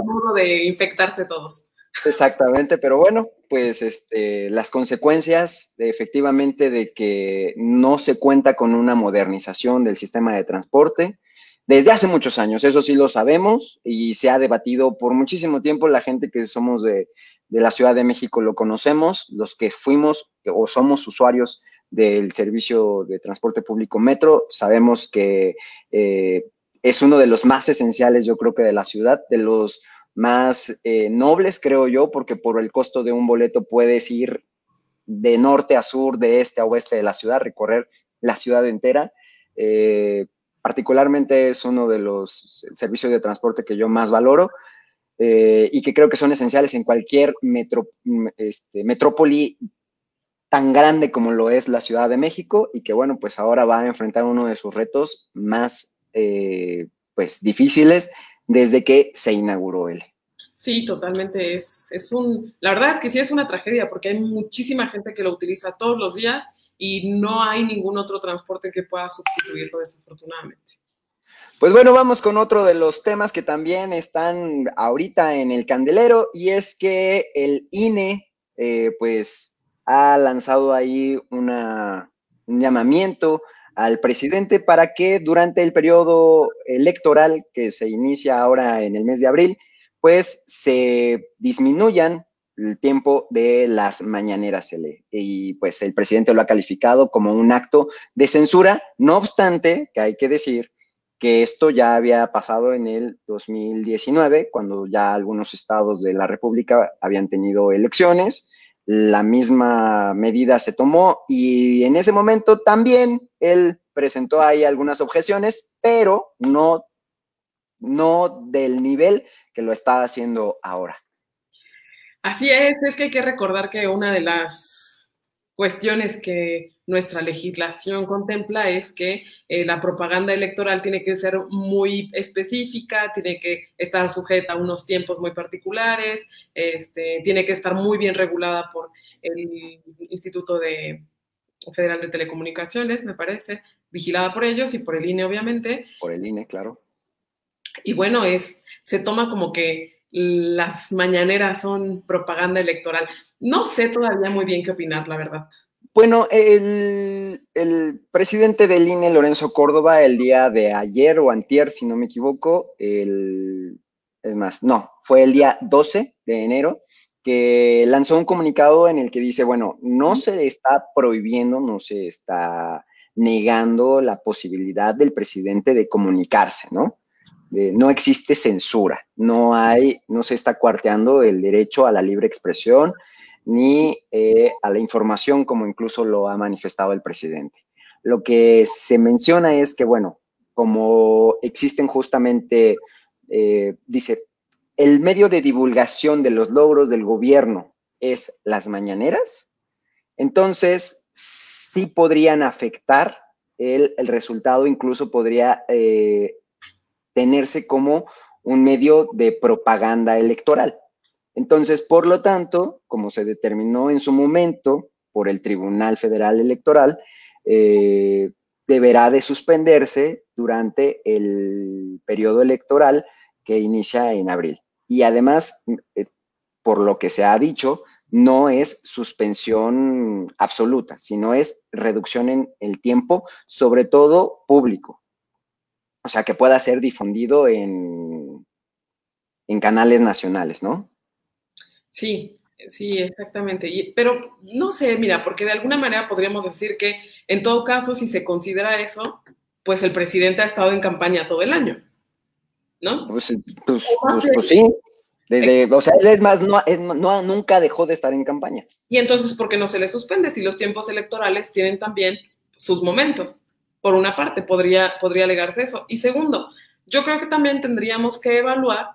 modo 0.03 0.33
de 0.35 0.65
infectarse 0.65 1.25
todos. 1.25 1.65
Exactamente, 2.05 2.77
pero 2.77 2.97
bueno, 2.97 3.29
pues 3.49 3.81
este, 3.81 4.49
las 4.49 4.69
consecuencias 4.69 5.73
de, 5.77 5.89
efectivamente 5.89 6.69
de 6.69 6.93
que 6.93 7.53
no 7.57 7.97
se 7.97 8.19
cuenta 8.19 8.55
con 8.55 8.75
una 8.75 8.93
modernización 8.93 9.83
del 9.83 9.97
sistema 9.97 10.35
de 10.35 10.43
transporte 10.43 11.19
desde 11.67 11.91
hace 11.91 12.07
muchos 12.07 12.39
años, 12.39 12.63
eso 12.63 12.81
sí 12.81 12.95
lo 12.95 13.09
sabemos 13.09 13.81
y 13.83 14.13
se 14.13 14.29
ha 14.29 14.39
debatido 14.39 14.97
por 14.97 15.13
muchísimo 15.13 15.61
tiempo, 15.61 15.89
la 15.89 15.99
gente 15.99 16.31
que 16.31 16.47
somos 16.47 16.81
de, 16.81 17.09
la 17.49 17.71
Ciudad 17.71 17.93
de 17.93 18.05
México 18.05 18.41
lo 18.41 18.55
conocemos, 18.55 19.27
los 19.29 19.55
que 19.55 19.69
fuimos 19.69 20.33
o 20.45 20.65
somos 20.65 21.05
usuarios 21.07 21.61
del 21.89 22.31
servicio 22.31 23.03
de 23.03 23.19
transporte 23.19 23.61
público 23.61 23.99
metro, 23.99 24.45
sabemos 24.49 25.11
que 25.11 25.55
eh, 25.91 26.45
es 26.83 27.01
uno 27.01 27.17
de 27.17 27.27
los 27.27 27.43
más 27.43 27.67
esenciales, 27.67 28.25
yo 28.25 28.37
creo 28.37 28.55
que 28.55 28.63
de 28.63 28.73
la 28.73 28.85
ciudad, 28.85 29.21
de 29.29 29.37
los 29.37 29.81
más 30.15 30.79
eh, 30.85 31.09
nobles, 31.09 31.59
creo 31.59 31.89
yo, 31.89 32.11
porque 32.11 32.37
por 32.37 32.61
el 32.61 32.71
costo 32.71 33.03
de 33.03 33.11
un 33.11 33.27
boleto 33.27 33.63
puedes 33.65 34.09
ir 34.09 34.45
de 35.05 35.37
norte 35.37 35.75
a 35.75 35.83
sur, 35.83 36.17
de 36.17 36.39
este 36.39 36.61
a 36.61 36.65
oeste 36.65 36.95
de 36.95 37.03
la 37.03 37.13
ciudad, 37.13 37.41
recorrer 37.41 37.89
la 38.21 38.37
ciudad 38.37 38.65
entera. 38.65 39.11
Eh, 39.57 40.27
particularmente 40.67 41.47
es 41.47 41.63
uno 41.63 41.87
de 41.87 41.97
los 41.97 42.65
servicios 42.73 43.09
de 43.09 43.21
transporte 43.21 43.63
que 43.63 43.77
yo 43.77 43.87
más 43.87 44.11
valoro 44.11 44.51
eh, 45.17 45.69
y 45.71 45.81
que 45.81 45.93
creo 45.93 46.09
que 46.09 46.17
son 46.17 46.33
esenciales 46.33 46.73
en 46.73 46.83
cualquier 46.83 47.33
este, 48.35 48.83
metrópoli 48.83 49.57
tan 50.49 50.73
grande 50.73 51.09
como 51.09 51.31
lo 51.31 51.49
es 51.49 51.69
la 51.69 51.79
Ciudad 51.79 52.09
de 52.09 52.17
México 52.17 52.69
y 52.73 52.81
que 52.81 52.91
bueno, 52.91 53.17
pues 53.17 53.39
ahora 53.39 53.63
va 53.63 53.79
a 53.79 53.87
enfrentar 53.87 54.25
uno 54.25 54.47
de 54.47 54.57
sus 54.57 54.75
retos 54.75 55.29
más 55.33 55.97
pues 57.13 57.41
difíciles 57.41 58.11
desde 58.45 58.83
que 58.83 59.11
se 59.13 59.31
inauguró 59.31 59.87
él. 59.87 60.03
Sí, 60.53 60.83
totalmente. 60.83 61.55
Es, 61.55 61.87
es 61.91 62.11
un, 62.11 62.53
la 62.59 62.73
verdad 62.73 62.95
es 62.95 62.99
que 62.99 63.09
sí 63.09 63.19
es 63.19 63.31
una 63.31 63.47
tragedia 63.47 63.89
porque 63.89 64.09
hay 64.09 64.19
muchísima 64.19 64.89
gente 64.89 65.13
que 65.13 65.23
lo 65.23 65.31
utiliza 65.31 65.77
todos 65.77 65.97
los 65.97 66.15
días 66.15 66.45
y 66.77 67.11
no 67.11 67.41
hay 67.41 67.63
ningún 67.65 67.97
otro 67.97 68.19
transporte 68.19 68.71
que 68.71 68.83
pueda 68.83 69.09
sustituirlo 69.09 69.79
desafortunadamente. 69.79 70.73
Pues 71.59 71.73
bueno, 71.73 71.91
vamos 71.91 72.21
con 72.21 72.37
otro 72.37 72.63
de 72.65 72.75
los 72.75 73.01
temas 73.01 73.31
que 73.31 73.41
también 73.41 73.91
están 73.91 74.65
ahorita 74.75 75.35
en 75.35 75.51
el 75.51 75.65
candelero 75.65 76.29
y 76.33 76.49
es 76.49 76.77
que 76.77 77.31
el 77.33 77.67
INE 77.71 78.31
eh, 78.57 78.91
pues 78.99 79.59
ha 79.85 80.17
lanzado 80.19 80.73
ahí 80.73 81.17
una, 81.31 82.11
un 82.45 82.59
llamamiento 82.59 83.41
al 83.73 83.99
presidente 83.99 84.59
para 84.59 84.93
que 84.93 85.19
durante 85.19 85.63
el 85.63 85.73
periodo 85.73 86.49
electoral 86.65 87.43
que 87.53 87.71
se 87.71 87.89
inicia 87.89 88.39
ahora 88.39 88.83
en 88.83 88.95
el 88.95 89.03
mes 89.03 89.19
de 89.19 89.27
abril, 89.27 89.57
pues 89.99 90.43
se 90.47 91.31
disminuyan 91.37 92.25
el 92.57 92.77
tiempo 92.79 93.27
de 93.29 93.67
las 93.67 94.01
mañaneras. 94.01 94.75
Y 95.11 95.53
pues 95.55 95.81
el 95.81 95.93
presidente 95.93 96.33
lo 96.33 96.41
ha 96.41 96.47
calificado 96.47 97.09
como 97.09 97.33
un 97.33 97.51
acto 97.51 97.87
de 98.15 98.27
censura, 98.27 98.81
no 98.97 99.17
obstante, 99.17 99.89
que 99.93 100.01
hay 100.01 100.17
que 100.17 100.27
decir 100.27 100.71
que 101.19 101.41
esto 101.41 101.69
ya 101.69 101.95
había 101.95 102.31
pasado 102.31 102.73
en 102.73 102.87
el 102.87 103.19
2019, 103.27 104.49
cuando 104.51 104.85
ya 104.85 105.13
algunos 105.13 105.53
estados 105.53 106.03
de 106.03 106.13
la 106.13 106.27
República 106.27 106.91
habían 107.01 107.27
tenido 107.27 107.71
elecciones, 107.71 108.49
la 108.85 109.23
misma 109.23 110.13
medida 110.13 110.59
se 110.59 110.73
tomó 110.73 111.21
y 111.27 111.83
en 111.83 111.95
ese 111.95 112.11
momento 112.11 112.59
también 112.59 113.29
él 113.39 113.81
presentó 113.93 114.41
ahí 114.41 114.63
algunas 114.63 115.01
objeciones, 115.01 115.73
pero 115.81 116.35
no, 116.39 116.85
no 117.79 118.43
del 118.47 118.81
nivel 118.81 119.25
que 119.53 119.63
lo 119.63 119.73
está 119.73 120.03
haciendo 120.03 120.57
ahora. 120.61 120.97
Así 122.27 122.49
es, 122.49 122.75
es 122.85 122.97
que 122.97 123.03
hay 123.03 123.09
que 123.09 123.21
recordar 123.21 123.69
que 123.69 123.87
una 123.87 124.11
de 124.11 124.19
las 124.19 125.07
cuestiones 125.55 126.17
que 126.17 126.73
nuestra 126.85 127.21
legislación 127.21 128.05
contempla 128.05 128.69
es 128.69 128.91
que 128.91 129.23
eh, 129.47 129.63
la 129.63 129.79
propaganda 129.79 130.33
electoral 130.33 130.81
tiene 130.81 131.03
que 131.03 131.15
ser 131.15 131.37
muy 131.49 132.11
específica, 132.11 133.13
tiene 133.13 133.39
que 133.39 133.69
estar 133.77 134.09
sujeta 134.09 134.53
a 134.53 134.55
unos 134.57 134.85
tiempos 134.85 135.21
muy 135.21 135.31
particulares, 135.31 136.27
este, 136.53 137.21
tiene 137.23 137.45
que 137.45 137.53
estar 137.53 137.73
muy 137.73 137.97
bien 137.97 138.13
regulada 138.13 138.71
por 138.73 138.89
el 139.21 139.79
Instituto 140.09 140.59
de, 140.59 141.03
Federal 141.71 142.01
de 142.01 142.09
Telecomunicaciones, 142.09 143.05
me 143.05 143.13
parece, 143.13 143.61
vigilada 143.89 144.33
por 144.33 144.43
ellos 144.43 144.73
y 144.73 144.79
por 144.79 144.97
el 144.97 145.05
INE, 145.09 145.23
obviamente. 145.23 145.85
Por 145.97 146.11
el 146.11 146.25
INE, 146.25 146.45
claro. 146.45 146.81
Y 147.85 147.93
bueno, 147.93 148.25
es, 148.25 148.61
se 148.83 148.99
toma 148.99 149.29
como 149.29 149.53
que 149.53 149.96
las 150.11 150.91
mañaneras 150.91 151.61
son 151.61 152.01
propaganda 152.01 152.59
electoral. 152.59 153.07
No 153.39 153.65
sé 153.65 153.89
todavía 153.89 154.29
muy 154.29 154.45
bien 154.45 154.63
qué 154.63 154.71
opinar, 154.71 155.07
la 155.07 155.17
verdad. 155.17 155.47
Bueno, 155.93 156.27
el, 156.29 157.39
presidente 158.11 158.67
del 158.67 158.87
INE, 158.87 159.11
Lorenzo 159.11 159.51
Córdoba, 159.51 160.03
el 160.03 160.17
día 160.17 160.49
de 160.49 160.71
ayer 160.71 161.19
o 161.19 161.31
antier, 161.31 161.71
si 161.71 161.85
no 161.85 161.95
me 161.95 162.05
equivoco, 162.05 162.73
el, 162.77 163.79
es 164.21 164.35
más, 164.35 164.61
no, 164.63 164.91
fue 165.03 165.23
el 165.23 165.33
día 165.33 165.57
12 165.61 166.15
de 166.25 166.43
enero, 166.43 166.83
que 167.23 167.85
lanzó 167.87 168.17
un 168.17 168.25
comunicado 168.25 168.87
en 168.87 168.99
el 168.99 169.09
que 169.09 169.19
dice, 169.19 169.43
bueno, 169.43 169.79
no 169.81 170.15
se 170.15 170.45
está 170.45 170.85
prohibiendo, 170.95 171.59
no 171.59 171.79
se 171.79 172.07
está 172.07 172.85
negando 173.15 173.99
la 173.99 174.17
posibilidad 174.17 174.93
del 174.93 175.13
presidente 175.13 175.73
de 175.73 175.89
comunicarse, 175.89 176.67
¿no? 176.71 176.99
No 177.49 177.89
existe 177.89 178.35
censura, 178.35 179.05
no 179.15 179.55
hay, 179.55 180.01
no 180.07 180.23
se 180.23 180.35
está 180.35 180.55
cuarteando 180.59 181.23
el 181.23 181.41
derecho 181.41 181.87
a 181.87 181.91
la 181.91 182.01
libre 182.01 182.27
expresión, 182.27 182.93
ni 183.45 183.97
eh, 184.11 184.51
a 184.61 184.69
la 184.69 184.79
información, 184.79 185.45
como 185.45 185.65
incluso 185.65 186.03
lo 186.03 186.27
ha 186.27 186.35
manifestado 186.35 186.91
el 186.91 187.01
presidente. 187.01 187.63
Lo 188.03 188.21
que 188.21 188.65
se 188.65 188.97
menciona 188.97 189.55
es 189.55 189.73
que, 189.73 189.85
bueno, 189.85 190.19
como 190.53 191.35
existen 191.41 191.87
justamente, 191.87 192.77
eh, 193.29 193.75
dice, 193.85 194.23
el 194.75 194.99
medio 194.99 195.29
de 195.29 195.41
divulgación 195.41 196.23
de 196.23 196.31
los 196.31 196.49
logros 196.49 196.89
del 196.89 197.05
gobierno 197.05 197.73
es 198.01 198.41
las 198.43 198.67
mañaneras, 198.67 199.53
entonces 200.17 201.07
sí 201.13 201.85
podrían 201.85 202.43
afectar 202.43 203.17
el, 203.57 203.95
resultado, 203.97 204.67
incluso 204.67 205.09
podría 205.09 205.63
eh, 205.69 206.35
tenerse 207.17 207.65
como 207.65 208.05
un 208.43 208.63
medio 208.63 209.09
de 209.11 209.31
propaganda 209.31 210.19
electoral. 210.19 210.77
Entonces, 211.33 211.81
por 211.81 212.05
lo 212.05 212.21
tanto, 212.21 212.81
como 212.85 213.09
se 213.09 213.25
determinó 213.25 213.89
en 213.89 213.99
su 213.99 214.11
momento 214.11 214.89
por 215.11 215.27
el 215.27 215.41
Tribunal 215.41 215.97
Federal 215.97 216.39
Electoral, 216.39 216.99
eh, 217.43 218.29
deberá 218.67 219.09
de 219.09 219.23
suspenderse 219.23 220.25
durante 220.35 221.01
el 221.05 222.01
periodo 222.05 222.43
electoral 222.43 223.03
que 223.43 223.57
inicia 223.57 224.13
en 224.13 224.29
abril. 224.29 224.61
Y 224.87 225.01
además, 225.01 225.63
eh, 225.95 226.05
por 226.61 226.77
lo 226.77 226.99
que 226.99 227.09
se 227.09 227.23
ha 227.23 227.39
dicho, 227.39 227.81
no 228.11 228.49
es 228.49 228.79
suspensión 228.83 230.31
absoluta, 230.37 230.99
sino 230.99 231.33
es 231.33 231.65
reducción 231.71 232.29
en 232.29 232.53
el 232.59 232.79
tiempo, 232.79 233.27
sobre 233.47 233.85
todo 233.85 234.43
público. 234.47 235.01
O 236.07 236.09
sea, 236.09 236.23
que 236.23 236.33
pueda 236.33 236.57
ser 236.57 236.79
difundido 236.79 237.49
en, 237.49 238.45
en 239.45 239.59
canales 239.59 239.99
nacionales, 239.99 240.63
¿no? 240.63 240.89
Sí, 241.91 242.39
sí, 242.69 242.97
exactamente. 242.99 243.91
pero 243.93 244.37
no 244.41 244.71
sé, 244.71 244.97
mira, 244.97 245.21
porque 245.21 245.43
de 245.43 245.51
alguna 245.51 245.75
manera 245.75 246.07
podríamos 246.07 246.45
decir 246.45 246.77
que 246.77 246.95
en 247.27 247.43
todo 247.43 247.65
caso, 247.65 247.93
si 247.93 248.07
se 248.07 248.23
considera 248.23 248.79
eso, 248.79 249.21
pues 249.63 249.83
el 249.83 249.91
presidente 249.91 250.41
ha 250.41 250.45
estado 250.45 250.71
en 250.71 250.79
campaña 250.79 251.27
todo 251.27 251.41
el 251.41 251.51
año, 251.51 251.83
¿no? 252.79 253.05
Pues, 253.09 253.33
pues, 253.65 253.85
pues, 254.01 254.27
pues 254.33 254.47
sí. 254.47 254.63
Desde, 255.27 255.65
o 255.65 255.81
sea, 255.81 255.93
él 255.99 256.07
es 256.07 256.21
más, 256.21 256.39
no, 256.39 256.63
no, 256.95 257.21
nunca 257.21 257.59
dejó 257.59 257.85
de 257.85 257.95
estar 257.95 258.13
en 258.13 258.23
campaña. 258.23 258.65
Y 258.87 258.97
entonces, 258.97 259.33
¿por 259.33 259.49
qué 259.49 259.57
no 259.57 259.67
se 259.67 259.77
le 259.77 259.89
suspende 259.89 260.29
si 260.29 260.41
los 260.41 260.55
tiempos 260.55 260.87
electorales 260.87 261.51
tienen 261.51 261.77
también 261.79 262.17
sus 262.55 262.81
momentos? 262.81 263.46
Por 263.81 263.93
una 263.93 264.15
parte, 264.15 264.41
podría, 264.41 264.93
podría 264.99 265.25
alegarse 265.25 265.63
eso. 265.63 265.85
Y 265.87 265.97
segundo, 265.97 266.49
yo 266.85 267.03
creo 267.03 267.19
que 267.19 267.27
también 267.27 267.61
tendríamos 267.61 268.19
que 268.19 268.37
evaluar 268.37 268.91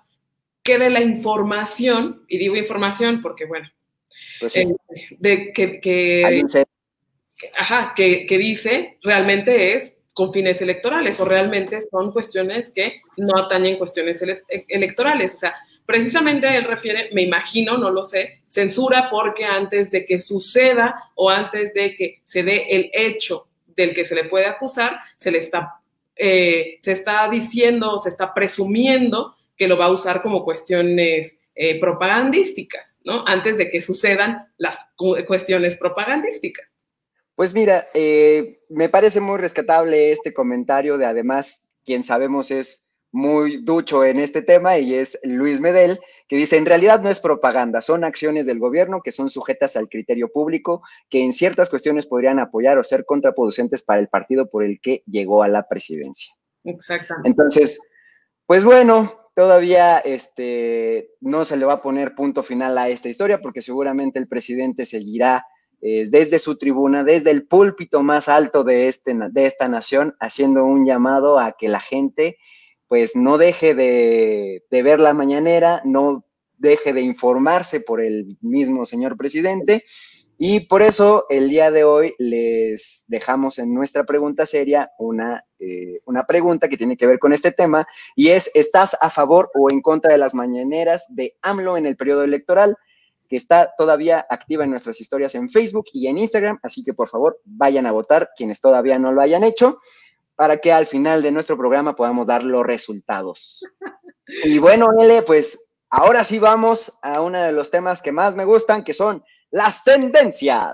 que 0.63 0.77
de 0.77 0.89
la 0.89 1.01
información, 1.01 2.23
y 2.27 2.37
digo 2.37 2.55
información 2.55 3.21
porque, 3.21 3.45
bueno, 3.45 3.69
pues 4.39 4.55
eh, 4.55 4.73
de 5.19 5.53
que, 5.53 5.79
que, 5.79 6.43
ajá, 7.57 7.93
que, 7.95 8.25
que 8.25 8.37
dice 8.37 8.97
realmente 9.03 9.73
es 9.73 9.95
con 10.13 10.31
fines 10.31 10.61
electorales 10.61 11.19
o 11.19 11.25
realmente 11.25 11.79
son 11.81 12.11
cuestiones 12.11 12.71
que 12.71 13.01
no 13.17 13.37
atañen 13.37 13.77
cuestiones 13.77 14.21
e, 14.21 14.43
electorales. 14.67 15.33
O 15.33 15.37
sea, 15.37 15.55
precisamente 15.85 16.55
él 16.55 16.65
refiere, 16.65 17.09
me 17.13 17.23
imagino, 17.23 17.77
no 17.77 17.89
lo 17.89 18.03
sé, 18.03 18.41
censura 18.47 19.09
porque 19.09 19.43
antes 19.43 19.91
de 19.91 20.05
que 20.05 20.21
suceda 20.21 21.11
o 21.15 21.29
antes 21.29 21.73
de 21.73 21.95
que 21.95 22.21
se 22.23 22.43
dé 22.43 22.67
el 22.69 22.91
hecho 22.93 23.47
del 23.75 23.93
que 23.93 24.05
se 24.05 24.15
le 24.15 24.25
puede 24.25 24.45
acusar, 24.45 24.99
se 25.15 25.31
le 25.31 25.39
está, 25.39 25.81
eh, 26.15 26.77
se 26.81 26.91
está 26.91 27.27
diciendo, 27.29 27.97
se 27.97 28.09
está 28.09 28.33
presumiendo 28.33 29.35
que 29.55 29.67
lo 29.67 29.77
va 29.77 29.85
a 29.85 29.91
usar 29.91 30.21
como 30.21 30.43
cuestiones 30.43 31.39
eh, 31.55 31.79
propagandísticas, 31.79 32.97
¿no? 33.03 33.23
Antes 33.27 33.57
de 33.57 33.69
que 33.69 33.81
sucedan 33.81 34.47
las 34.57 34.77
cuestiones 35.27 35.77
propagandísticas. 35.77 36.73
Pues 37.35 37.53
mira, 37.53 37.87
eh, 37.93 38.59
me 38.69 38.89
parece 38.89 39.19
muy 39.19 39.37
rescatable 39.37 40.11
este 40.11 40.33
comentario 40.33 40.97
de 40.97 41.05
además 41.05 41.67
quien 41.83 42.03
sabemos 42.03 42.51
es 42.51 42.82
muy 43.13 43.57
ducho 43.57 44.03
en 44.03 44.19
este 44.19 44.41
tema 44.41 44.79
y 44.79 44.95
es 44.95 45.19
Luis 45.23 45.61
Medel, 45.61 45.99
que 46.27 46.35
dice, 46.35 46.57
en 46.57 46.65
realidad 46.65 46.99
no 47.01 47.09
es 47.09 47.19
propaganda, 47.19 47.79
son 47.81 48.03
acciones 48.03 48.47
del 48.47 48.57
gobierno 48.57 49.01
que 49.03 49.11
son 49.11 49.29
sujetas 49.29 49.77
al 49.77 49.87
criterio 49.87 50.29
público, 50.29 50.81
que 51.09 51.23
en 51.23 51.31
ciertas 51.31 51.69
cuestiones 51.69 52.07
podrían 52.07 52.39
apoyar 52.39 52.79
o 52.79 52.83
ser 52.83 53.05
contraproducentes 53.05 53.83
para 53.83 53.99
el 53.99 54.07
partido 54.07 54.49
por 54.49 54.63
el 54.63 54.81
que 54.81 55.03
llegó 55.05 55.43
a 55.43 55.47
la 55.47 55.67
presidencia. 55.67 56.33
Exactamente. 56.63 57.29
Entonces, 57.29 57.79
pues 58.47 58.63
bueno, 58.63 59.29
todavía 59.35 59.99
este, 59.99 61.11
no 61.21 61.45
se 61.45 61.55
le 61.55 61.65
va 61.65 61.73
a 61.73 61.81
poner 61.81 62.15
punto 62.15 62.41
final 62.41 62.75
a 62.79 62.89
esta 62.89 63.09
historia 63.09 63.41
porque 63.41 63.61
seguramente 63.61 64.17
el 64.17 64.27
presidente 64.27 64.87
seguirá 64.87 65.45
eh, 65.81 66.07
desde 66.09 66.39
su 66.39 66.57
tribuna, 66.57 67.03
desde 67.03 67.29
el 67.29 67.45
púlpito 67.45 68.01
más 68.01 68.27
alto 68.27 68.63
de, 68.63 68.87
este, 68.87 69.15
de 69.29 69.45
esta 69.45 69.67
nación, 69.67 70.15
haciendo 70.19 70.65
un 70.65 70.83
llamado 70.83 71.37
a 71.37 71.51
que 71.51 71.69
la 71.69 71.79
gente 71.79 72.37
pues 72.93 73.15
no 73.15 73.39
deje 73.39 73.73
de, 73.73 74.61
ver 74.69 74.99
la 74.99 75.15
mañanera, 75.15 75.81
no 75.83 76.23
deje 76.59 76.93
de 76.93 77.01
informarse 77.01 77.81
por 77.81 77.99
el 77.99 78.37
mismo 78.39 78.85
señor 78.85 79.17
presidente. 79.17 79.83
Y 80.37 80.67
por 80.67 80.83
eso 80.83 81.25
el 81.31 81.49
día 81.49 81.71
de 81.71 81.85
hoy 81.85 82.13
les 82.19 83.05
dejamos 83.07 83.57
en 83.57 83.73
nuestra 83.73 84.03
pregunta 84.03 84.45
seria 84.45 84.91
una, 84.99 85.43
eh, 85.57 86.01
una 86.05 86.27
pregunta 86.27 86.69
que 86.69 86.77
tiene 86.77 86.95
que 86.95 87.07
ver 87.07 87.17
con 87.17 87.33
este 87.33 87.51
tema 87.51 87.87
y 88.15 88.27
es, 88.27 88.51
¿estás 88.53 88.95
a 89.01 89.09
favor 89.09 89.49
o 89.55 89.71
en 89.71 89.81
contra 89.81 90.11
de 90.11 90.19
las 90.19 90.35
mañaneras 90.35 91.07
de 91.09 91.35
AMLO 91.41 91.77
en 91.77 91.87
el 91.87 91.97
periodo 91.97 92.23
electoral? 92.23 92.77
que 93.27 93.37
está 93.37 93.73
todavía 93.75 94.27
activa 94.29 94.65
en 94.65 94.69
nuestras 94.69 95.01
historias 95.01 95.33
en 95.33 95.49
Facebook 95.49 95.85
y 95.93 96.05
en 96.05 96.19
Instagram, 96.19 96.59
así 96.61 96.83
que 96.83 96.93
por 96.93 97.07
favor 97.07 97.41
vayan 97.45 97.87
a 97.87 97.91
votar 97.91 98.29
quienes 98.37 98.61
todavía 98.61 98.99
no 98.99 99.11
lo 99.11 99.21
hayan 99.21 99.43
hecho 99.43 99.79
para 100.35 100.57
que 100.57 100.71
al 100.71 100.87
final 100.87 101.21
de 101.21 101.31
nuestro 101.31 101.57
programa 101.57 101.95
podamos 101.95 102.27
dar 102.27 102.43
los 102.43 102.65
resultados. 102.65 103.65
Y 104.45 104.57
bueno, 104.57 104.87
L, 104.97 105.21
pues 105.23 105.75
ahora 105.89 106.23
sí 106.23 106.39
vamos 106.39 106.97
a 107.01 107.19
uno 107.19 107.41
de 107.41 107.51
los 107.51 107.69
temas 107.69 108.01
que 108.01 108.13
más 108.13 108.37
me 108.37 108.45
gustan, 108.45 108.81
que 108.81 108.93
son 108.93 109.21
las 109.51 109.83
tendencias. 109.83 110.71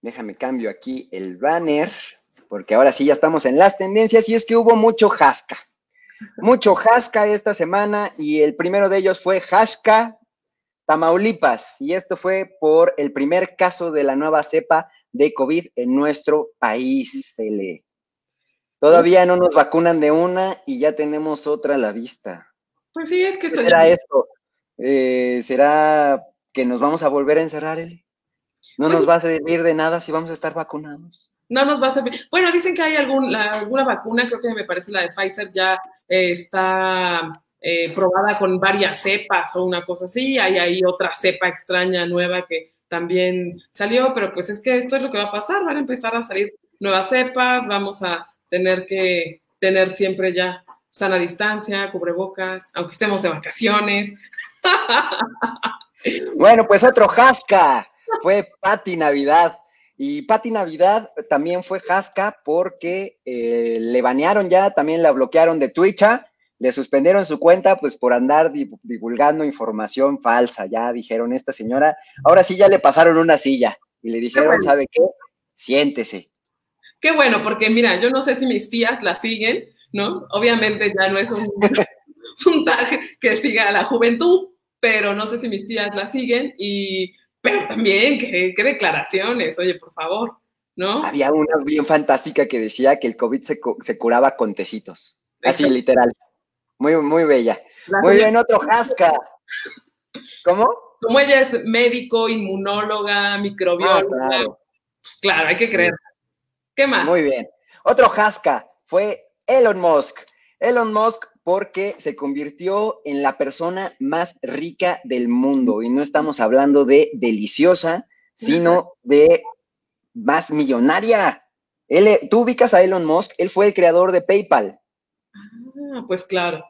Déjame 0.00 0.36
cambio 0.36 0.68
aquí 0.68 1.08
el 1.12 1.36
banner, 1.36 1.92
porque 2.48 2.74
ahora 2.74 2.92
sí 2.92 3.04
ya 3.04 3.12
estamos 3.12 3.46
en 3.46 3.56
las 3.56 3.78
tendencias 3.78 4.28
y 4.28 4.34
es 4.34 4.44
que 4.44 4.56
hubo 4.56 4.74
mucho 4.74 5.08
jasca. 5.08 5.58
Mucho 6.38 6.74
Jasca 6.74 7.26
esta 7.26 7.54
semana 7.54 8.12
y 8.18 8.40
el 8.40 8.54
primero 8.56 8.88
de 8.88 8.98
ellos 8.98 9.20
fue 9.20 9.40
Jasca, 9.40 10.18
Tamaulipas. 10.86 11.80
Y 11.80 11.94
esto 11.94 12.16
fue 12.16 12.56
por 12.60 12.94
el 12.96 13.12
primer 13.12 13.56
caso 13.56 13.90
de 13.90 14.04
la 14.04 14.16
nueva 14.16 14.42
cepa 14.42 14.90
de 15.12 15.32
COVID 15.32 15.66
en 15.76 15.94
nuestro 15.94 16.50
país. 16.58 17.36
Todavía 18.80 19.26
no 19.26 19.36
nos 19.36 19.54
vacunan 19.54 20.00
de 20.00 20.10
una 20.10 20.56
y 20.66 20.78
ya 20.78 20.96
tenemos 20.96 21.46
otra 21.46 21.76
a 21.76 21.78
la 21.78 21.92
vista. 21.92 22.48
Pues 22.92 23.08
sí, 23.08 23.22
es 23.22 23.38
que 23.38 23.50
¿Qué 23.50 23.56
será 23.56 23.86
esto? 23.86 24.28
Eh, 24.78 25.40
¿Será 25.44 26.26
que 26.52 26.66
nos 26.66 26.80
vamos 26.80 27.02
a 27.02 27.08
volver 27.08 27.38
a 27.38 27.42
encerrar, 27.42 27.78
Eli? 27.78 28.04
¿No 28.78 28.86
pues 28.86 28.98
nos 28.98 29.08
va 29.08 29.16
a 29.16 29.20
servir 29.20 29.62
de 29.62 29.74
nada 29.74 30.00
si 30.00 30.12
vamos 30.12 30.30
a 30.30 30.34
estar 30.34 30.54
vacunados? 30.54 31.30
No 31.48 31.64
nos 31.64 31.82
va 31.82 31.88
a 31.88 31.92
servir. 31.92 32.26
Bueno, 32.30 32.50
dicen 32.50 32.74
que 32.74 32.82
hay 32.82 32.96
algún, 32.96 33.34
alguna 33.34 33.84
vacuna, 33.84 34.26
creo 34.26 34.40
que 34.40 34.54
me 34.54 34.64
parece 34.64 34.90
la 34.90 35.02
de 35.02 35.12
Pfizer, 35.12 35.52
ya 35.52 35.78
está 36.08 37.42
eh, 37.60 37.92
probada 37.94 38.38
con 38.38 38.58
varias 38.58 39.00
cepas 39.00 39.54
o 39.56 39.64
una 39.64 39.84
cosa 39.84 40.06
así, 40.06 40.38
hay 40.38 40.58
ahí 40.58 40.80
otra 40.84 41.10
cepa 41.14 41.48
extraña 41.48 42.06
nueva 42.06 42.46
que 42.46 42.72
también 42.88 43.62
salió, 43.70 44.12
pero 44.14 44.34
pues 44.34 44.50
es 44.50 44.60
que 44.60 44.76
esto 44.78 44.96
es 44.96 45.02
lo 45.02 45.10
que 45.10 45.18
va 45.18 45.24
a 45.24 45.32
pasar, 45.32 45.64
van 45.64 45.76
a 45.76 45.80
empezar 45.80 46.14
a 46.14 46.22
salir 46.22 46.52
nuevas 46.80 47.08
cepas, 47.08 47.66
vamos 47.66 48.02
a 48.02 48.26
tener 48.50 48.86
que 48.86 49.42
tener 49.58 49.92
siempre 49.92 50.34
ya 50.34 50.64
sana 50.90 51.16
distancia, 51.16 51.90
cubrebocas, 51.90 52.70
aunque 52.74 52.92
estemos 52.92 53.22
de 53.22 53.28
vacaciones. 53.30 54.12
Bueno, 56.34 56.66
pues 56.66 56.82
otro 56.82 57.06
jasca, 57.06 57.88
fue 58.22 58.50
Pati 58.60 58.96
Navidad. 58.96 59.61
Y 59.96 60.22
Pati 60.22 60.50
Navidad 60.50 61.10
también 61.28 61.62
fue 61.62 61.80
jasca 61.80 62.40
porque 62.44 63.20
eh, 63.24 63.78
le 63.80 64.02
banearon 64.02 64.48
ya, 64.50 64.70
también 64.70 65.02
la 65.02 65.12
bloquearon 65.12 65.58
de 65.58 65.68
Twitch, 65.68 66.04
le 66.58 66.72
suspendieron 66.72 67.24
su 67.24 67.38
cuenta 67.38 67.76
pues 67.76 67.96
por 67.96 68.12
andar 68.12 68.52
divulgando 68.52 69.44
información 69.44 70.20
falsa. 70.20 70.66
Ya 70.66 70.92
dijeron, 70.92 71.32
esta 71.32 71.52
señora, 71.52 71.96
ahora 72.24 72.44
sí 72.44 72.56
ya 72.56 72.68
le 72.68 72.78
pasaron 72.78 73.18
una 73.18 73.36
silla 73.36 73.78
y 74.00 74.10
le 74.10 74.20
dijeron, 74.20 74.62
¿sabe 74.62 74.86
qué? 74.90 75.02
Siéntese. 75.54 76.30
Qué 77.00 77.12
bueno, 77.12 77.42
porque 77.42 77.68
mira, 77.68 77.98
yo 77.98 78.10
no 78.10 78.20
sé 78.20 78.36
si 78.36 78.46
mis 78.46 78.70
tías 78.70 79.02
la 79.02 79.16
siguen, 79.16 79.64
¿no? 79.92 80.26
Obviamente 80.30 80.92
ya 80.96 81.08
no 81.08 81.18
es 81.18 81.32
un, 81.32 81.48
un 82.46 82.64
tag 82.64 83.18
que 83.20 83.36
siga 83.36 83.68
a 83.68 83.72
la 83.72 83.84
juventud, 83.84 84.50
pero 84.78 85.14
no 85.14 85.26
sé 85.26 85.38
si 85.38 85.48
mis 85.48 85.66
tías 85.66 85.94
la 85.94 86.06
siguen 86.06 86.54
y 86.58 87.12
pero 87.42 87.66
también, 87.66 88.18
qué, 88.18 88.54
declaraciones, 88.56 89.58
oye, 89.58 89.74
por 89.74 89.92
favor, 89.92 90.38
¿no? 90.76 91.04
Había 91.04 91.32
una 91.32 91.56
bien 91.64 91.84
fantástica 91.84 92.46
que 92.46 92.60
decía 92.60 92.98
que 92.98 93.08
el 93.08 93.16
COVID 93.16 93.42
se, 93.42 93.98
curaba 93.98 94.36
con 94.36 94.54
tecitos. 94.54 95.18
Así, 95.42 95.68
literal. 95.68 96.12
Muy, 96.78 96.96
muy 96.96 97.24
bella. 97.24 97.60
muy 98.02 98.16
bien, 98.16 98.36
otro 98.36 98.60
Jasca. 98.60 99.12
¿Cómo? 100.44 100.68
Como 101.00 101.18
ella 101.18 101.40
es 101.40 101.52
médico, 101.64 102.28
inmunóloga, 102.28 103.36
microbióloga. 103.38 104.24
Ah, 104.24 104.28
claro. 104.28 104.58
Pues 105.00 105.18
claro, 105.20 105.48
hay 105.48 105.56
que 105.56 105.68
creer. 105.68 105.94
¿Qué 106.76 106.86
más? 106.86 107.04
Muy 107.04 107.22
bien. 107.22 107.48
Otro 107.84 108.08
Jasca 108.08 108.70
fue 108.86 109.32
Elon 109.46 109.80
Musk. 109.80 110.20
Elon 110.60 110.92
Musk 110.92 111.26
porque 111.44 111.94
se 111.98 112.14
convirtió 112.14 113.00
en 113.04 113.22
la 113.22 113.36
persona 113.36 113.94
más 113.98 114.38
rica 114.42 115.00
del 115.04 115.28
mundo 115.28 115.82
y 115.82 115.88
no 115.88 116.02
estamos 116.02 116.40
hablando 116.40 116.84
de 116.84 117.10
deliciosa, 117.14 118.06
sino 118.34 118.92
de 119.02 119.42
más 120.14 120.50
millonaria. 120.50 121.44
Él, 121.88 122.06
Tú 122.30 122.40
ubicas 122.40 122.74
a 122.74 122.82
Elon 122.82 123.04
Musk, 123.04 123.32
él 123.38 123.50
fue 123.50 123.66
el 123.66 123.74
creador 123.74 124.12
de 124.12 124.22
PayPal. 124.22 124.80
Ah, 125.34 126.04
pues 126.06 126.24
claro. 126.24 126.64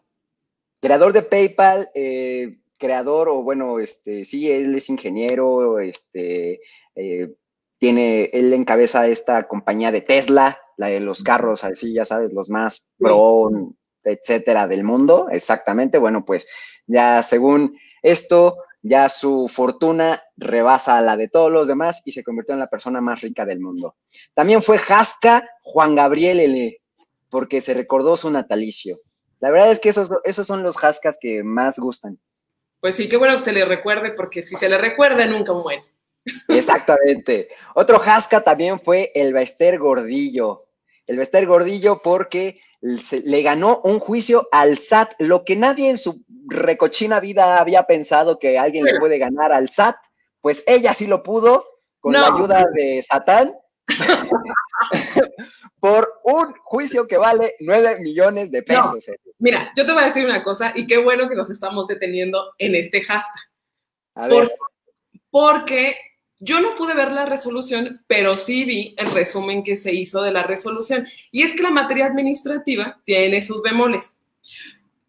Creador 0.81 1.12
de 1.12 1.23
PayPal, 1.23 1.91
eh, 1.95 2.59
creador, 2.79 3.29
o 3.29 3.43
bueno, 3.43 3.79
este, 3.79 4.25
sí, 4.25 4.51
él 4.51 4.75
es 4.75 4.89
ingeniero, 4.89 5.79
este, 5.79 6.61
eh, 6.97 7.35
tiene, 7.79 8.31
él 8.33 8.53
encabeza 8.53 9.07
esta 9.07 9.47
compañía 9.47 9.93
de 9.93 10.01
Tesla, 10.01 10.59
la 10.77 10.89
de 10.89 11.01
los 11.01 11.23
carros, 11.23 11.62
así 11.62 11.93
ya 11.93 12.05
sabes, 12.05 12.33
los 12.33 12.49
más 12.49 12.91
pro, 12.99 13.51
etcétera, 14.05 14.66
del 14.68 14.84
mundo, 14.84 15.28
exactamente. 15.30 15.98
Bueno, 15.98 16.24
pues 16.24 16.48
ya 16.86 17.22
según 17.22 17.78
esto, 18.03 18.59
ya 18.82 19.09
su 19.09 19.48
fortuna 19.48 20.22
rebasa 20.36 20.98
a 20.98 21.03
la 21.03 21.16
de 21.16 21.28
todos 21.28 21.50
los 21.53 21.68
demás 21.68 22.03
y 22.05 22.12
se 22.12 22.24
convirtió 22.24 22.55
en 22.55 22.61
la 22.61 22.70
persona 22.70 23.00
más 23.00 23.20
rica 23.20 23.46
del 23.46 23.61
mundo. 23.61 23.96
También 24.34 24.62
fue 24.62 24.78
Jasca 24.78 25.48
Juan 25.62 25.94
Gabriel 25.94 26.78
porque 27.30 27.61
se 27.61 27.74
recordó 27.74 28.16
su 28.16 28.30
natalicio. 28.30 29.00
La 29.40 29.50
verdad 29.50 29.72
es 29.72 29.80
que 29.80 29.88
esos, 29.88 30.11
esos 30.24 30.46
son 30.46 30.62
los 30.62 30.76
Jascas 30.76 31.18
que 31.20 31.42
más 31.42 31.78
gustan. 31.78 32.18
Pues 32.80 32.96
sí, 32.96 33.09
qué 33.09 33.16
bueno 33.16 33.36
que 33.38 33.44
se 33.44 33.53
le 33.53 33.64
recuerde, 33.64 34.11
porque 34.11 34.42
si 34.42 34.57
se 34.57 34.68
le 34.68 34.76
recuerda, 34.76 35.24
nunca 35.26 35.53
muere. 35.53 35.82
Exactamente. 36.48 37.48
Otro 37.74 37.98
Jasca 37.98 38.42
también 38.42 38.78
fue 38.78 39.12
el 39.14 39.32
Bester 39.32 39.78
Gordillo. 39.78 40.66
El 41.07 41.16
Bester 41.16 41.46
Gordillo 41.46 42.03
porque 42.03 42.61
le 42.83 43.43
ganó 43.43 43.80
un 43.85 44.01
juicio 44.01 44.49
al 44.51 44.76
SAT, 44.76 45.14
lo 45.18 45.45
que 45.45 45.55
nadie 45.55 45.89
en 45.89 45.99
su 45.99 46.24
recochina 46.49 47.20
vida 47.20 47.61
había 47.61 47.85
pensado 47.85 48.39
que 48.39 48.59
alguien 48.59 48.85
le 48.85 48.99
puede 48.99 49.18
ganar 49.18 49.53
al 49.53 49.68
SAT, 49.68 49.97
pues 50.41 50.64
ella 50.66 50.93
sí 50.93 51.07
lo 51.07 51.22
pudo 51.22 51.64
con 52.01 52.12
la 52.12 52.35
ayuda 52.35 52.66
de 52.74 53.01
Satán 53.01 53.55
por 55.80 56.09
un 56.24 56.53
juicio 56.64 57.07
que 57.07 57.16
vale 57.16 57.55
9 57.61 58.01
millones 58.01 58.51
de 58.51 58.62
pesos. 58.64 59.07
Mira, 59.39 59.72
yo 59.76 59.87
te 59.87 59.93
voy 59.93 60.03
a 60.03 60.07
decir 60.07 60.24
una 60.24 60.43
cosa 60.43 60.72
y 60.74 60.87
qué 60.87 60.99
bueno 60.99 61.28
que 61.28 61.37
nos 61.37 61.51
estamos 61.51 61.87
deteniendo 61.87 62.53
en 62.59 62.74
este 62.74 63.03
hashtag. 63.03 63.43
A 64.14 64.28
ver. 64.28 64.53
porque 65.30 65.97
yo 66.45 66.61
no 66.61 66.74
pude 66.74 66.93
ver 66.95 67.12
la 67.12 67.24
resolución, 67.24 68.03
pero 68.09 68.36
sí 68.36 68.64
vi 68.64 68.97
el 68.99 69.12
resumen 69.12 69.62
que 69.62 69.76
se 69.76 69.95
hizo 69.95 70.22
de 70.22 70.32
la 70.32 70.43
resolución. 70.43 71.07
Y 71.30 71.43
es 71.43 71.53
que 71.55 71.62
la 71.62 71.70
materia 71.70 72.07
administrativa 72.07 73.01
tiene 73.05 73.43
sus 73.43 73.62
bemoles. 73.62 74.16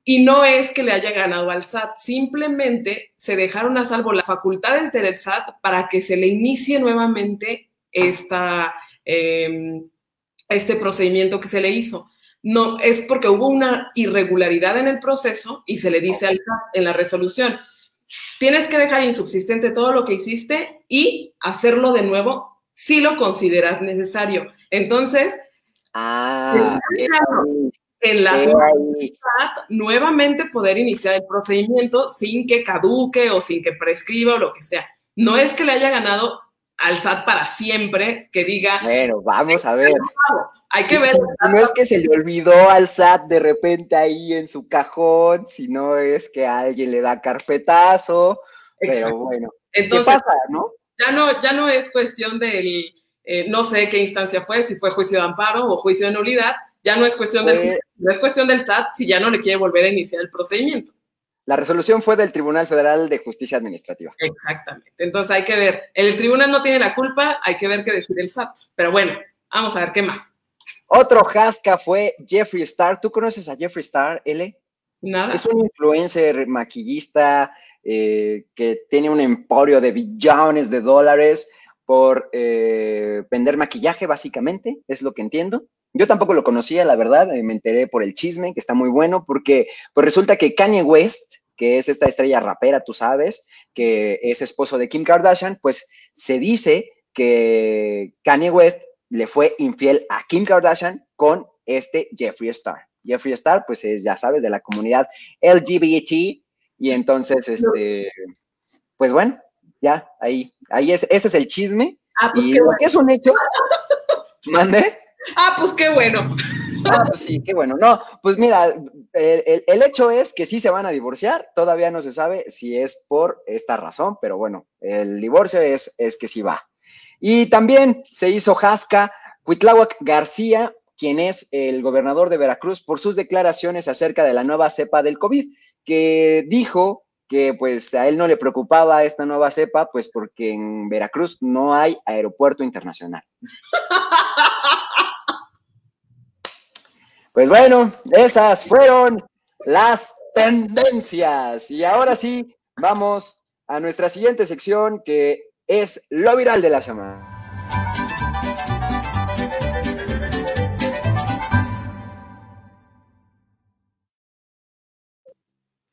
Y 0.06 0.24
no 0.24 0.46
es 0.46 0.72
que 0.72 0.84
le 0.84 0.92
haya 0.92 1.10
ganado 1.10 1.50
al 1.50 1.64
SAT, 1.64 1.98
simplemente 1.98 3.14
se 3.16 3.36
dejaron 3.36 3.80
a 3.80 3.86
salvo 3.86 4.14
las 4.14 4.26
facultades 4.26 4.92
del 4.92 5.20
SAT 5.20 5.60
para 5.60 5.90
que 5.90 6.02
se 6.02 6.18
le 6.18 6.28
inicie 6.28 6.80
nuevamente 6.80 7.72
em, 7.92 9.90
este 10.50 10.76
procedimiento 10.76 11.40
que 11.40 11.48
se 11.48 11.62
le 11.62 11.72
hizo. 11.72 12.12
No, 12.44 12.80
es 12.80 13.02
porque 13.02 13.28
hubo 13.28 13.48
una 13.48 13.92
irregularidad 13.96 14.78
en 14.78 14.88
el 14.88 15.00
proceso 15.00 15.64
y 15.66 15.80
se 15.80 15.90
le 15.90 16.00
dice 16.00 16.28
al 16.28 16.36
SAT 16.36 16.76
en 16.76 16.84
la 16.84 16.94
resolución, 16.94 17.58
tienes 18.40 18.68
que 18.68 18.78
dejar 18.78 19.04
insubsistente 19.04 19.72
todo 19.72 19.92
lo 19.92 20.06
que 20.06 20.14
hiciste 20.14 20.82
y 20.88 21.34
hacerlo 21.40 21.94
de 21.94 22.04
nuevo 22.04 22.60
si 22.74 23.02
lo 23.02 23.18
consideras 23.18 23.82
necesario. 23.82 24.52
Entonces, 24.70 25.38
ah, 25.94 26.80
en 28.02 28.24
la 28.24 28.38
nuevamente 29.70 30.46
poder 30.46 30.78
iniciar 30.78 31.16
el 31.16 31.24
procedimiento 31.26 32.08
sin 32.08 32.46
que 32.46 32.64
caduque 32.64 33.32
o 33.32 33.40
sin 33.40 33.64
que 33.64 33.74
prescriba 33.74 34.36
o 34.36 34.38
lo 34.38 34.54
que 34.54 34.62
sea. 34.62 34.86
No 35.16 35.38
es 35.38 35.54
que 35.54 35.64
le 35.64 35.72
haya 35.72 35.90
ganado 35.90 36.42
al 36.78 36.98
SAT 36.98 37.26
para 37.26 37.46
siempre, 37.46 38.30
que 38.32 38.44
diga... 38.44 38.80
Bueno, 38.84 39.22
vamos 39.22 39.66
a 39.66 39.76
ver. 39.76 39.94
Hay 40.70 40.86
que 40.86 40.98
ver. 40.98 41.16
No 41.52 41.58
es 41.58 41.72
que 41.74 41.86
se 41.86 42.00
le 42.00 42.08
olvidó 42.10 42.70
al 42.70 42.88
SAT 42.88 43.26
de 43.26 43.40
repente 43.40 43.96
ahí 43.96 44.34
en 44.34 44.48
su 44.48 44.68
cajón, 44.68 45.46
sino 45.48 45.98
es 45.98 46.30
que 46.30 46.48
alguien 46.48 46.92
le 46.92 47.02
da 47.02 47.22
carpetazo, 47.22 48.40
pero 48.80 49.16
bueno. 49.16 49.50
Entonces, 49.72 50.16
¿qué 50.16 50.20
pasa, 50.20 50.38
no? 50.50 50.72
Ya 50.98 51.12
no, 51.12 51.40
ya 51.40 51.54
no 51.54 51.70
es 51.70 51.92
cuestión 51.92 52.40
del, 52.40 52.94
eh, 53.24 53.50
no 53.50 53.64
sé 53.64 53.88
qué 53.90 54.00
instancia 54.00 54.42
fue, 54.42 54.64
si 54.64 54.76
fue 54.76 54.92
juicio 54.92 55.20
de 55.20 55.26
amparo 55.26 55.68
o 55.68 55.78
juicio 55.78 56.08
de 56.08 56.14
nulidad, 56.14 56.56
ya 56.84 56.96
no 56.96 57.06
es 57.06 57.16
cuestión 57.16 57.46
del, 57.46 57.80
no 57.98 58.12
es 58.12 58.20
cuestión 58.20 58.48
del 58.48 58.62
SAT 58.62 58.94
si 58.94 59.08
ya 59.08 59.20
no 59.20 59.30
le 59.30 59.40
quiere 59.40 59.58
volver 59.58 59.86
a 59.86 59.90
iniciar 59.90 60.22
el 60.22 60.30
procedimiento. 60.30 60.92
La 61.46 61.56
resolución 61.58 62.02
fue 62.02 62.16
del 62.16 62.32
Tribunal 62.32 62.68
Federal 62.68 63.10
de 63.10 63.18
Justicia 63.18 63.58
Administrativa. 63.58 64.14
Exactamente. 64.18 64.92
Entonces 64.98 65.32
hay 65.32 65.44
que 65.44 65.56
ver, 65.56 65.82
el 65.94 66.16
tribunal 66.16 66.50
no 66.52 66.62
tiene 66.62 66.80
la 66.80 66.96
culpa, 66.96 67.40
hay 67.44 67.58
que 67.58 67.68
ver 67.68 67.84
qué 67.84 67.92
decide 67.92 68.22
el 68.22 68.30
SAT. 68.30 68.56
Pero 68.76 68.92
bueno, 68.92 69.14
vamos 69.52 69.76
a 69.76 69.82
ver 69.82 69.92
qué 69.92 70.02
más. 70.02 70.22
Otro 70.88 71.24
jasca 71.24 71.78
fue 71.78 72.16
Jeffree 72.28 72.64
Star. 72.64 73.02
¿Tú 73.02 73.12
conoces 73.12 73.50
a 73.50 73.58
Jeffree 73.58 73.82
Star, 73.82 74.22
L? 74.24 74.58
Nada. 75.02 75.34
Es 75.34 75.46
un 75.46 75.60
influencer 75.60 76.48
maquillista 76.48 77.52
eh, 77.84 78.46
que 78.56 78.84
tiene 78.90 79.10
un 79.10 79.20
emporio 79.20 79.82
de 79.82 79.92
billones 79.92 80.70
de 80.70 80.80
dólares 80.80 81.52
por 81.86 82.30
eh, 82.32 83.24
vender 83.30 83.58
maquillaje, 83.58 84.08
básicamente, 84.08 84.78
es 84.88 85.02
lo 85.02 85.14
que 85.14 85.22
entiendo. 85.22 85.66
Yo 85.94 86.08
tampoco 86.08 86.34
lo 86.34 86.44
conocía, 86.44 86.86
la 86.86 86.96
verdad, 86.96 87.34
eh, 87.36 87.44
me 87.44 87.54
enteré 87.54 87.88
por 87.88 88.04
el 88.04 88.14
chisme, 88.16 88.54
que 88.54 88.60
está 88.60 88.74
muy 88.74 88.90
bueno, 88.90 89.26
porque 89.26 89.68
pues 89.94 90.06
resulta 90.06 90.38
que 90.38 90.56
Kanye 90.56 90.82
West, 90.82 91.36
que 91.56 91.78
es 91.78 91.88
esta 91.88 92.08
estrella 92.08 92.40
rapera, 92.40 92.84
tú 92.84 92.94
sabes, 92.94 93.48
que 93.74 94.20
es 94.24 94.42
esposo 94.42 94.78
de 94.78 94.90
Kim 94.90 95.04
Kardashian, 95.04 95.60
pues 95.62 95.90
se 96.14 96.40
dice 96.40 96.92
que 97.14 98.16
Kanye 98.24 98.50
West 98.50 98.82
le 99.10 99.28
fue 99.28 99.56
infiel 99.60 100.06
a 100.10 100.24
Kim 100.28 100.46
Kardashian 100.46 101.06
con 101.16 101.46
este 101.66 102.10
Jeffree 102.18 102.50
Star. 102.50 102.88
Jeffree 103.04 103.34
Star, 103.36 103.64
pues 103.68 103.86
es, 103.86 104.04
ya 104.04 104.18
sabes, 104.18 104.42
de 104.42 104.50
la 104.50 104.62
comunidad 104.62 105.08
LGBT, 105.42 106.42
y 106.80 106.92
entonces, 106.92 107.48
este, 107.48 108.12
pues 108.98 109.14
bueno, 109.14 109.40
ya, 109.80 110.10
ahí, 110.20 110.54
ahí 110.70 110.92
es, 110.92 111.04
ese 111.04 111.28
es 111.28 111.34
el 111.36 111.48
chisme. 111.48 111.98
Ah, 112.20 112.32
pues 112.34 112.46
y 112.46 112.54
lo 112.56 112.72
que 112.80 112.86
es 112.86 112.96
un 112.96 113.10
hecho, 113.10 113.32
mande. 114.46 115.03
Ah, 115.36 115.56
pues 115.58 115.74
qué 115.74 115.90
bueno. 115.90 116.36
Ah, 116.86 117.04
pues 117.08 117.22
sí, 117.22 117.42
qué 117.44 117.54
bueno. 117.54 117.76
No, 117.80 118.02
pues 118.22 118.38
mira, 118.38 118.74
el, 119.14 119.84
hecho 119.84 120.12
es 120.12 120.34
que 120.34 120.46
sí 120.46 120.60
se 120.60 120.70
van 120.70 120.86
a 120.86 120.92
divorciar. 120.92 121.50
Todavía 121.56 121.92
no 121.92 122.02
se 122.02 122.12
sabe 122.12 122.50
si 122.50 122.78
es 122.78 123.06
por 123.08 123.42
esta 123.48 123.78
razón, 123.78 124.18
pero 124.22 124.38
bueno, 124.38 124.68
el 124.82 125.22
divorcio 125.22 125.62
es, 125.62 125.94
es 125.98 126.18
que 126.18 126.28
sí 126.28 126.42
va. 126.42 126.68
Y 127.20 127.46
también 127.48 128.04
se 128.12 128.30
hizo 128.30 128.56
jasca 128.56 129.14
Cuitláhuac 129.44 129.96
García, 130.02 130.74
quien 130.98 131.20
es 131.20 131.48
el 131.52 131.82
gobernador 131.82 132.30
de 132.30 132.38
Veracruz, 132.38 132.82
por 132.82 133.00
sus 133.00 133.16
declaraciones 133.16 133.88
acerca 133.88 134.24
de 134.24 134.34
la 134.34 134.44
nueva 134.44 134.70
cepa 134.70 135.04
del 135.04 135.20
COVID, 135.20 135.54
que 135.86 136.46
dijo 136.48 137.04
que 137.28 137.54
pues 137.54 137.94
a 137.94 138.08
él 138.08 138.18
no 138.18 138.28
le 138.28 138.38
preocupaba 138.38 139.04
esta 139.04 139.26
nueva 139.26 139.52
cepa, 139.52 139.90
pues 139.92 140.10
porque 140.10 140.54
en 140.54 140.90
Veracruz 140.90 141.38
no 141.42 141.74
hay 141.74 141.98
aeropuerto 142.06 142.64
internacional. 142.64 143.24
Pues 147.34 147.50
bueno, 147.50 147.92
esas 148.12 148.64
fueron 148.64 149.20
las 149.66 150.14
tendencias. 150.36 151.72
Y 151.72 151.84
ahora 151.84 152.16
sí, 152.16 152.56
vamos 152.80 153.44
a 153.66 153.80
nuestra 153.80 154.08
siguiente 154.08 154.46
sección 154.46 155.02
que 155.04 155.50
es 155.66 156.06
lo 156.12 156.38
viral 156.38 156.62
de 156.62 156.70
la 156.70 156.80
semana. 156.80 157.28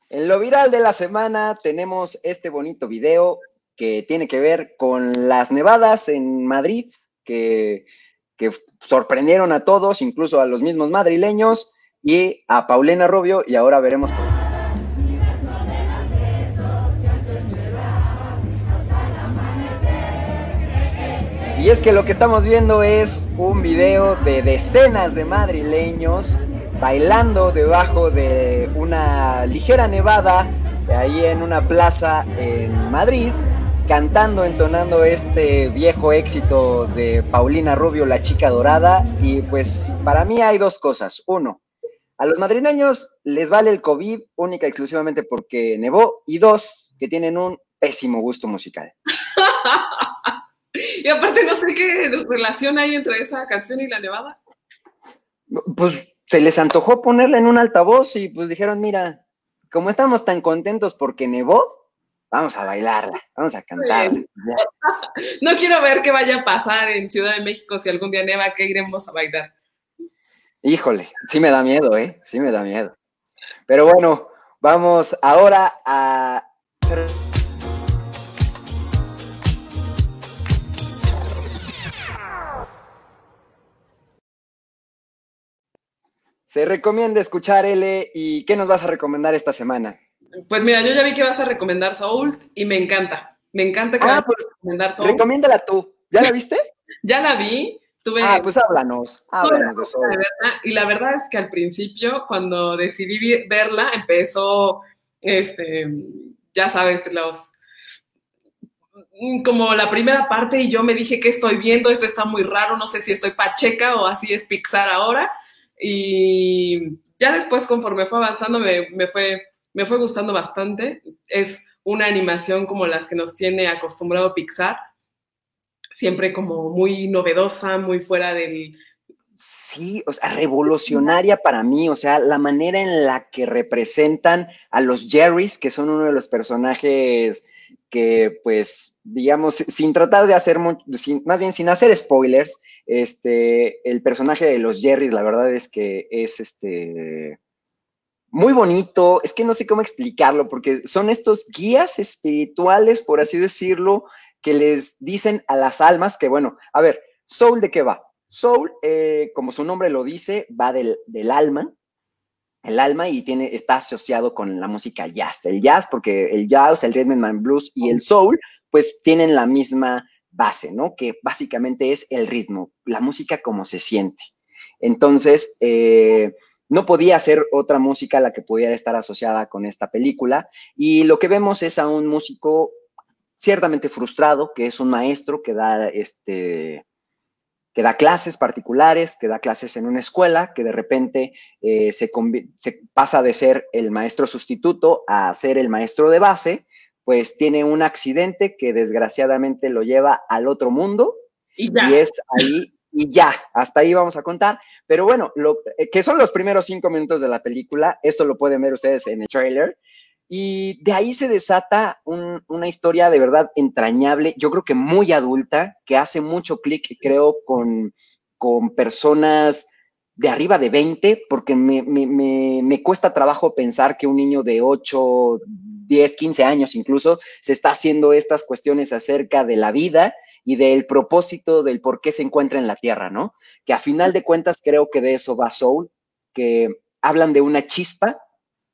En 0.09 0.27
lo 0.27 0.39
viral 0.39 0.69
de 0.69 0.79
la 0.79 0.93
semana 0.93 1.57
tenemos 1.63 2.19
este 2.21 2.49
bonito 2.49 2.87
video 2.87 3.39
que 3.75 4.03
tiene 4.03 4.27
que 4.27 4.39
ver 4.39 4.75
con 4.77 5.27
las 5.27 5.51
nevadas 5.51 6.07
en 6.07 6.45
Madrid, 6.45 6.93
que 7.23 7.87
que 8.41 8.51
sorprendieron 8.79 9.51
a 9.51 9.59
todos, 9.59 10.01
incluso 10.01 10.41
a 10.41 10.47
los 10.47 10.63
mismos 10.63 10.89
madrileños 10.89 11.73
y 12.01 12.43
a 12.47 12.65
Paulina 12.65 13.05
Rubio, 13.05 13.43
y 13.45 13.53
ahora 13.53 13.79
veremos 13.79 14.09
todo. 14.09 14.25
Y 21.59 21.69
es 21.69 21.79
que 21.81 21.93
lo 21.93 22.03
que 22.03 22.13
estamos 22.13 22.43
viendo 22.43 22.81
es 22.81 23.29
un 23.37 23.61
video 23.61 24.15
de 24.15 24.41
decenas 24.41 25.13
de 25.13 25.23
madrileños 25.23 26.35
bailando 26.79 27.51
debajo 27.51 28.09
de 28.09 28.67
una 28.73 29.45
ligera 29.45 29.87
nevada 29.87 30.47
ahí 30.89 31.25
en 31.25 31.43
una 31.43 31.67
plaza 31.67 32.25
en 32.39 32.89
Madrid 32.89 33.31
cantando, 33.91 34.45
entonando 34.45 35.03
este 35.03 35.67
viejo 35.67 36.13
éxito 36.13 36.87
de 36.95 37.23
Paulina 37.23 37.75
Rubio, 37.75 38.05
La 38.05 38.21
Chica 38.21 38.49
Dorada. 38.49 39.03
Y 39.21 39.41
pues 39.41 39.93
para 40.05 40.23
mí 40.23 40.41
hay 40.41 40.57
dos 40.57 40.79
cosas. 40.79 41.21
Uno, 41.27 41.61
a 42.17 42.25
los 42.25 42.39
madrileños 42.39 43.17
les 43.25 43.49
vale 43.49 43.69
el 43.69 43.81
COVID 43.81 44.21
única 44.37 44.65
y 44.65 44.69
exclusivamente 44.69 45.23
porque 45.23 45.77
nevó. 45.77 46.23
Y 46.25 46.37
dos, 46.37 46.95
que 46.97 47.09
tienen 47.09 47.37
un 47.37 47.57
pésimo 47.79 48.21
gusto 48.21 48.47
musical. 48.47 48.93
y 50.73 51.09
aparte 51.09 51.43
no 51.43 51.53
sé 51.53 51.73
qué 51.73 52.09
relación 52.29 52.77
hay 52.79 52.95
entre 52.95 53.17
esa 53.17 53.45
canción 53.45 53.81
y 53.81 53.89
la 53.89 53.99
nevada. 53.99 54.39
Pues 55.75 56.15
se 56.27 56.39
les 56.39 56.57
antojó 56.59 57.01
ponerla 57.01 57.39
en 57.39 57.45
un 57.45 57.57
altavoz 57.57 58.15
y 58.15 58.29
pues 58.29 58.47
dijeron, 58.47 58.79
mira, 58.79 59.25
como 59.69 59.89
estamos 59.89 60.23
tan 60.23 60.39
contentos 60.39 60.95
porque 60.95 61.27
nevó, 61.27 61.80
vamos 62.31 62.55
a 62.57 62.63
bailarla, 62.63 63.21
vamos 63.35 63.53
a 63.55 63.61
cantarla. 63.61 64.23
No 65.41 65.55
quiero 65.57 65.81
ver 65.81 66.01
qué 66.01 66.11
vaya 66.11 66.37
a 66.37 66.43
pasar 66.43 66.89
en 66.89 67.11
Ciudad 67.11 67.35
de 67.35 67.43
México 67.43 67.77
si 67.77 67.89
algún 67.89 68.09
día 68.09 68.23
neva, 68.23 68.53
que 68.55 68.65
iremos 68.65 69.07
a 69.07 69.11
bailar. 69.11 69.53
Híjole, 70.63 71.11
sí 71.27 71.39
me 71.39 71.51
da 71.51 71.63
miedo, 71.63 71.97
¿eh? 71.97 72.19
Sí 72.23 72.39
me 72.39 72.51
da 72.51 72.63
miedo. 72.63 72.95
Pero 73.67 73.85
bueno, 73.85 74.29
vamos 74.61 75.17
ahora 75.21 75.71
a... 75.85 76.47
Se 86.45 86.65
recomienda 86.65 87.21
escuchar 87.21 87.65
L 87.65 88.11
y 88.13 88.45
¿qué 88.45 88.55
nos 88.55 88.67
vas 88.67 88.83
a 88.83 88.87
recomendar 88.87 89.33
esta 89.33 89.53
semana? 89.53 89.99
Pues 90.47 90.63
mira, 90.63 90.81
yo 90.81 90.93
ya 90.93 91.03
vi 91.03 91.13
que 91.13 91.23
vas 91.23 91.39
a 91.39 91.45
recomendar 91.45 91.95
Soul 91.95 92.37
y 92.55 92.65
me 92.65 92.77
encanta. 92.77 93.37
Me 93.53 93.67
encanta 93.67 93.99
que 93.99 94.05
ah, 94.05 94.15
vas 94.15 94.25
pues, 94.25 94.45
a 94.45 94.49
recomendar 94.55 94.91
Soul. 94.91 95.07
Recomiéndala 95.09 95.59
tú. 95.59 95.95
¿Ya 96.09 96.21
la 96.21 96.31
viste? 96.31 96.57
ya 97.03 97.21
la 97.21 97.35
vi. 97.35 97.77
Tuve 98.03 98.23
ah, 98.23 98.39
pues 98.41 98.57
háblanos. 98.57 99.23
Háblanos 99.31 99.77
de 99.77 99.85
Soul. 99.85 100.17
y 100.63 100.73
la 100.73 100.85
verdad 100.85 101.15
es 101.15 101.23
que 101.29 101.37
al 101.37 101.49
principio, 101.49 102.25
cuando 102.27 102.75
decidí 102.75 103.47
verla, 103.47 103.91
empezó, 103.93 104.81
este, 105.21 105.87
ya 106.53 106.69
sabes, 106.69 107.11
los 107.11 107.51
como 109.43 109.73
la 109.75 109.89
primera 109.89 110.27
parte 110.27 110.59
y 110.59 110.69
yo 110.69 110.83
me 110.83 110.95
dije 110.95 111.19
que 111.19 111.29
estoy 111.29 111.57
viendo, 111.57 111.89
esto 111.89 112.05
está 112.05 112.25
muy 112.25 112.43
raro, 112.43 112.75
no 112.75 112.87
sé 112.87 113.01
si 113.01 113.11
estoy 113.11 113.31
pacheca 113.31 113.95
o 113.95 114.07
así 114.07 114.33
es 114.33 114.43
Pixar 114.43 114.89
ahora. 114.89 115.31
Y 115.79 116.99
ya 117.19 117.31
después, 117.31 117.65
conforme 117.65 118.05
fue 118.05 118.17
avanzando, 118.19 118.59
me, 118.59 118.89
me 118.89 119.07
fue 119.07 119.43
me 119.73 119.85
fue 119.85 119.97
gustando 119.97 120.33
bastante. 120.33 121.01
Es 121.27 121.63
una 121.83 122.05
animación 122.05 122.65
como 122.65 122.87
las 122.87 123.07
que 123.07 123.15
nos 123.15 123.35
tiene 123.35 123.67
acostumbrado 123.67 124.33
Pixar, 124.33 124.77
siempre 125.91 126.33
como 126.33 126.69
muy 126.69 127.07
novedosa, 127.07 127.77
muy 127.77 127.99
fuera 127.99 128.33
del... 128.33 128.77
sí, 129.35 130.03
o 130.05 130.13
sea, 130.13 130.33
revolucionaria 130.33 131.37
para 131.37 131.63
mí, 131.63 131.89
o 131.89 131.95
sea, 131.95 132.19
la 132.19 132.37
manera 132.37 132.79
en 132.79 133.05
la 133.05 133.29
que 133.29 133.45
representan 133.45 134.47
a 134.69 134.81
los 134.81 135.09
Jerrys, 135.09 135.57
que 135.57 135.71
son 135.71 135.89
uno 135.89 136.05
de 136.05 136.13
los 136.13 136.27
personajes 136.27 137.49
que, 137.89 138.39
pues, 138.43 139.01
digamos, 139.03 139.55
sin 139.55 139.93
tratar 139.93 140.27
de 140.27 140.33
hacer, 140.33 140.59
más 140.59 141.39
bien 141.39 141.53
sin 141.53 141.69
hacer 141.69 141.95
spoilers, 141.95 142.61
este, 142.85 143.87
el 143.89 144.01
personaje 144.01 144.45
de 144.45 144.59
los 144.59 144.81
Jerrys, 144.81 145.11
la 145.11 145.23
verdad 145.23 145.53
es 145.53 145.69
que 145.69 146.07
es, 146.09 146.39
este, 146.39 147.39
muy 148.31 148.53
bonito, 148.53 149.21
es 149.23 149.33
que 149.33 149.43
no 149.43 149.53
sé 149.53 149.67
cómo 149.67 149.81
explicarlo, 149.81 150.47
porque 150.47 150.87
son 150.87 151.09
estos 151.09 151.45
guías 151.47 151.99
espirituales, 151.99 153.01
por 153.01 153.19
así 153.19 153.37
decirlo, 153.37 154.05
que 154.41 154.53
les 154.53 154.95
dicen 154.99 155.43
a 155.47 155.55
las 155.57 155.81
almas 155.81 156.17
que, 156.17 156.29
bueno, 156.29 156.57
a 156.73 156.81
ver, 156.81 157.01
Soul 157.25 157.61
de 157.61 157.69
qué 157.69 157.81
va? 157.81 158.01
Soul, 158.29 158.71
eh, 158.81 159.31
como 159.35 159.51
su 159.51 159.65
nombre 159.65 159.89
lo 159.89 160.05
dice, 160.05 160.47
va 160.59 160.71
del, 160.71 160.97
alma, 161.29 161.73
el 162.63 162.79
alma 162.79 163.09
y 163.09 163.21
tiene, 163.23 163.53
está 163.53 163.75
asociado 163.75 164.33
con 164.33 164.61
la 164.61 164.67
música 164.67 165.07
jazz. 165.07 165.45
El 165.45 165.61
jazz, 165.61 165.87
porque 165.91 166.25
el 166.31 166.47
jazz, 166.47 166.85
el 166.85 166.93
rhythm 166.93 167.23
and 167.25 167.41
blues 167.41 167.71
y 167.75 167.89
el 167.89 167.99
soul, 167.99 168.39
pues 168.69 169.01
tienen 169.03 169.35
la 169.35 169.45
misma 169.45 170.09
base, 170.29 170.71
¿no? 170.71 170.95
Que 170.95 171.15
básicamente 171.21 171.91
es 171.91 172.07
el 172.09 172.27
ritmo, 172.27 172.71
la 172.85 173.01
música 173.01 173.39
como 173.39 173.65
se 173.65 173.79
siente. 173.79 174.23
Entonces, 174.79 175.57
eh, 175.59 176.33
no 176.71 176.85
podía 176.85 177.19
ser 177.19 177.45
otra 177.51 177.79
música 177.79 178.21
la 178.21 178.31
que 178.31 178.41
pudiera 178.41 178.73
estar 178.73 178.95
asociada 178.95 179.47
con 179.47 179.65
esta 179.65 179.91
película. 179.91 180.49
Y 180.73 181.03
lo 181.03 181.19
que 181.19 181.27
vemos 181.27 181.63
es 181.63 181.77
a 181.77 181.89
un 181.89 182.07
músico 182.07 182.71
ciertamente 183.37 183.89
frustrado, 183.89 184.53
que 184.55 184.67
es 184.67 184.79
un 184.79 184.89
maestro 184.89 185.43
que 185.43 185.53
da 185.53 185.89
este 185.89 186.85
que 187.73 187.81
da 187.81 187.95
clases 187.95 188.37
particulares, 188.37 189.17
que 189.19 189.27
da 189.27 189.39
clases 189.39 189.75
en 189.75 189.85
una 189.85 189.99
escuela, 189.99 190.53
que 190.53 190.63
de 190.63 190.71
repente 190.71 191.33
eh, 191.61 191.91
se, 191.91 192.09
pasa 192.93 193.21
de 193.21 193.33
ser 193.33 193.65
el 193.73 193.91
maestro 193.91 194.25
sustituto 194.25 195.03
a 195.07 195.33
ser 195.33 195.57
el 195.57 195.67
maestro 195.67 196.09
de 196.09 196.19
base, 196.19 196.65
pues 197.03 197.35
tiene 197.35 197.65
un 197.65 197.81
accidente 197.81 198.55
que 198.57 198.71
desgraciadamente 198.71 199.69
lo 199.69 199.83
lleva 199.83 200.21
al 200.29 200.47
otro 200.47 200.71
mundo 200.71 201.15
y, 201.57 201.69
es 201.93 202.11
ahí 202.37 202.73
y 202.91 203.09
ya, 203.09 203.33
hasta 203.53 203.81
ahí 203.81 203.93
vamos 203.93 204.15
a 204.17 204.23
contar. 204.23 204.59
Pero 204.85 205.05
bueno, 205.05 205.31
lo, 205.35 205.59
eh, 205.77 205.89
que 205.89 206.03
son 206.03 206.17
los 206.17 206.31
primeros 206.31 206.65
cinco 206.65 206.89
minutos 206.89 207.21
de 207.21 207.27
la 207.27 207.41
película, 207.41 207.99
esto 208.03 208.25
lo 208.25 208.37
pueden 208.37 208.61
ver 208.61 208.73
ustedes 208.73 209.07
en 209.07 209.21
el 209.21 209.27
trailer, 209.27 209.77
y 210.33 210.81
de 210.83 210.93
ahí 210.93 211.13
se 211.13 211.27
desata 211.27 212.01
una 212.05 212.67
historia 212.69 213.09
de 213.09 213.19
verdad 213.19 213.51
entrañable, 213.57 214.33
yo 214.37 214.49
creo 214.49 214.63
que 214.63 214.75
muy 214.75 215.11
adulta, 215.11 215.75
que 215.85 215.97
hace 215.97 216.21
mucho 216.21 216.61
clic, 216.61 216.97
creo, 217.01 217.35
con, 217.45 217.93
con 218.37 218.73
personas 218.73 219.67
de 220.15 220.29
arriba 220.29 220.57
de 220.57 220.69
20, 220.69 221.23
porque 221.29 221.53
me, 221.53 221.83
me, 221.83 222.07
me, 222.07 222.81
cuesta 222.81 223.13
trabajo 223.13 223.55
pensar 223.55 223.97
que 223.97 224.07
un 224.07 224.15
niño 224.15 224.41
de 224.41 224.61
8, 224.61 225.39
10, 225.45 226.15
15 226.15 226.43
años 226.45 226.75
incluso 226.75 227.19
se 227.41 227.51
está 227.51 227.71
haciendo 227.71 228.13
estas 228.13 228.45
cuestiones 228.45 228.93
acerca 228.93 229.43
de 229.43 229.57
la 229.57 229.73
vida 229.73 230.13
y 230.43 230.55
del 230.55 230.85
propósito 230.85 231.63
del 231.63 231.81
por 231.81 232.01
qué 232.01 232.11
se 232.11 232.23
encuentra 232.23 232.59
en 232.59 232.67
la 232.67 232.75
Tierra, 232.75 233.09
¿no? 233.09 233.33
Que 233.65 233.73
a 233.73 233.79
final 233.79 234.13
de 234.13 234.23
cuentas 234.23 234.59
creo 234.63 234.89
que 234.91 235.01
de 235.01 235.13
eso 235.13 235.35
va 235.35 235.49
Soul, 235.49 235.89
que 236.33 236.69
hablan 237.01 237.33
de 237.33 237.41
una 237.41 237.67
chispa 237.67 238.21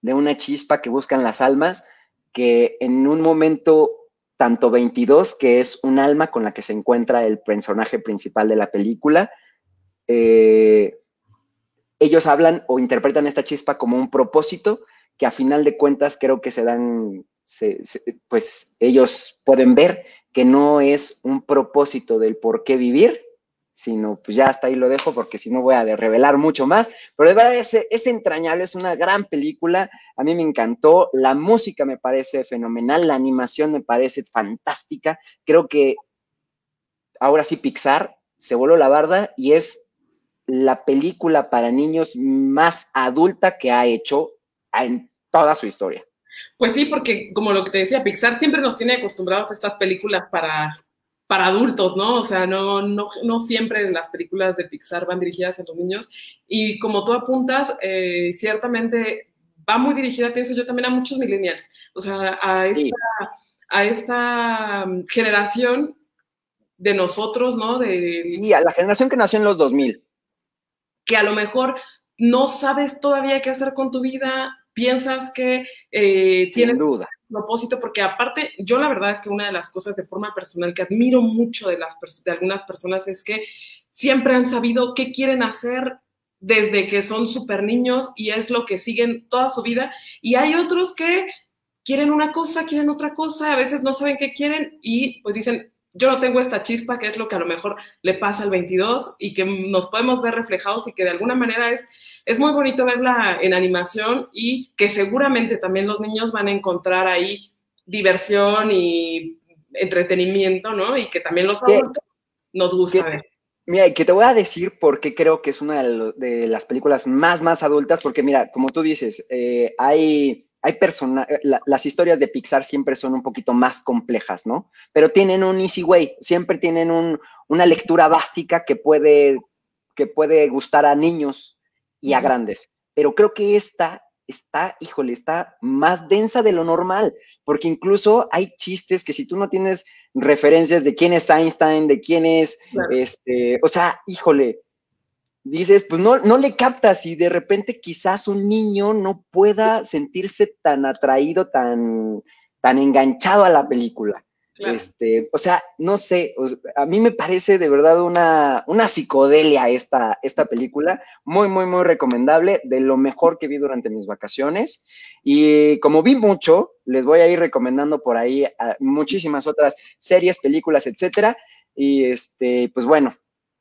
de 0.01 0.13
una 0.13 0.38
chispa 0.38 0.82
que 0.82 0.89
buscan 0.89 1.24
las 1.24 1.41
almas, 1.41 1.86
que 2.32 2.78
en 2.80 3.07
un 3.07 3.22
momento 3.22 3.91
tanto 4.38 4.70
22, 4.70 5.36
que 5.36 5.59
es 5.59 5.80
un 5.84 5.99
alma 5.99 6.28
con 6.28 6.43
la 6.43 6.53
que 6.53 6.61
se 6.61 6.74
encuentra 6.74 7.26
el 7.26 7.39
personaje 7.39 7.99
principal 7.99 8.47
de 8.47 8.55
la 8.55 8.72
película, 8.72 9.32
eh, 10.07 10.99
ellos 11.99 12.28
hablan 12.28 12.63
o 12.68 12.78
interpretan 12.78 13.26
esta 13.26 13.43
chispa 13.43 13.78
como 13.78 13.97
un 13.97 14.11
propósito 14.11 14.82
que 15.18 15.26
a 15.26 15.32
final 15.32 15.63
de 15.63 15.76
cuentas 15.76 16.18
creo 16.20 16.41
que 16.41 16.51
se 16.51 16.63
dan, 16.63 17.26
pues 18.28 18.78
ellos 18.80 19.41
pueden 19.43 19.74
ver 19.74 20.05
que 20.38 20.46
no 20.46 20.82
es 20.82 21.20
un 21.24 21.42
propósito 21.42 22.20
del 22.20 22.38
por 22.38 22.64
qué 22.64 22.78
vivir, 22.78 23.24
sino 23.74 24.22
pues 24.24 24.38
ya 24.38 24.46
hasta 24.46 24.68
ahí 24.68 24.76
lo 24.76 24.88
dejo 24.88 25.12
porque 25.12 25.40
si 25.40 25.50
no 25.50 25.64
voy 25.64 25.74
a 25.74 25.84
revelar 25.96 26.38
mucho 26.38 26.68
más, 26.68 26.92
pero 27.16 27.30
de 27.30 27.34
verdad 27.34 27.56
es, 27.56 27.74
es, 27.74 28.06
entrañable, 28.06 28.64
es 28.64 28.76
una 28.76 28.96
gran 28.96 29.26
película, 29.26 29.90
a 30.16 30.24
mí 30.24 30.36
me 30.36 30.44
encantó, 30.44 31.10
la 31.12 31.34
música 31.34 31.86
me 31.86 31.98
parece 31.98 32.44
fenomenal, 32.44 33.08
la 33.08 33.16
animación 33.16 33.72
me 33.72 33.82
parece 33.82 34.22
fantástica, 34.26 35.18
creo 35.44 35.68
que 35.68 35.96
ahora 37.20 37.44
sí 37.44 37.56
Pixar 37.58 38.16
se 38.38 38.54
voló 38.54 38.78
la 38.78 38.90
barda 38.90 39.34
y 39.38 39.54
es 39.54 39.92
la 40.46 40.86
película 40.86 41.50
para 41.50 41.72
niños 41.72 42.16
más 42.16 42.92
adulta 42.94 43.58
que 43.58 43.72
ha 43.72 43.88
hecho 43.88 44.34
en 44.72 45.10
toda 45.32 45.56
su 45.56 45.66
historia. 45.66 46.06
Pues 46.58 46.74
sí, 46.74 46.86
porque 46.86 47.32
como 47.34 47.53
lo 47.53 47.64
que 47.64 47.72
te 47.72 47.78
decía, 47.80 48.03
Pixar 48.03 48.39
siempre 48.39 48.62
nos 48.62 48.78
tiene 48.78 48.93
acostumbrados 48.93 49.51
a 49.51 49.53
estas 49.53 49.76
películas 49.76 50.24
para 50.32 50.84
para 51.28 51.47
adultos, 51.47 51.95
¿no? 51.97 52.16
O 52.16 52.24
sea, 52.24 52.47
no, 52.47 52.82
no, 52.82 53.10
no 53.24 53.39
siempre 53.39 53.91
las 53.91 54.08
películas 54.08 54.55
de 54.55 54.64
Pixar 54.64 55.05
van 55.05 55.20
dirigidas 55.20 55.60
a 55.60 55.64
los 55.68 55.76
niños. 55.76 56.10
Y 56.47 56.80
como 56.80 57.03
tú 57.03 57.14
apuntas, 57.14 57.78
eh, 57.82 58.32
ciertamente 58.32 59.34
va 59.70 59.78
muy 59.78 59.93
dirigida, 59.93 60.32
pienso 60.32 60.53
yo, 60.53 60.66
también 60.66 60.86
a 60.86 60.89
muchos 60.89 61.18
millennials. 61.18 61.70
O 61.93 61.99
sea, 61.99 62.39
a 62.41 62.68
esta, 62.68 62.91
a 63.70 63.84
esta 63.84 64.86
mm, 64.86 65.03
generación 65.10 65.97
de 66.78 66.93
nosotros, 66.93 67.58
¿no? 67.58 67.78
De, 67.78 68.39
sí, 68.41 68.53
a 68.53 68.62
la 68.62 68.72
generación 68.72 69.10
que 69.10 69.18
nació 69.18 69.39
en 69.39 69.45
los 69.45 69.58
2000. 69.58 70.01
Que 71.03 71.18
a 71.18 71.24
lo 71.24 71.34
mejor 71.34 71.76
no 72.18 72.47
sabes 72.47 73.01
todavía 73.01 73.41
qué 73.41 73.49
hacer 73.49 73.74
con 73.74 73.91
tu 73.91 73.99
vida, 73.99 74.58
piensas 74.78 75.32
que 75.34 75.65
eh, 75.91 76.51
duda 76.78 77.09
propósito, 77.28 77.80
porque 77.80 78.01
aparte, 78.01 78.53
yo 78.59 78.78
la 78.80 78.88
verdad 78.88 79.11
es 79.11 79.21
que 79.21 79.30
una 79.30 79.47
de 79.47 79.51
las 79.51 79.71
cosas 79.71 79.95
de 79.95 80.05
forma 80.05 80.34
personal 80.36 80.73
que 80.73 80.84
admiro 80.84 81.21
mucho 81.21 81.67
de, 81.67 81.80
las, 81.80 81.97
de 82.23 82.32
algunas 82.32 82.61
personas 82.63 83.07
es 83.07 83.23
que 83.23 83.43
siempre 83.89 84.36
han 84.36 84.47
sabido 84.47 84.93
qué 84.93 85.11
quieren 85.11 85.41
hacer 85.41 85.97
desde 86.39 86.86
que 86.86 87.01
son 87.01 87.28
súper 87.28 87.63
niños 87.63 88.11
y 88.15 88.30
es 88.30 88.51
lo 88.51 88.65
que 88.65 88.78
siguen 88.78 89.28
toda 89.30 89.49
su 89.49 89.63
vida. 89.63 89.91
Y 90.21 90.36
hay 90.36 90.53
otros 90.53 90.93
que 90.93 91.25
quieren 91.84 92.11
una 92.11 92.32
cosa, 92.32 92.65
quieren 92.65 92.89
otra 92.89 93.15
cosa, 93.15 93.53
a 93.53 93.57
veces 93.57 93.82
no 93.82 93.93
saben 93.93 94.17
qué 94.17 94.32
quieren 94.32 94.78
y 94.82 95.21
pues 95.23 95.34
dicen, 95.34 95.73
yo 95.94 96.12
no 96.12 96.20
tengo 96.20 96.40
esta 96.40 96.62
chispa, 96.62 97.00
que 97.00 97.08
es 97.08 97.18
lo 97.18 97.28
que 97.28 97.36
a 97.36 97.40
lo 97.40 97.46
mejor 97.46 97.76
le 98.02 98.14
pasa 98.16 98.44
al 98.44 98.50
22 98.50 99.16
y 99.20 99.34
que 99.34 99.46
nos 99.46 99.88
podemos 99.88 100.22
ver 100.22 100.36
reflejados 100.36 100.88
y 100.88 100.94
que 100.94 101.04
de 101.04 101.12
alguna 101.12 101.36
manera 101.36 101.72
es, 101.72 101.86
es 102.26 102.40
muy 102.40 102.52
bonito 102.52 102.86
verla 102.86 103.40
en 103.42 103.54
animación 103.54 104.30
y 104.34 104.74
que 104.76 104.90
seguramente 104.90 105.58
también 105.58 105.88
los 105.88 106.00
niños 106.00 106.32
van 106.32 106.48
a 106.48 106.52
encontrar 106.52 107.08
ahí 107.08 107.52
diversión 107.86 108.72
y 108.72 109.40
entretenimiento, 109.74 110.74
¿no? 110.74 110.98
Y 110.98 111.10
que 111.10 111.20
también 111.20 111.48
los 111.48 111.64
adultos 111.64 112.04
nos 112.54 112.76
gusta 112.76 113.04
ver. 113.04 113.26
Mira, 113.66 113.94
que 113.94 114.06
te 114.06 114.14
voy 114.14 114.24
a 114.24 114.34
decir 114.34 114.80
por 114.80 115.02
qué 115.02 115.14
creo 115.14 115.42
que 115.42 115.50
es 115.50 115.62
una 115.62 115.84
de, 115.84 116.48
las 116.48 116.66
películas 116.66 117.06
más, 117.06 117.42
más 117.42 117.64
adultas, 117.64 118.00
porque 118.02 118.24
mira, 118.24 118.50
como 118.52 118.70
tú 118.70 118.82
dices, 118.82 119.28
eh, 119.30 119.76
hay 119.78 120.47
hay 120.68 120.74
personas, 120.74 121.26
eh, 121.30 121.39
las 121.65 121.86
historias 121.86 122.20
de 122.20 122.28
Pixar 122.28 122.65
siempre 122.65 122.97
son 122.97 123.13
un 123.13 123.24
poquito 123.24 123.53
más 123.53 123.82
complejas, 123.82 124.45
¿no? 124.45 124.70
Pero 124.91 125.07
tienen 125.07 125.41
un 125.45 125.61
easy 125.61 125.82
way, 125.82 126.18
siempre 126.20 126.57
tienen 126.57 126.91
una 127.47 127.65
lectura 127.65 128.09
básica 128.09 128.65
que 128.65 128.76
puede, 128.76 129.39
que 129.95 130.07
puede 130.07 130.49
gustar 130.49 130.86
a 130.86 130.93
niños 130.93 131.57
y 132.01 132.11
a 132.11 132.20
grandes. 132.20 132.70
Pero 132.93 133.15
creo 133.15 133.34
que 133.34 133.55
esta 133.55 134.03
está, 134.28 134.76
híjole, 134.82 135.13
está 135.13 135.55
más 135.61 136.09
densa 136.09 136.43
de 136.43 136.51
lo 136.51 136.65
normal, 136.65 137.15
porque 137.45 137.70
incluso 137.70 138.28
hay 138.34 138.51
chistes 138.57 139.05
que 139.05 139.13
si 139.13 139.26
tú 139.26 139.38
no 139.38 139.47
tienes 139.47 139.86
referencias 140.13 140.84
de 140.84 140.95
quién 140.95 141.13
es 141.13 141.30
Einstein, 141.30 141.88
de 141.88 142.01
quién 142.01 142.26
es, 142.26 142.59
este, 142.91 143.57
o 143.63 143.70
sea, 143.70 144.01
híjole, 144.05 144.59
dices, 145.50 145.86
pues 145.88 146.02
no, 146.02 146.20
no 146.20 146.38
le 146.38 146.56
captas 146.56 147.06
y 147.06 147.16
de 147.16 147.30
repente 147.30 147.80
quizás 147.80 148.28
un 148.28 148.48
niño 148.48 148.93
no 148.93 149.24
pueda 149.32 149.84
sentirse 149.84 150.56
tan 150.62 150.86
atraído, 150.86 151.48
tan, 151.48 152.22
tan 152.62 152.78
enganchado 152.78 153.45
a 153.45 153.50
la 153.50 153.68
película. 153.68 154.24
Este, 154.60 155.30
o 155.32 155.38
sea, 155.38 155.62
no 155.78 155.98
sé, 155.98 156.34
a 156.76 156.86
mí 156.86 157.00
me 157.00 157.12
parece 157.12 157.60
de 157.60 157.70
verdad 157.70 158.02
una, 158.02 158.64
una 158.68 158.88
psicodelia 158.88 159.70
esta, 159.70 160.18
esta 160.24 160.45
película, 160.45 161.02
muy, 161.24 161.48
muy, 161.48 161.66
muy 161.66 161.84
recomendable, 161.84 162.62
de 162.64 162.80
lo 162.80 162.98
mejor 162.98 163.38
que 163.38 163.48
vi 163.48 163.58
durante 163.58 163.89
mis 163.89 164.08
vacaciones. 164.08 164.88
Y 165.24 165.80
como 165.80 166.02
vi 166.02 166.16
mucho, 166.16 166.72
les 166.86 167.06
voy 167.06 167.20
a 167.20 167.28
ir 167.28 167.39
recomendando 167.39 168.02
por 168.02 168.18
ahí 168.18 168.48
muchísimas 168.80 169.45
otras 169.45 169.76
series, 170.00 170.39
películas, 170.39 170.88
etcétera. 170.88 171.38
Y 171.76 172.06
este, 172.06 172.72
pues 172.74 172.86
bueno, 172.86 173.16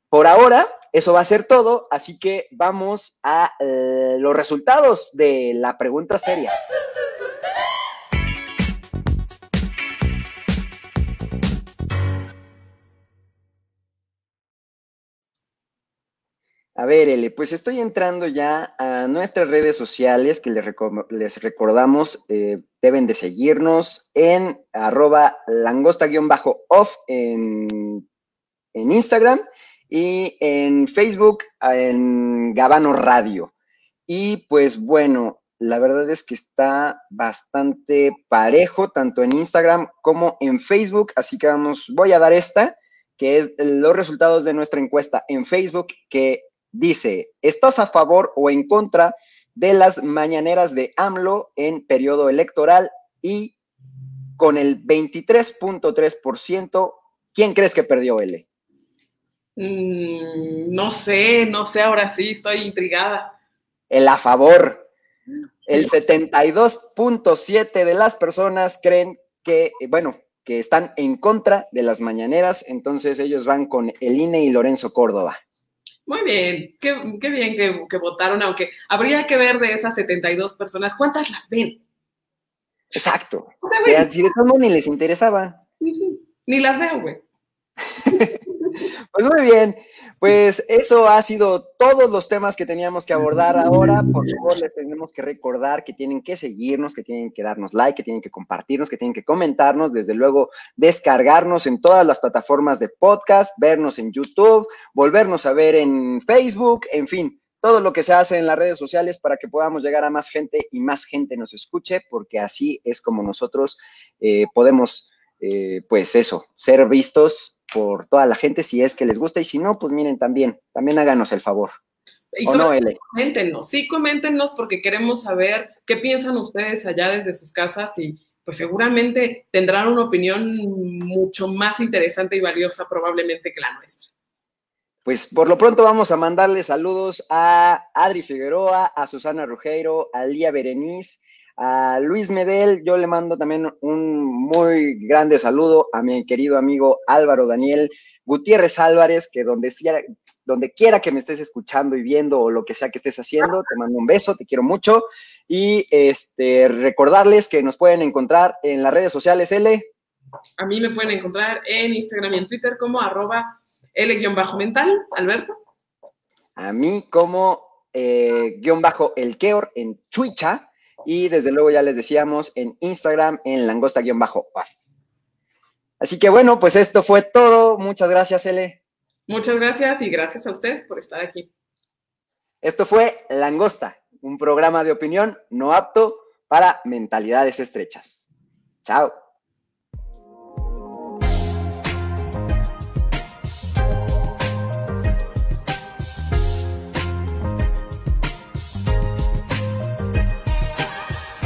por 0.09 0.25
ahora, 0.25 0.65
eso 0.93 1.13
va 1.13 1.21
a 1.21 1.25
ser 1.25 1.43
todo, 1.43 1.87
así 1.91 2.19
que 2.19 2.47
vamos 2.51 3.19
a 3.23 3.53
eh, 3.59 4.17
los 4.19 4.35
resultados 4.35 5.09
de 5.13 5.53
la 5.55 5.77
pregunta 5.77 6.17
seria. 6.17 6.51
A 16.79 16.85
ver, 16.85 17.09
Ele, 17.09 17.31
pues 17.31 17.53
estoy 17.53 17.79
entrando 17.79 18.27
ya 18.27 18.75
a 18.77 19.07
nuestras 19.07 19.47
redes 19.47 19.75
sociales 19.75 20.39
que 20.39 20.51
les, 20.51 21.41
recordamos, 21.41 22.23
eh, 22.29 22.59
deben 22.83 23.07
de 23.07 23.15
seguirnos 23.15 24.11
en 24.13 24.63
arroba 24.73 25.39
langosta-off 25.47 26.95
en, 27.07 28.07
en 28.73 28.91
Instagram 28.91 29.39
y 29.89 30.37
en 30.39 30.87
Facebook 30.87 31.43
en 31.61 32.53
Gabano 32.53 32.93
Radio. 32.93 33.53
Y 34.05 34.45
pues 34.47 34.79
bueno, 34.79 35.41
la 35.59 35.79
verdad 35.79 36.09
es 36.09 36.23
que 36.23 36.35
está 36.35 37.01
bastante 37.09 38.15
parejo, 38.29 38.87
tanto 38.89 39.21
en 39.23 39.33
Instagram 39.33 39.89
como 40.01 40.37
en 40.39 40.57
Facebook, 40.59 41.11
así 41.15 41.37
que 41.37 41.47
vamos, 41.47 41.91
voy 41.95 42.13
a 42.13 42.19
dar 42.19 42.33
esta, 42.33 42.77
que 43.17 43.39
es 43.39 43.53
los 43.57 43.95
resultados 43.95 44.45
de 44.45 44.53
nuestra 44.53 44.79
encuesta 44.79 45.25
en 45.27 45.45
Facebook, 45.45 45.87
que 46.09 46.43
dice, 46.71 47.31
¿estás 47.41 47.79
a 47.79 47.87
favor 47.87 48.31
o 48.35 48.51
en 48.51 48.67
contra 48.67 49.15
de 49.55 49.73
las 49.73 50.03
mañaneras 50.03 50.75
de 50.75 50.93
AMLO 50.95 51.51
en 51.55 51.83
periodo 51.85 52.29
electoral? 52.29 52.91
Y 53.21 53.57
con 54.37 54.57
el 54.57 54.85
23.3%, 54.85 56.93
¿quién 57.33 57.53
crees 57.55 57.73
que 57.73 57.83
perdió 57.83 58.21
L? 58.21 58.46
Mm, 59.57 60.71
no 60.73 60.91
sé, 60.91 61.47
no 61.47 61.65
sé, 61.65 61.81
ahora 61.81 62.07
sí, 62.07 62.29
estoy 62.29 62.61
intrigada. 62.61 63.41
El 63.89 64.07
a 64.07 64.17
favor. 64.17 64.87
El 65.65 65.89
72.7 65.89 67.83
de 67.83 67.93
las 67.95 68.15
personas 68.15 68.79
creen 68.81 69.19
que, 69.43 69.71
bueno, 69.89 70.21
que 70.43 70.59
están 70.59 70.93
en 70.95 71.17
contra 71.17 71.67
de 71.71 71.81
las 71.81 72.01
mañaneras, 72.01 72.65
entonces 72.67 73.19
ellos 73.19 73.45
van 73.45 73.65
con 73.65 73.91
el 73.99 74.21
INE 74.21 74.43
y 74.43 74.51
Lorenzo 74.51 74.93
Córdoba. 74.93 75.37
Muy 76.05 76.23
bien, 76.23 76.77
qué, 76.79 76.93
bien 77.29 77.87
que, 77.89 77.97
votaron, 77.97 78.43
aunque 78.43 78.69
habría 78.87 79.25
que 79.25 79.37
ver 79.37 79.59
de 79.59 79.73
esas 79.73 79.95
72 79.95 80.53
personas, 80.53 80.95
¿cuántas 80.95 81.31
las 81.31 81.49
ven? 81.49 81.83
Exacto. 82.91 83.47
si 84.11 84.21
de 84.21 84.29
todo 84.33 84.57
ni 84.59 84.69
les 84.69 84.87
interesaba. 84.87 85.63
Ni 85.79 86.59
las 86.59 86.79
veo, 86.79 87.01
güey. 87.01 87.17
pues 89.17 89.33
muy 89.35 89.45
bien, 89.49 89.75
pues 90.19 90.63
eso 90.67 91.07
ha 91.07 91.21
sido 91.23 91.69
todos 91.79 92.09
los 92.09 92.27
temas 92.27 92.55
que 92.55 92.65
teníamos 92.65 93.05
que 93.05 93.13
abordar 93.13 93.57
ahora. 93.57 94.03
Por 94.11 94.25
favor, 94.29 94.57
les 94.57 94.73
tenemos 94.73 95.11
que 95.11 95.23
recordar 95.23 95.83
que 95.83 95.93
tienen 95.93 96.21
que 96.21 96.37
seguirnos, 96.37 96.93
que 96.93 97.03
tienen 97.03 97.31
que 97.31 97.41
darnos 97.41 97.73
like, 97.73 97.97
que 97.97 98.03
tienen 98.03 98.21
que 98.21 98.29
compartirnos, 98.29 98.89
que 98.89 98.97
tienen 98.97 99.13
que 99.13 99.23
comentarnos, 99.23 99.91
desde 99.93 100.13
luego 100.13 100.51
descargarnos 100.75 101.65
en 101.65 101.81
todas 101.81 102.05
las 102.05 102.19
plataformas 102.19 102.79
de 102.79 102.89
podcast, 102.89 103.53
vernos 103.57 103.97
en 103.97 104.11
YouTube, 104.11 104.67
volvernos 104.93 105.47
a 105.47 105.53
ver 105.53 105.73
en 105.75 106.21
Facebook, 106.21 106.85
en 106.91 107.07
fin, 107.07 107.41
todo 107.59 107.79
lo 107.79 107.91
que 107.91 108.03
se 108.03 108.13
hace 108.13 108.37
en 108.37 108.45
las 108.45 108.57
redes 108.57 108.77
sociales 108.77 109.19
para 109.19 109.37
que 109.37 109.47
podamos 109.47 109.83
llegar 109.83 110.03
a 110.03 110.11
más 110.11 110.29
gente 110.29 110.67
y 110.71 110.79
más 110.79 111.05
gente 111.05 111.37
nos 111.37 111.55
escuche, 111.55 112.01
porque 112.09 112.39
así 112.39 112.81
es 112.83 113.01
como 113.01 113.23
nosotros 113.23 113.79
eh, 114.19 114.45
podemos, 114.53 115.09
eh, 115.39 115.81
pues 115.89 116.15
eso, 116.15 116.45
ser 116.55 116.87
vistos 116.87 117.56
por 117.73 118.07
toda 118.07 118.25
la 118.25 118.35
gente 118.35 118.63
si 118.63 118.81
es 118.81 118.95
que 118.95 119.05
les 119.05 119.19
gusta 119.19 119.39
y 119.39 119.45
si 119.45 119.59
no, 119.59 119.77
pues 119.77 119.93
miren 119.93 120.17
también, 120.17 120.59
también 120.73 120.99
háganos 120.99 121.31
el 121.31 121.41
favor. 121.41 121.71
Y 122.31 122.47
¿O 122.47 122.55
no, 122.55 122.73
L? 122.73 122.97
Coméntenos, 123.11 123.69
sí, 123.69 123.87
coméntenos 123.87 124.51
porque 124.51 124.81
queremos 124.81 125.23
saber 125.23 125.69
qué 125.85 125.97
piensan 125.97 126.37
ustedes 126.37 126.85
allá 126.85 127.09
desde 127.09 127.33
sus 127.33 127.51
casas 127.51 127.97
y 127.97 128.27
pues 128.43 128.57
seguramente 128.57 129.47
tendrán 129.51 129.89
una 129.89 130.05
opinión 130.05 130.55
mucho 130.99 131.47
más 131.47 131.79
interesante 131.79 132.37
y 132.37 132.41
valiosa 132.41 132.87
probablemente 132.87 133.53
que 133.53 133.59
la 133.59 133.73
nuestra. 133.73 134.09
Pues 135.03 135.27
por 135.33 135.47
lo 135.47 135.57
pronto 135.57 135.83
vamos 135.83 136.11
a 136.11 136.17
mandarle 136.17 136.63
saludos 136.63 137.25
a 137.29 137.89
Adri 137.93 138.21
Figueroa, 138.21 138.85
a 138.87 139.07
Susana 139.07 139.45
Rugeiro, 139.45 140.09
a 140.13 140.25
Lía 140.25 140.51
Berenice, 140.51 141.19
a 141.57 141.99
Luis 141.99 142.29
Medel, 142.29 142.83
yo 142.85 142.97
le 142.97 143.07
mando 143.07 143.35
también 143.35 143.73
un 143.81 144.23
muy 144.23 144.95
grande 145.07 145.39
saludo 145.39 145.87
a 145.91 146.03
mi 146.03 146.23
querido 146.25 146.57
amigo 146.57 146.99
Álvaro 147.07 147.47
Daniel 147.47 147.89
Gutiérrez 148.25 148.77
Álvarez, 148.77 149.29
que 149.31 149.43
donde, 149.43 149.73
donde 150.45 150.71
quiera 150.71 150.99
que 150.99 151.11
me 151.11 151.19
estés 151.19 151.39
escuchando 151.39 151.95
y 151.95 152.03
viendo 152.03 152.41
o 152.41 152.51
lo 152.51 152.63
que 152.63 152.75
sea 152.75 152.89
que 152.89 152.99
estés 152.99 153.17
haciendo, 153.17 153.63
te 153.67 153.75
mando 153.75 153.97
un 153.97 154.05
beso, 154.05 154.35
te 154.35 154.45
quiero 154.45 154.61
mucho. 154.61 155.05
Y 155.47 155.87
este, 155.89 156.67
recordarles 156.67 157.47
que 157.47 157.63
nos 157.63 157.77
pueden 157.77 158.01
encontrar 158.01 158.57
en 158.61 158.83
las 158.83 158.93
redes 158.93 159.11
sociales 159.11 159.51
L. 159.51 159.81
A 160.57 160.65
mí 160.65 160.79
me 160.79 160.93
pueden 160.93 161.11
encontrar 161.11 161.61
en 161.65 161.93
Instagram 161.93 162.33
y 162.33 162.37
en 162.39 162.47
Twitter 162.47 162.77
como 162.77 163.01
arroba 163.01 163.45
L-mental, 163.93 165.05
Alberto. 165.15 165.57
A 166.55 166.73
mí 166.73 167.05
como 167.09 167.61
eh, 167.93 168.57
guion 168.59 168.81
bajo 168.81 169.13
el 169.15 169.37
Keor 169.37 169.71
en 169.73 170.01
Twitter 170.09 170.59
y 171.09 171.29
desde 171.29 171.53
luego 171.53 171.71
ya 171.71 171.81
les 171.81 171.95
decíamos 171.95 172.51
en 172.55 172.75
Instagram 172.81 173.39
en 173.45 173.65
langosta-paz. 173.65 175.05
Así 175.99 176.19
que 176.19 176.27
bueno, 176.27 176.59
pues 176.59 176.75
esto 176.75 177.01
fue 177.01 177.21
todo. 177.21 177.77
Muchas 177.77 178.09
gracias, 178.09 178.45
Ele. 178.45 178.83
Muchas 179.25 179.55
gracias 179.55 180.01
y 180.01 180.09
gracias 180.09 180.45
a 180.45 180.51
ustedes 180.51 180.83
por 180.83 180.99
estar 180.99 181.21
aquí. 181.21 181.49
Esto 182.59 182.85
fue 182.85 183.15
Langosta, 183.29 183.97
un 184.19 184.37
programa 184.37 184.83
de 184.83 184.91
opinión 184.91 185.37
no 185.49 185.71
apto 185.71 186.19
para 186.49 186.81
mentalidades 186.83 187.61
estrechas. 187.61 188.35
Chao. 188.83 189.26